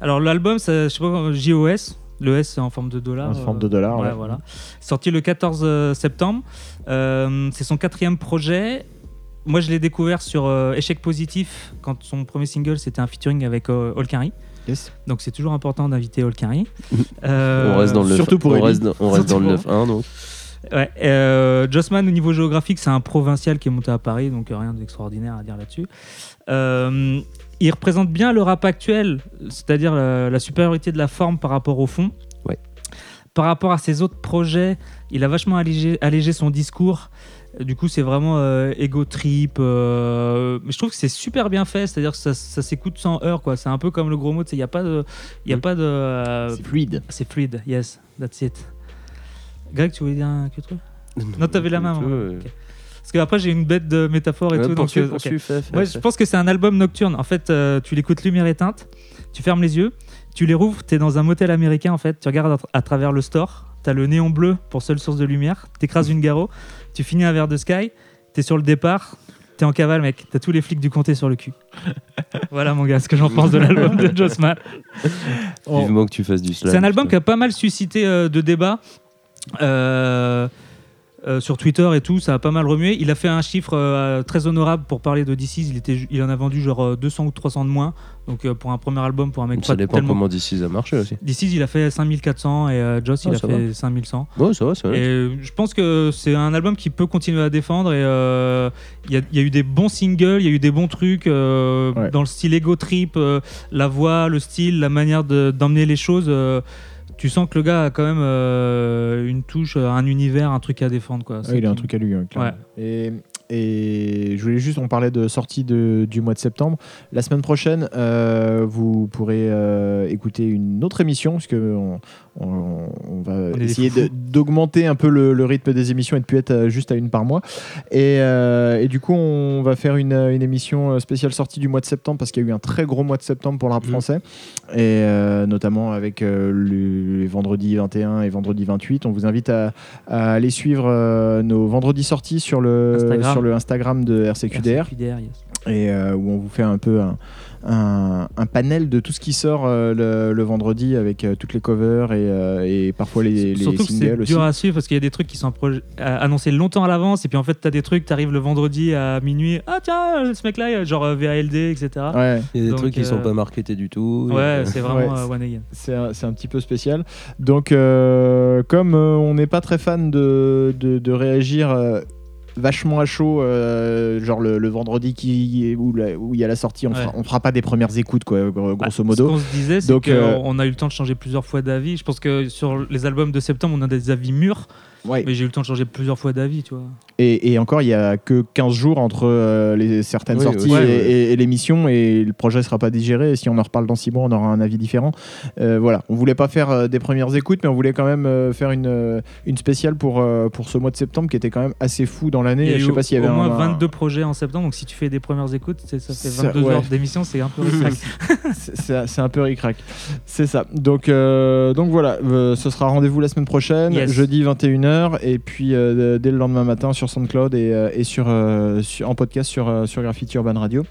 Alors 0.00 0.18
l'album, 0.18 0.58
ça- 0.58 0.84
je 0.84 0.88
sais 0.88 0.98
pas, 1.00 1.32
JOS, 1.32 1.96
le 2.20 2.38
S 2.38 2.48
c'est 2.54 2.60
en 2.62 2.70
forme 2.70 2.88
de 2.88 3.00
dollar. 3.00 3.28
en 3.30 3.34
forme 3.34 3.58
de 3.58 3.68
dollar. 3.68 3.98
Ouais, 3.98 4.08
ouais. 4.08 4.14
voilà. 4.14 4.38
Sorti 4.80 5.10
le 5.10 5.20
14 5.20 5.60
euh, 5.62 5.92
septembre. 5.94 6.42
Euh, 6.88 7.50
c'est 7.52 7.64
son 7.64 7.76
quatrième 7.76 8.16
projet. 8.16 8.86
Moi, 9.46 9.60
je 9.60 9.70
l'ai 9.70 9.78
découvert 9.78 10.22
sur 10.22 10.46
euh, 10.46 10.72
Échec 10.74 11.00
Positif 11.00 11.74
quand 11.82 12.02
son 12.02 12.24
premier 12.24 12.46
single 12.46 12.78
c'était 12.78 13.00
un 13.00 13.06
featuring 13.06 13.44
avec 13.44 13.68
euh, 13.68 13.92
Olkari. 13.96 14.32
Yes. 14.66 14.92
Donc 15.06 15.20
c'est 15.20 15.30
toujours 15.30 15.52
important 15.52 15.88
d'inviter 15.88 16.22
Olkari. 16.24 16.66
Euh, 17.24 17.74
on 17.74 17.78
reste 17.78 17.94
dans 17.94 18.02
le 18.02 18.14
surtout 18.16 18.38
pour 18.38 18.52
on 18.52 18.56
Ellie. 18.56 18.64
reste 18.66 18.82
dans, 18.82 18.92
on 19.00 19.10
reste 19.10 19.28
dans 19.28 19.38
le 19.38 19.56
Surtout 19.56 19.68
9-1 19.70 19.86
donc. 19.86 20.04
Ouais, 20.72 20.90
euh, 21.02 21.66
Jossman, 21.70 22.06
au 22.06 22.10
niveau 22.10 22.32
géographique, 22.32 22.78
c'est 22.78 22.90
un 22.90 23.00
provincial 23.00 23.58
qui 23.58 23.68
est 23.68 23.70
monté 23.70 23.90
à 23.90 23.98
Paris, 23.98 24.30
donc 24.30 24.50
euh, 24.50 24.56
rien 24.58 24.72
d'extraordinaire 24.72 25.36
à 25.36 25.42
dire 25.42 25.56
là-dessus. 25.56 25.86
Euh, 26.48 27.20
il 27.60 27.70
représente 27.70 28.10
bien 28.10 28.32
le 28.32 28.42
rap 28.42 28.64
actuel, 28.64 29.20
c'est-à-dire 29.50 29.94
la, 29.94 30.30
la 30.30 30.38
supériorité 30.38 30.92
de 30.92 30.98
la 30.98 31.08
forme 31.08 31.38
par 31.38 31.50
rapport 31.50 31.78
au 31.78 31.86
fond. 31.86 32.10
Ouais. 32.48 32.58
Par 33.34 33.44
rapport 33.46 33.72
à 33.72 33.78
ses 33.78 34.00
autres 34.02 34.20
projets, 34.20 34.78
il 35.10 35.24
a 35.24 35.28
vachement 35.28 35.56
allégé, 35.56 35.98
allégé 36.00 36.32
son 36.32 36.50
discours. 36.50 37.10
Du 37.60 37.76
coup, 37.76 37.86
c'est 37.88 38.02
vraiment 38.02 38.38
euh, 38.38 38.72
ego 38.78 39.04
trip. 39.04 39.58
euh, 39.60 40.58
mais 40.64 40.72
je 40.72 40.78
trouve 40.78 40.90
que 40.90 40.96
c'est 40.96 41.08
super 41.08 41.50
bien 41.50 41.64
fait, 41.64 41.86
c'est-à-dire 41.86 42.10
que 42.12 42.16
ça, 42.16 42.34
ça 42.34 42.62
s'écoute 42.62 42.98
sans 42.98 43.22
heurts. 43.22 43.42
quoi. 43.42 43.56
C'est 43.56 43.68
un 43.68 43.78
peu 43.78 43.90
comme 43.90 44.10
le 44.10 44.16
gros 44.16 44.32
mot, 44.32 44.42
il 44.50 44.56
n'y 44.56 44.62
a 44.62 44.66
pas 44.68 44.82
de. 44.82 45.04
Il 45.46 45.50
y 45.50 45.54
a 45.54 45.56
Mm. 45.56 45.60
pas 45.60 45.74
de 45.74 45.82
euh, 45.82 46.48
C'est 46.56 46.66
fluide. 46.66 47.02
c'est 47.08 47.32
fluide, 47.32 47.62
yes, 47.66 48.00
that's 48.18 48.40
it. 48.42 48.66
Greg, 49.72 49.92
tu 49.92 50.02
voulais 50.02 50.16
dire 50.16 50.26
un 50.26 50.48
que 50.48 50.60
truc? 50.60 50.78
Non, 51.38 51.46
t'avais 51.46 51.68
la 51.68 51.80
main. 51.80 51.94
Ok. 51.94 52.44
Parce 53.02 53.12
qu'après, 53.12 53.38
j'ai 53.38 53.50
une 53.50 53.64
bête 53.64 53.86
de 53.86 54.08
métaphore 54.08 54.54
et 54.54 54.58
ouais. 54.58 54.62
tout. 54.64 54.74
Donc, 54.74 54.76
poursuis, 54.92 55.02
euh, 55.02 55.84
je 55.84 55.98
pense 55.98 56.16
que 56.16 56.24
c'est 56.24 56.36
un 56.38 56.48
album 56.48 56.76
nocturne. 56.76 57.14
En 57.16 57.22
fait, 57.22 57.52
tu 57.84 57.94
l'écoutes 57.94 58.24
lumière 58.24 58.46
éteinte, 58.46 58.88
tu 59.32 59.42
fermes 59.42 59.60
les 59.62 59.76
yeux, 59.76 59.92
tu 60.34 60.46
les 60.46 60.54
rouvres, 60.54 60.84
tu 60.84 60.94
es 60.94 60.98
dans 60.98 61.18
un 61.18 61.22
motel 61.22 61.50
américain 61.50 61.92
en 61.92 61.98
fait, 61.98 62.18
tu 62.18 62.26
regardes 62.28 62.52
à, 62.52 62.56
tra- 62.56 62.68
à 62.72 62.82
travers 62.82 63.12
le 63.12 63.20
store, 63.20 63.66
tu 63.84 63.90
as 63.90 63.92
le 63.92 64.06
néon 64.06 64.30
bleu 64.30 64.56
pour 64.70 64.82
seule 64.82 64.98
source 64.98 65.18
de 65.18 65.24
lumière, 65.24 65.66
tu 65.78 65.84
écrases 65.84 66.08
une 66.08 66.20
garrot, 66.20 66.48
tu 66.94 67.04
finis 67.04 67.24
un 67.24 67.32
verre 67.32 67.48
de 67.48 67.56
Sky, 67.56 67.90
tu 68.32 68.40
es 68.40 68.42
sur 68.42 68.56
le 68.56 68.62
départ, 68.62 69.16
tu 69.58 69.64
es 69.64 69.66
en 69.66 69.72
cavale, 69.72 70.00
mec, 70.00 70.24
tu 70.30 70.36
as 70.36 70.40
tous 70.40 70.52
les 70.52 70.62
flics 70.62 70.80
du 70.80 70.90
comté 70.90 71.14
sur 71.14 71.28
le 71.28 71.36
cul. 71.36 71.52
voilà, 72.50 72.74
mon 72.74 72.84
gars, 72.84 73.00
ce 73.00 73.08
que 73.08 73.16
j'en 73.16 73.30
pense 73.30 73.50
de 73.50 73.58
l'album 73.58 73.96
de 73.96 74.16
Jossman. 74.16 74.56
Vivement 75.66 76.06
que 76.06 76.10
tu 76.10 76.24
fasses 76.24 76.42
du 76.42 76.54
slam. 76.54 76.72
C'est 76.72 76.78
un 76.78 76.84
album 76.84 77.08
qui 77.08 77.16
a 77.16 77.20
pas 77.20 77.36
mal 77.36 77.52
suscité 77.52 78.06
euh, 78.06 78.28
de 78.28 78.40
débats. 78.40 78.80
Euh, 79.60 80.48
euh, 81.26 81.40
sur 81.40 81.56
Twitter 81.56 81.88
et 81.94 82.00
tout, 82.00 82.20
ça 82.20 82.34
a 82.34 82.38
pas 82.38 82.50
mal 82.50 82.66
remué. 82.66 82.96
Il 83.00 83.10
a 83.10 83.14
fait 83.14 83.28
un 83.28 83.40
chiffre 83.40 83.72
euh, 83.74 84.22
très 84.22 84.46
honorable 84.46 84.84
pour 84.86 85.00
parler 85.00 85.24
de 85.24 85.34
DC's. 85.34 85.68
Il, 85.70 85.76
était, 85.76 85.98
il 86.10 86.22
en 86.22 86.28
a 86.28 86.36
vendu 86.36 86.60
genre 86.60 86.82
euh, 86.82 86.96
200 86.96 87.26
ou 87.26 87.30
300 87.30 87.64
de 87.64 87.70
moins. 87.70 87.94
Donc 88.28 88.44
euh, 88.44 88.54
pour 88.54 88.72
un 88.72 88.78
premier 88.78 89.00
album, 89.00 89.32
pour 89.32 89.42
un 89.42 89.46
mec 89.46 89.64
Ça 89.64 89.72
pas 89.72 89.76
dépend 89.76 89.94
tellement... 89.94 90.08
comment 90.08 90.28
d'ici 90.28 90.58
ça 90.58 90.68
marché 90.68 90.98
aussi. 90.98 91.16
DC's, 91.22 91.52
il 91.54 91.62
a 91.62 91.66
fait 91.66 91.90
5400 91.90 92.68
et 92.68 92.72
euh, 92.74 93.04
Joss, 93.04 93.24
il 93.24 93.34
a 93.34 93.38
fait 93.38 93.72
5100. 93.72 94.28
Ouais, 94.38 94.54
ça 94.54 94.64
va, 94.64 94.74
ça 94.74 94.88
va. 94.88 94.96
Et 94.96 95.00
euh, 95.00 95.36
je 95.40 95.52
pense 95.52 95.72
que 95.74 96.10
c'est 96.12 96.34
un 96.34 96.52
album 96.54 96.76
qui 96.76 96.90
peut 96.90 97.06
continuer 97.06 97.42
à 97.42 97.50
défendre. 97.50 97.92
Et 97.92 98.02
euh, 98.02 98.70
il 99.06 99.12
y, 99.14 99.16
a- 99.16 99.22
y 99.32 99.38
a 99.38 99.42
eu 99.42 99.50
des 99.50 99.62
bons 99.62 99.88
singles, 99.88 100.38
il 100.40 100.44
y 100.46 100.48
a 100.48 100.52
eu 100.52 100.58
des 100.58 100.70
bons 100.70 100.88
trucs 100.88 101.26
euh, 101.26 101.92
Ouais. 101.94 102.10
dans 102.10 102.20
le 102.20 102.26
style 102.26 102.54
ego 102.54 102.76
trip, 102.76 103.14
euh, 103.16 103.40
la 103.72 103.88
voix, 103.88 104.28
le 104.28 104.38
style, 104.40 104.80
la 104.80 104.88
manière 104.88 105.24
de- 105.24 105.52
d'emmener 105.56 105.86
les 105.86 105.96
choses. 105.96 106.26
Tu 107.16 107.28
sens 107.28 107.48
que 107.48 107.58
le 107.58 107.62
gars 107.62 107.84
a 107.84 107.90
quand 107.90 108.04
même 108.04 108.20
euh, 108.20 109.26
une 109.26 109.42
touche, 109.42 109.76
un 109.76 110.06
univers, 110.06 110.50
un 110.50 110.60
truc 110.60 110.82
à 110.82 110.88
défendre. 110.88 111.24
Quoi. 111.24 111.42
C'est 111.44 111.58
il 111.58 111.66
a 111.66 111.70
un 111.70 111.74
truc 111.74 111.94
à 111.94 111.98
lui. 111.98 112.14
hein, 112.14 112.26
clairement. 112.28 112.56
Et, 112.76 113.12
et 113.50 114.34
je 114.36 114.42
voulais 114.42 114.58
juste, 114.58 114.78
on 114.78 114.88
parlait 114.88 115.10
de 115.10 115.28
sortie 115.28 115.64
de- 115.64 116.06
du 116.10 116.20
mois 116.20 116.34
de 116.34 116.38
septembre. 116.38 116.78
La 117.12 117.22
semaine 117.22 117.42
prochaine, 117.42 117.88
euh, 117.94 118.64
vous 118.66 119.06
pourrez 119.06 119.50
euh, 119.50 120.08
écouter 120.08 120.46
une 120.46 120.82
autre 120.84 121.00
émission, 121.00 121.32
parce 121.32 121.46
que 121.46 121.74
on, 121.74 122.00
on- 122.40 122.88
on 123.10 123.20
va 123.22 123.50
On 123.54 123.60
essayer 123.60 123.90
d'augmenter 124.12 124.86
un 124.86 124.94
peu 124.94 125.08
le, 125.08 125.32
le 125.34 125.44
rythme 125.44 125.72
des 125.72 125.90
émissions 125.90 126.16
et 126.16 126.20
de 126.20 126.24
plus 126.24 126.38
être 126.38 126.50
euh, 126.50 126.68
juste 126.68 126.90
à 126.90 126.94
une 126.96 127.10
par 127.10 127.24
mois. 127.24 127.42
Et, 127.90 128.18
euh, 128.20 128.80
et 128.80 128.88
du 128.88 128.98
coup, 129.00 129.12
on 129.14 129.62
va 129.62 129.76
faire 129.76 129.96
une, 129.96 130.12
une 130.12 130.42
émission 130.42 130.98
spéciale 130.98 131.32
sortie 131.32 131.60
du 131.60 131.68
mois 131.68 131.80
de 131.80 131.86
septembre, 131.86 132.18
parce 132.18 132.32
qu'il 132.32 132.42
y 132.42 132.46
a 132.46 132.48
eu 132.48 132.52
un 132.52 132.58
très 132.58 132.84
gros 132.86 133.04
mois 133.04 133.16
de 133.16 133.22
septembre 133.22 133.58
pour 133.58 133.68
le 133.68 133.74
rap 133.74 133.84
Mhm. 133.84 133.90
français, 133.90 134.18
et 134.74 135.04
notamment 135.46 135.92
avec 135.92 136.20
le- 136.20 136.52
les 137.20 137.26
vendredis 137.26 137.76
21 137.76 138.22
et 138.22 138.28
vendredi 138.30 138.64
28. 138.64 139.06
On 139.06 139.10
vous 139.12 139.26
invite 139.26 139.48
à, 139.50 139.72
à 140.06 140.32
aller 140.32 140.50
suivre 140.50 141.42
nos 141.42 141.66
vendredis 141.66 142.04
sorties 142.04 142.40
sur 142.40 142.60
le, 142.60 142.94
Instagram. 142.96 143.33
Sur 143.34 143.42
le 143.42 143.52
Instagram 143.54 144.04
de 144.04 144.24
RCQDR 144.24 144.80
RCQDR, 144.86 145.18
yes. 145.20 145.30
et 145.66 145.90
euh, 145.90 146.14
où 146.14 146.30
on 146.30 146.38
vous 146.38 146.48
fait 146.48 146.62
un 146.62 146.78
peu 146.78 147.00
un, 147.00 147.18
un- 147.66 148.28
un 148.36 148.46
panel 148.46 148.88
de 148.90 149.00
tout 149.00 149.12
ce 149.12 149.20
qui 149.20 149.32
sort 149.32 149.62
euh, 149.66 149.94
le, 149.94 150.32
le 150.34 150.42
vendredi 150.42 150.96
avec 150.96 151.24
euh, 151.24 151.34
toutes 151.34 151.54
les 151.54 151.60
covers 151.60 152.12
et, 152.12 152.16
euh, 152.18 152.62
et 152.66 152.92
parfois 152.92 153.22
les, 153.24 153.54
les 153.54 153.62
Surtout 153.62 153.84
que 153.86 153.92
c'est 153.92 153.98
singles 154.10 154.22
aussi. 154.22 154.32
dur 154.32 154.42
à 154.42 154.52
suivre 154.52 154.74
parce 154.74 154.86
qu'il 154.86 154.94
y 154.96 154.98
a 154.98 155.00
des 155.00 155.10
trucs 155.10 155.26
qui 155.26 155.36
sont 155.38 155.52
annoncés 155.98 156.50
longtemps 156.50 156.84
à 156.84 156.88
l'avance 156.88 157.24
et 157.24 157.28
puis 157.28 157.38
en 157.38 157.42
fait 157.42 157.54
t'as 157.54 157.70
des 157.70 157.80
trucs, 157.82 158.04
t'arrives 158.04 158.32
le 158.32 158.38
vendredi 158.38 158.94
à 158.94 159.20
minuit, 159.20 159.60
ah 159.66 159.78
tiens 159.82 160.32
ce 160.34 160.46
mec 160.46 160.56
là, 160.58 160.84
genre 160.84 161.04
euh, 161.04 161.14
VALD, 161.14 161.54
etc. 161.54 161.88
Ouais, 162.14 162.42
Il 162.54 162.60
y 162.60 162.62
a 162.62 162.66
des 162.66 162.70
Donc, 162.70 162.78
trucs 162.80 162.94
qui 162.94 163.04
sont 163.04 163.18
pas 163.18 163.32
marketés 163.32 163.76
du 163.76 163.88
tout. 163.88 164.28
Ouais, 164.30 164.62
c'est 164.66 164.80
vraiment 164.80 165.12
Ouais, 165.14 165.18
euh, 165.20 165.26
one 165.28 165.42
again. 165.42 165.60
c'est 165.72 165.94
un, 165.94 166.12
c'est 166.12 166.26
un 166.26 166.32
petit 166.32 166.48
peu 166.48 166.60
spécial. 166.60 167.04
Donc, 167.38 167.72
euh, 167.72 168.62
comme 168.68 168.94
euh, 168.94 169.16
on 169.16 169.34
n'est 169.34 169.46
pas 169.46 169.60
très 169.60 169.78
fan 169.78 170.10
de, 170.10 170.74
de, 170.78 170.98
de 170.98 171.12
réagir 171.12 171.70
euh, 171.70 172.00
vachement 172.56 173.00
à 173.00 173.04
chaud, 173.06 173.42
euh, 173.42 174.20
genre 174.22 174.40
le, 174.40 174.58
le 174.58 174.68
vendredi 174.68 175.14
qui, 175.14 175.74
où, 175.78 175.94
il 176.34 176.40
y 176.40 176.44
a 176.44 176.48
la 176.48 176.56
sortie, 176.56 176.86
on, 176.86 176.90
Ouais. 176.92 176.96
fera, 177.02 177.12
on 177.16 177.24
fera 177.24 177.40
pas 177.40 177.52
des 177.52 177.62
premières 177.62 177.96
écoutes, 177.98 178.24
quoi, 178.24 178.50
Bah, 178.50 178.74
grosso 178.76 178.90
Ce 178.90 179.02
modo. 179.02 179.28
qu'on 179.28 179.38
se 179.38 179.50
disait, 179.52 179.80
c'est 179.80 179.92
qu'on 179.92 180.10
euh, 180.10 180.38
on 180.44 180.58
a 180.58 180.66
eu 180.66 180.70
le 180.70 180.74
temps 180.76 180.86
de 180.86 180.92
changer 180.92 181.14
plusieurs 181.14 181.44
fois 181.44 181.62
d'avis. 181.62 181.96
Je 181.96 182.04
pense 182.04 182.20
que 182.20 182.48
sur 182.48 182.86
les 182.90 183.06
albums 183.06 183.32
de 183.32 183.40
septembre, 183.40 183.74
on 183.78 183.82
a 183.82 183.88
des 183.88 184.10
avis 184.10 184.32
mûrs. 184.32 184.68
Ouais. 185.06 185.22
Mais 185.26 185.34
j'ai 185.34 185.42
eu 185.42 185.46
le 185.46 185.52
temps 185.52 185.60
de 185.60 185.66
changer 185.66 185.84
plusieurs 185.84 186.18
fois 186.18 186.32
d'avis, 186.32 186.62
tu 186.62 186.74
vois. 186.74 186.84
Et, 187.18 187.52
et 187.52 187.58
encore, 187.58 187.82
il 187.82 187.88
y 187.88 187.94
a 187.94 188.16
que 188.16 188.44
15 188.54 188.72
jours 188.72 188.98
entre 188.98 189.26
euh, 189.26 189.76
les, 189.76 190.02
certaines 190.02 190.38
Oui, 190.38 190.44
sorties 190.44 190.68
et, 190.68 190.72
ouais. 190.72 190.86
et- 190.88 191.32
et 191.32 191.36
l'émission, 191.36 191.86
et 191.88 192.24
le 192.24 192.32
projet 192.32 192.62
sera 192.62 192.78
pas 192.78 192.90
digéré. 192.90 193.32
Et 193.32 193.36
si 193.36 193.48
on 193.48 193.58
en 193.58 193.62
reparle 193.62 193.86
dans 193.86 193.94
6 193.94 194.10
mois, 194.10 194.24
on 194.24 194.32
aura 194.32 194.46
un 194.48 194.60
avis 194.60 194.78
différent. 194.78 195.12
Euh, 195.60 195.78
voilà, 195.78 196.02
on 196.08 196.14
voulait 196.14 196.34
pas 196.34 196.48
faire 196.48 196.70
euh, 196.70 196.88
des 196.88 196.98
premières 196.98 197.34
écoutes, 197.36 197.60
mais 197.62 197.68
on 197.68 197.74
voulait 197.74 197.92
quand 197.92 198.04
même 198.06 198.26
euh, 198.26 198.52
faire 198.52 198.70
une, 198.70 199.22
une 199.46 199.56
spéciale 199.56 199.94
pour, 199.94 200.20
euh, 200.20 200.48
pour 200.48 200.68
ce 200.68 200.78
mois 200.78 200.90
de 200.90 200.96
septembre 200.96 201.28
qui 201.28 201.36
était 201.36 201.50
quand 201.50 201.60
même 201.60 201.74
assez 201.80 202.06
fou 202.06 202.30
dans 202.30 202.42
l'année. 202.42 202.64
Il 202.64 202.70
y 202.72 202.74
a 202.74 202.78
Je 202.78 202.86
sais 202.86 202.92
pas 202.92 203.02
s'il 203.02 203.16
y 203.16 203.18
avait 203.20 203.28
au 203.28 203.34
moins 203.34 203.50
un- 203.52 203.72
22 203.74 203.88
projets 203.88 204.24
en 204.24 204.32
septembre, 204.32 204.64
donc 204.64 204.74
si 204.74 204.86
tu 204.86 204.96
fais 204.96 205.10
des 205.10 205.20
premières 205.20 205.52
écoutes, 205.54 205.80
c'est- 205.86 205.98
ça 206.00 206.14
fait 206.14 206.28
Ça- 206.28 206.42
22 206.50 206.62
ouais. 206.62 206.72
heures 206.74 206.82
d'émission, 206.82 207.24
c'est 207.24 207.40
un 207.42 207.48
peu 207.50 207.62
ric-rac. 207.62 207.92
C'est- 209.06 209.20
un 209.20 209.28
peu 209.28 209.42
ric-rac. 209.42 209.76
C'est 210.26 210.46
ça. 210.46 210.64
Donc, 210.74 211.08
euh, 211.08 211.72
donc 211.74 211.90
voilà, 211.90 212.18
euh, 212.24 212.56
ce 212.56 212.70
sera 212.70 212.86
rendez-vous 212.88 213.20
la 213.20 213.28
semaine 213.28 213.44
prochaine, 213.44 213.92
Yes. 213.92 214.10
jeudi 214.10 214.42
21h, 214.42 214.93
et 215.22 215.38
puis 215.38 215.74
euh, 215.74 216.18
dès 216.18 216.30
le 216.30 216.36
lendemain 216.38 216.64
matin 216.64 216.92
sur 216.92 217.08
SoundCloud 217.10 217.54
et, 217.54 217.72
euh, 217.72 217.90
et 217.92 218.04
sur, 218.04 218.26
euh, 218.28 218.82
sur- 218.82 219.08
en 219.08 219.14
podcast 219.14 219.50
sur, 219.50 219.68
euh, 219.68 219.86
sur 219.86 220.02
Graffiti 220.02 220.36
Urban 220.36 220.58
Radio. 220.58 220.84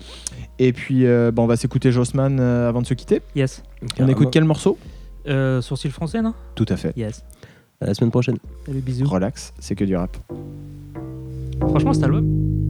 Et 0.59 0.71
puis, 0.73 1.05
euh, 1.05 1.31
bon, 1.31 1.43
on 1.43 1.47
va 1.47 1.55
s'écouter 1.57 1.91
Jossman 1.91 2.39
euh, 2.39 2.69
avant 2.69 2.81
de 2.81 2.87
se 2.87 2.93
quitter. 2.93 3.21
Yes. 3.35 3.63
On 3.99 4.07
écoute 4.07 4.29
quel 4.31 4.43
morceau? 4.43 4.77
Euh, 5.27 5.61
sourcil 5.61 5.91
français, 5.91 6.21
non? 6.21 6.33
Tout 6.55 6.65
à 6.69 6.77
fait. 6.77 6.93
Yes. 6.97 7.23
À 7.81 7.85
la 7.87 7.93
semaine 7.93 8.11
prochaine. 8.11 8.37
Salut, 8.65 8.79
bisous. 8.81 9.05
Relax, 9.09 9.53
c'est 9.59 9.75
que 9.75 9.83
du 9.85 9.95
rap. 9.95 10.15
Franchement, 11.69 11.93
cet 11.93 12.03
album. 12.03 12.62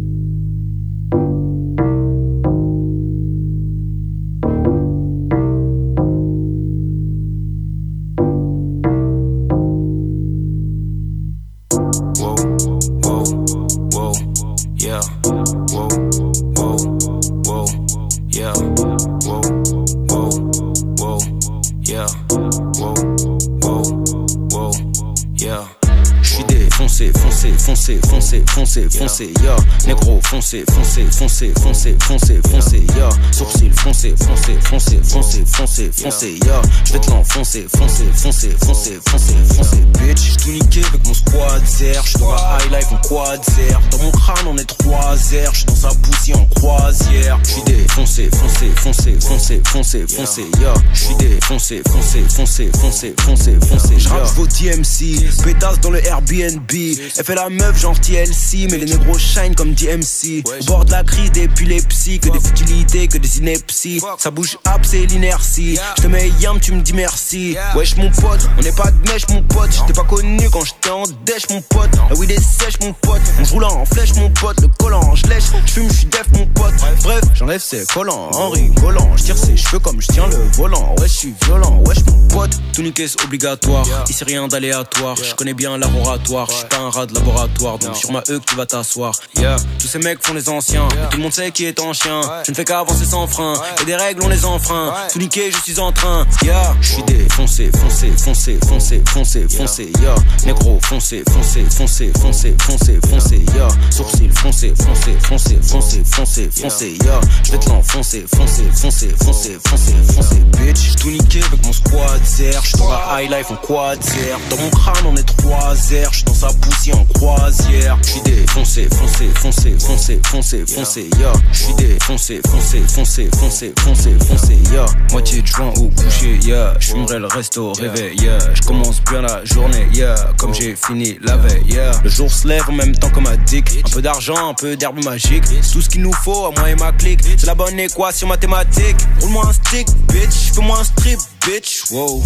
Foncé, 28.74 28.90
foncé, 28.90 28.98
foncé, 28.98 29.34
ya. 29.44 29.56
Négro, 29.88 30.20
foncé, 30.24 30.64
foncé, 30.72 31.06
foncé, 31.12 31.54
foncé, 31.62 31.96
foncé, 32.00 32.42
foncé, 32.50 32.84
ya. 32.98 33.10
Sourcil, 33.32 33.72
foncé, 33.74 34.16
foncé, 34.18 34.58
foncé, 34.62 35.00
foncé, 35.04 35.44
foncé, 35.46 35.92
foncé, 35.92 36.40
ya. 36.46 36.62
J'vais 36.86 37.00
te 37.00 37.10
l'enfoncer, 37.12 37.68
foncé, 37.78 38.06
foncé, 38.14 38.50
foncé, 38.66 39.00
foncé, 39.06 39.34
foncé, 39.56 39.78
bitch. 40.00 40.20
J'suis 40.20 40.38
tout 40.38 40.52
niqué 40.52 40.82
avec 40.88 41.06
mon 41.06 41.14
squad 41.14 41.66
zer. 41.66 42.02
J'suis 42.04 42.20
dans 42.20 42.32
la 42.32 42.58
high 42.60 42.72
life 42.72 42.92
en 42.92 43.08
quad 43.08 43.42
zer. 43.44 43.80
Dans 43.92 43.98
mon 44.00 44.12
crâne, 44.12 44.48
on 44.48 44.58
est 44.58 44.66
trois 44.66 45.16
airs. 45.34 45.54
J'suis 45.54 45.66
dans 45.66 45.76
sa 45.76 45.90
poussière 45.90 46.40
en 46.40 46.46
croisière. 46.46 47.40
J'suis 47.44 47.64
défoncé, 47.64 48.30
foncé, 48.32 48.72
foncé, 48.76 49.18
foncé, 49.20 49.62
foncé, 49.66 50.06
foncé, 50.08 50.46
ya. 50.62 50.74
J'suis 50.94 51.16
défoncé, 51.16 51.82
foncé, 51.92 52.24
foncé, 52.28 52.72
foncé, 52.80 53.14
foncé, 53.20 53.58
foncé, 53.70 54.00
J'rappe 54.00 54.34
vos 54.36 54.48
DMC, 54.48 55.44
pétasse 55.44 55.80
dans 55.80 55.92
le 55.92 56.04
Airbnb. 56.06 56.72
Elle 56.72 57.24
fait 57.24 57.36
la 57.36 57.50
meuf 57.50 57.80
genre 57.80 58.00
TLC, 58.00 58.63
mais 58.70 58.78
les 58.78 58.86
négros 58.86 59.18
shine 59.18 59.56
comme 59.56 59.74
DMC. 59.74 60.44
Au 60.62 60.66
bord 60.66 60.86
de 60.86 60.92
la 60.92 61.04
crise 61.04 61.32
d'épilepsie, 61.32 62.20
que 62.20 62.30
des 62.30 62.40
futilités, 62.40 63.08
que 63.08 63.18
des 63.18 63.38
inepties. 63.38 64.02
Ça 64.18 64.32
bouge 64.32 64.58
up, 64.68 64.82
c'est 64.84 65.06
l'inertie. 65.06 65.78
J'te 65.98 66.06
mets 66.06 66.30
yam, 66.40 66.60
tu 66.60 66.72
me 66.72 66.82
dis 66.82 66.94
merci. 66.94 67.56
Wesh 67.76 67.96
mon 67.98 68.10
pote, 68.12 68.50
on 68.58 68.62
n'est 68.62 68.72
pas 68.72 68.92
de 68.92 69.12
mèche 69.12 69.28
mon 69.30 69.44
pote. 69.44 69.72
J't'ai 69.72 69.94
pas 69.94 70.04
connu 70.04 70.50
quand 70.50 70.64
j'étais 70.66 70.90
en 70.90 71.04
dèche 71.26 71.50
mon 71.50 71.62
pote. 71.62 71.90
La 72.10 72.16
weed 72.16 72.32
est 72.32 72.42
sèche 72.42 72.80
mon 72.82 72.94
pote. 72.94 73.22
On 73.40 73.44
roule 73.46 73.66
en 73.66 73.86
flèche 73.86 74.14
mon 74.16 74.30
pote. 74.30 74.62
Le 74.62 74.68
collant, 74.80 75.16
je 75.16 75.26
lèche. 75.28 75.44
J'fume, 75.66 75.92
j'suis 75.92 76.06
def 76.06 76.28
mon 76.34 76.46
pote. 76.48 76.74
Bref, 77.04 77.24
j'enlève 77.34 77.62
ses 77.62 77.86
collants 77.86 78.30
en 78.34 78.50
rigolant. 78.50 79.16
J'tire 79.18 79.38
ses 79.38 79.58
cheveux 79.58 79.80
comme 79.80 80.02
j'tiens 80.02 80.28
le 80.28 80.38
volant. 80.54 80.96
Ouais, 81.00 81.08
j'suis 81.08 81.34
violent. 81.46 81.82
Wesh 81.86 82.04
mon 82.06 82.28
pote. 82.28 82.52
Tout 82.74 82.82
niquer 82.82 83.08
c'est 83.08 83.24
obligatoire. 83.24 83.86
Ici 84.10 84.24
rien 84.24 84.48
d'aléatoire. 84.48 85.16
J'connais 85.16 85.54
bien 85.54 85.78
laboratoire. 85.78 86.48
J'suis 86.50 86.68
pas 86.70 86.78
un 86.78 86.90
rat 86.90 87.06
de 87.06 87.14
laboratoire. 87.14 87.80
Donc 87.80 87.96
sur 87.96 88.12
ma 88.12 88.24
E 88.30 88.40
tu 88.54 88.58
vas 88.58 88.66
t'asseoir. 88.68 89.16
Yeah. 89.40 89.56
Tous 89.80 89.88
ces 89.88 89.98
mecs 89.98 90.24
font 90.24 90.34
les 90.34 90.48
anciens. 90.48 90.88
Et 90.90 91.10
tout 91.10 91.18
le 91.18 91.24
monde 91.24 91.34
sait 91.34 91.50
qui 91.50 91.66
est 91.66 91.80
en 91.80 91.92
chien. 91.92 92.22
Je 92.46 92.52
ne 92.52 92.56
fais 92.56 92.64
qu'avancer 92.64 93.06
sans 93.06 93.26
frein. 93.26 93.54
Et 93.82 93.86
des 93.86 93.96
règles 93.96 94.22
on 94.24 94.30
les 94.30 94.46
enfreint. 94.46 94.94
Tout 95.12 95.18
niquer, 95.18 95.52
je 95.52 95.58
suis 95.58 95.80
en 95.80 95.92
train. 95.92 96.28
Yeah. 96.44 96.76
J'suis 96.80 97.02
défoncé, 97.04 97.72
foncé, 97.72 98.12
foncé, 98.16 98.60
foncé, 98.68 99.02
foncé, 99.10 99.48
foncé. 99.50 99.92
Yeah. 100.02 100.16
Négro, 100.46 100.80
foncé, 100.84 101.24
foncé, 101.32 101.66
foncé, 101.70 102.12
foncé, 102.22 102.56
foncé, 102.62 103.00
foncé. 103.10 103.46
Yeah. 103.56 103.68
Sourcil, 103.90 104.32
foncé, 104.32 104.74
foncé, 104.78 105.18
foncé, 105.20 105.58
foncé, 105.64 106.04
foncé, 106.06 106.50
foncé. 106.52 106.98
Yeah. 107.04 107.20
J'vais 107.44 107.58
te 107.58 107.70
l'enfoncer, 107.70 108.26
foncé, 108.36 108.64
foncé, 108.76 109.10
foncé, 109.20 109.58
foncé, 109.68 109.94
foncé, 110.14 110.36
bitch. 110.60 110.96
Tout 111.02 111.10
niqué 111.10 111.42
avec 111.44 111.66
mon 111.66 111.74
squad 111.74 112.24
zer. 112.24 112.62
J'suis 112.64 112.78
dans 112.78 112.92
la 112.92 113.24
high 113.24 113.32
life 113.32 113.50
en 113.50 113.56
quad 113.56 114.00
zer. 114.04 114.38
Dans 114.52 114.58
mon 114.58 114.70
crâne 114.70 115.06
on 115.08 115.16
est 115.16 115.24
trois 115.24 115.74
airs. 115.92 116.14
J'suis 116.14 116.26
dans 116.26 116.36
sa 116.36 116.54
poussière 116.54 117.00
en 117.00 117.06
croisière. 117.06 117.98
J'suis 118.44 118.46
défoncé, 118.46 118.88
foncé, 118.92 119.30
foncé, 119.36 119.78
foncé, 119.80 120.20
foncé, 120.26 120.66
foncé. 120.68 121.10
Yeah. 121.18 121.34
J'suis 121.52 121.74
défoncé, 121.76 122.42
foncé, 122.46 122.84
foncé, 122.88 123.30
foncé, 123.38 123.74
foncé, 123.80 124.18
foncé. 124.28 124.58
Yeah. 124.72 124.86
Moitié 125.12 125.42
de 125.42 125.48
joint 125.48 125.74
au 125.78 125.88
coucher. 125.90 126.38
Yeah. 126.44 126.74
J'fumerai 126.80 127.20
le 127.20 127.28
resto 127.28 127.70
au 127.70 127.74
réveil. 127.74 128.18
Yeah. 128.18 128.40
J'commence 128.56 129.02
bien 129.04 129.22
la 129.22 129.46
journée. 129.46 129.88
Yeah. 129.94 130.16
Comme 130.38 130.54
j'ai 130.54 130.76
fini 130.76 131.18
la 131.22 131.38
veille. 131.38 131.64
Yeah. 131.68 131.92
Le 132.04 132.10
jour 132.10 132.32
se 132.32 132.48
lève 132.48 132.64
en 132.68 132.74
même 132.74 132.96
temps 132.96 133.10
comme 133.10 133.28
un 133.28 133.38
dick. 133.38 133.82
Un 133.86 133.90
peu 133.90 134.02
d'argent, 134.02 134.50
un 134.50 134.54
peu 134.54 134.76
d'herbe 134.76 135.04
magique. 135.04 135.46
Tout 135.72 135.82
ce 135.82 135.90
qu'il 135.90 136.02
nous 136.02 136.14
faut 136.14 136.46
à 136.46 136.52
moi 136.60 136.70
et 136.70 136.76
ma 136.76 136.92
clique. 136.92 137.22
C'est 137.38 137.48
la 137.48 137.56
bonne 137.56 137.80
équation 137.80 138.28
mathématique. 138.28 138.98
Roule-moi 139.22 139.48
un 139.48 139.54
stick, 139.54 139.88
bitch. 140.10 140.54
Fais-moi 140.54 140.80
un 140.80 140.84
strip, 140.84 141.20
bitch. 141.46 141.84
Wow. 141.92 142.22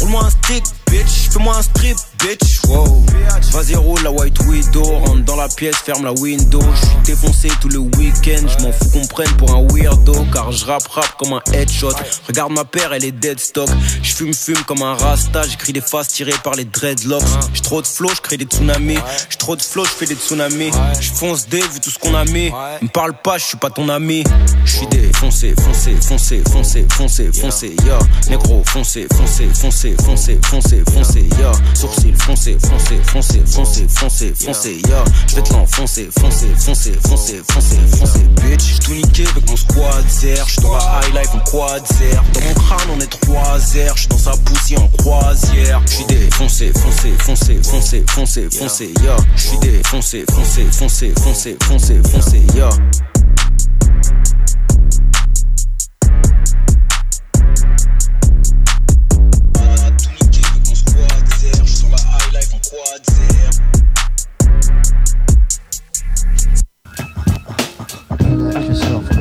Roule-moi 0.00 0.24
un 0.24 0.30
stick, 0.30 0.64
bitch. 0.90 1.30
Fais-moi 1.30 1.56
un 1.56 1.62
strip, 1.62 1.96
bitch. 2.18 2.60
Wow. 2.68 3.04
Vas-y, 3.52 3.74
roule 3.76 4.02
la 4.02 4.10
white 4.10 4.38
widow. 4.46 4.82
Rentre 4.82 5.24
dans 5.24 5.36
la 5.36 5.48
pièce, 5.48 5.76
ferme 5.76 6.04
la 6.04 6.12
window. 6.12 6.60
J'suis 6.74 6.96
défoncé 7.04 7.48
tout 7.60 7.68
le 7.68 7.78
week-end. 7.78 8.46
J'm'en 8.46 8.72
fous 8.72 8.90
qu'on 8.92 9.06
prenne 9.06 9.30
pour 9.36 9.54
un 9.54 9.66
weirdo. 9.72 10.26
Car 10.32 10.52
j'rappe 10.52 10.86
rap 10.88 11.16
comme 11.18 11.32
un 11.32 11.42
headshot. 11.52 11.92
Regarde 12.26 12.52
ma 12.52 12.64
paire, 12.64 12.92
elle 12.92 13.04
est 13.04 13.12
dead 13.12 13.38
stock. 13.38 13.68
J'fume, 14.02 14.34
fume 14.34 14.62
comme 14.66 14.82
un 14.82 14.94
rasta. 14.94 15.42
J'écris 15.42 15.72
des 15.72 15.80
faces 15.80 16.08
tirées 16.08 16.38
par 16.44 16.54
les 16.54 16.64
dreadlocks. 16.64 17.22
J'ai 17.54 17.62
trop 17.62 17.82
de 17.82 17.86
flow, 17.86 18.10
j'crée 18.14 18.36
des 18.36 18.44
tsunamis. 18.44 18.98
J'ai 19.30 19.36
trop 19.38 19.56
de 19.56 19.62
flow, 19.62 19.84
j'fais 19.84 20.06
des 20.06 20.14
tsunamis. 20.14 20.70
J'fonce 21.00 21.48
des 21.48 21.60
vu 21.60 21.80
tout 21.80 21.90
ce 21.90 21.98
qu'on 21.98 22.14
a 22.14 22.24
mis. 22.24 22.50
Me 22.82 22.88
parle 22.88 23.14
pas, 23.22 23.38
j'suis 23.38 23.56
pas 23.56 23.70
ton 23.70 23.88
ami. 23.88 24.24
J'suis 24.64 24.86
défoncé, 25.18 25.54
foncé, 25.60 25.96
foncé, 26.00 26.42
foncé, 26.48 26.86
foncé, 26.92 27.30
foncé, 27.32 27.76
ya. 27.84 27.98
Négro, 28.30 28.62
foncé, 28.64 29.06
foncé, 29.16 29.48
foncé, 29.52 29.96
foncé, 30.04 30.38
foncé, 30.44 30.82
foncé, 30.92 31.28
ya. 31.40 31.52
Sourcil, 31.74 32.14
foncé, 32.16 32.56
foncé, 32.60 33.00
foncé, 33.02 33.42
foncé, 33.44 33.86
foncé, 33.88 34.32
foncé, 34.34 34.80
ya. 34.88 35.04
J'vais 35.26 35.42
te 35.42 35.52
l'enfoncer, 35.52 36.08
foncé, 36.20 36.46
foncé, 36.56 36.92
foncé, 37.08 37.40
foncé, 37.48 37.76
foncé, 37.98 38.20
bitch. 38.42 38.62
J'suis 38.62 38.78
tout 38.78 38.94
niqué 38.94 39.24
avec 39.26 39.50
mon 39.50 39.56
squad 39.56 40.08
zer. 40.08 40.44
J'suis 40.46 40.62
dans 40.62 40.78
high 40.78 41.14
life 41.14 41.34
en 41.34 41.50
quad 41.50 41.84
zer. 41.86 42.22
Dans 42.34 42.40
mon 42.40 42.54
crâne 42.54 42.88
on 42.96 43.00
est 43.00 43.20
trois 43.20 43.58
airs. 43.76 43.96
J'suis 43.96 44.08
dans 44.08 44.18
sa 44.18 44.36
poussière 44.36 44.82
en 44.84 44.88
croisière. 44.98 45.82
J'suis 45.86 46.04
défoncé, 46.04 46.72
foncé, 46.72 47.12
foncé, 47.18 47.58
foncé, 47.64 48.04
foncé, 48.08 48.48
foncé, 48.50 48.94
ya. 49.02 49.16
J'suis 49.34 49.58
défoncé, 49.58 50.24
foncé, 50.32 50.64
foncé, 50.70 51.12
foncé, 51.20 51.56
foncé, 51.60 52.00
foncé, 52.08 52.42
ya. 52.54 52.68
Tout 54.68 54.77
and 68.28 68.52
let 68.52 68.64
yourself. 68.64 69.17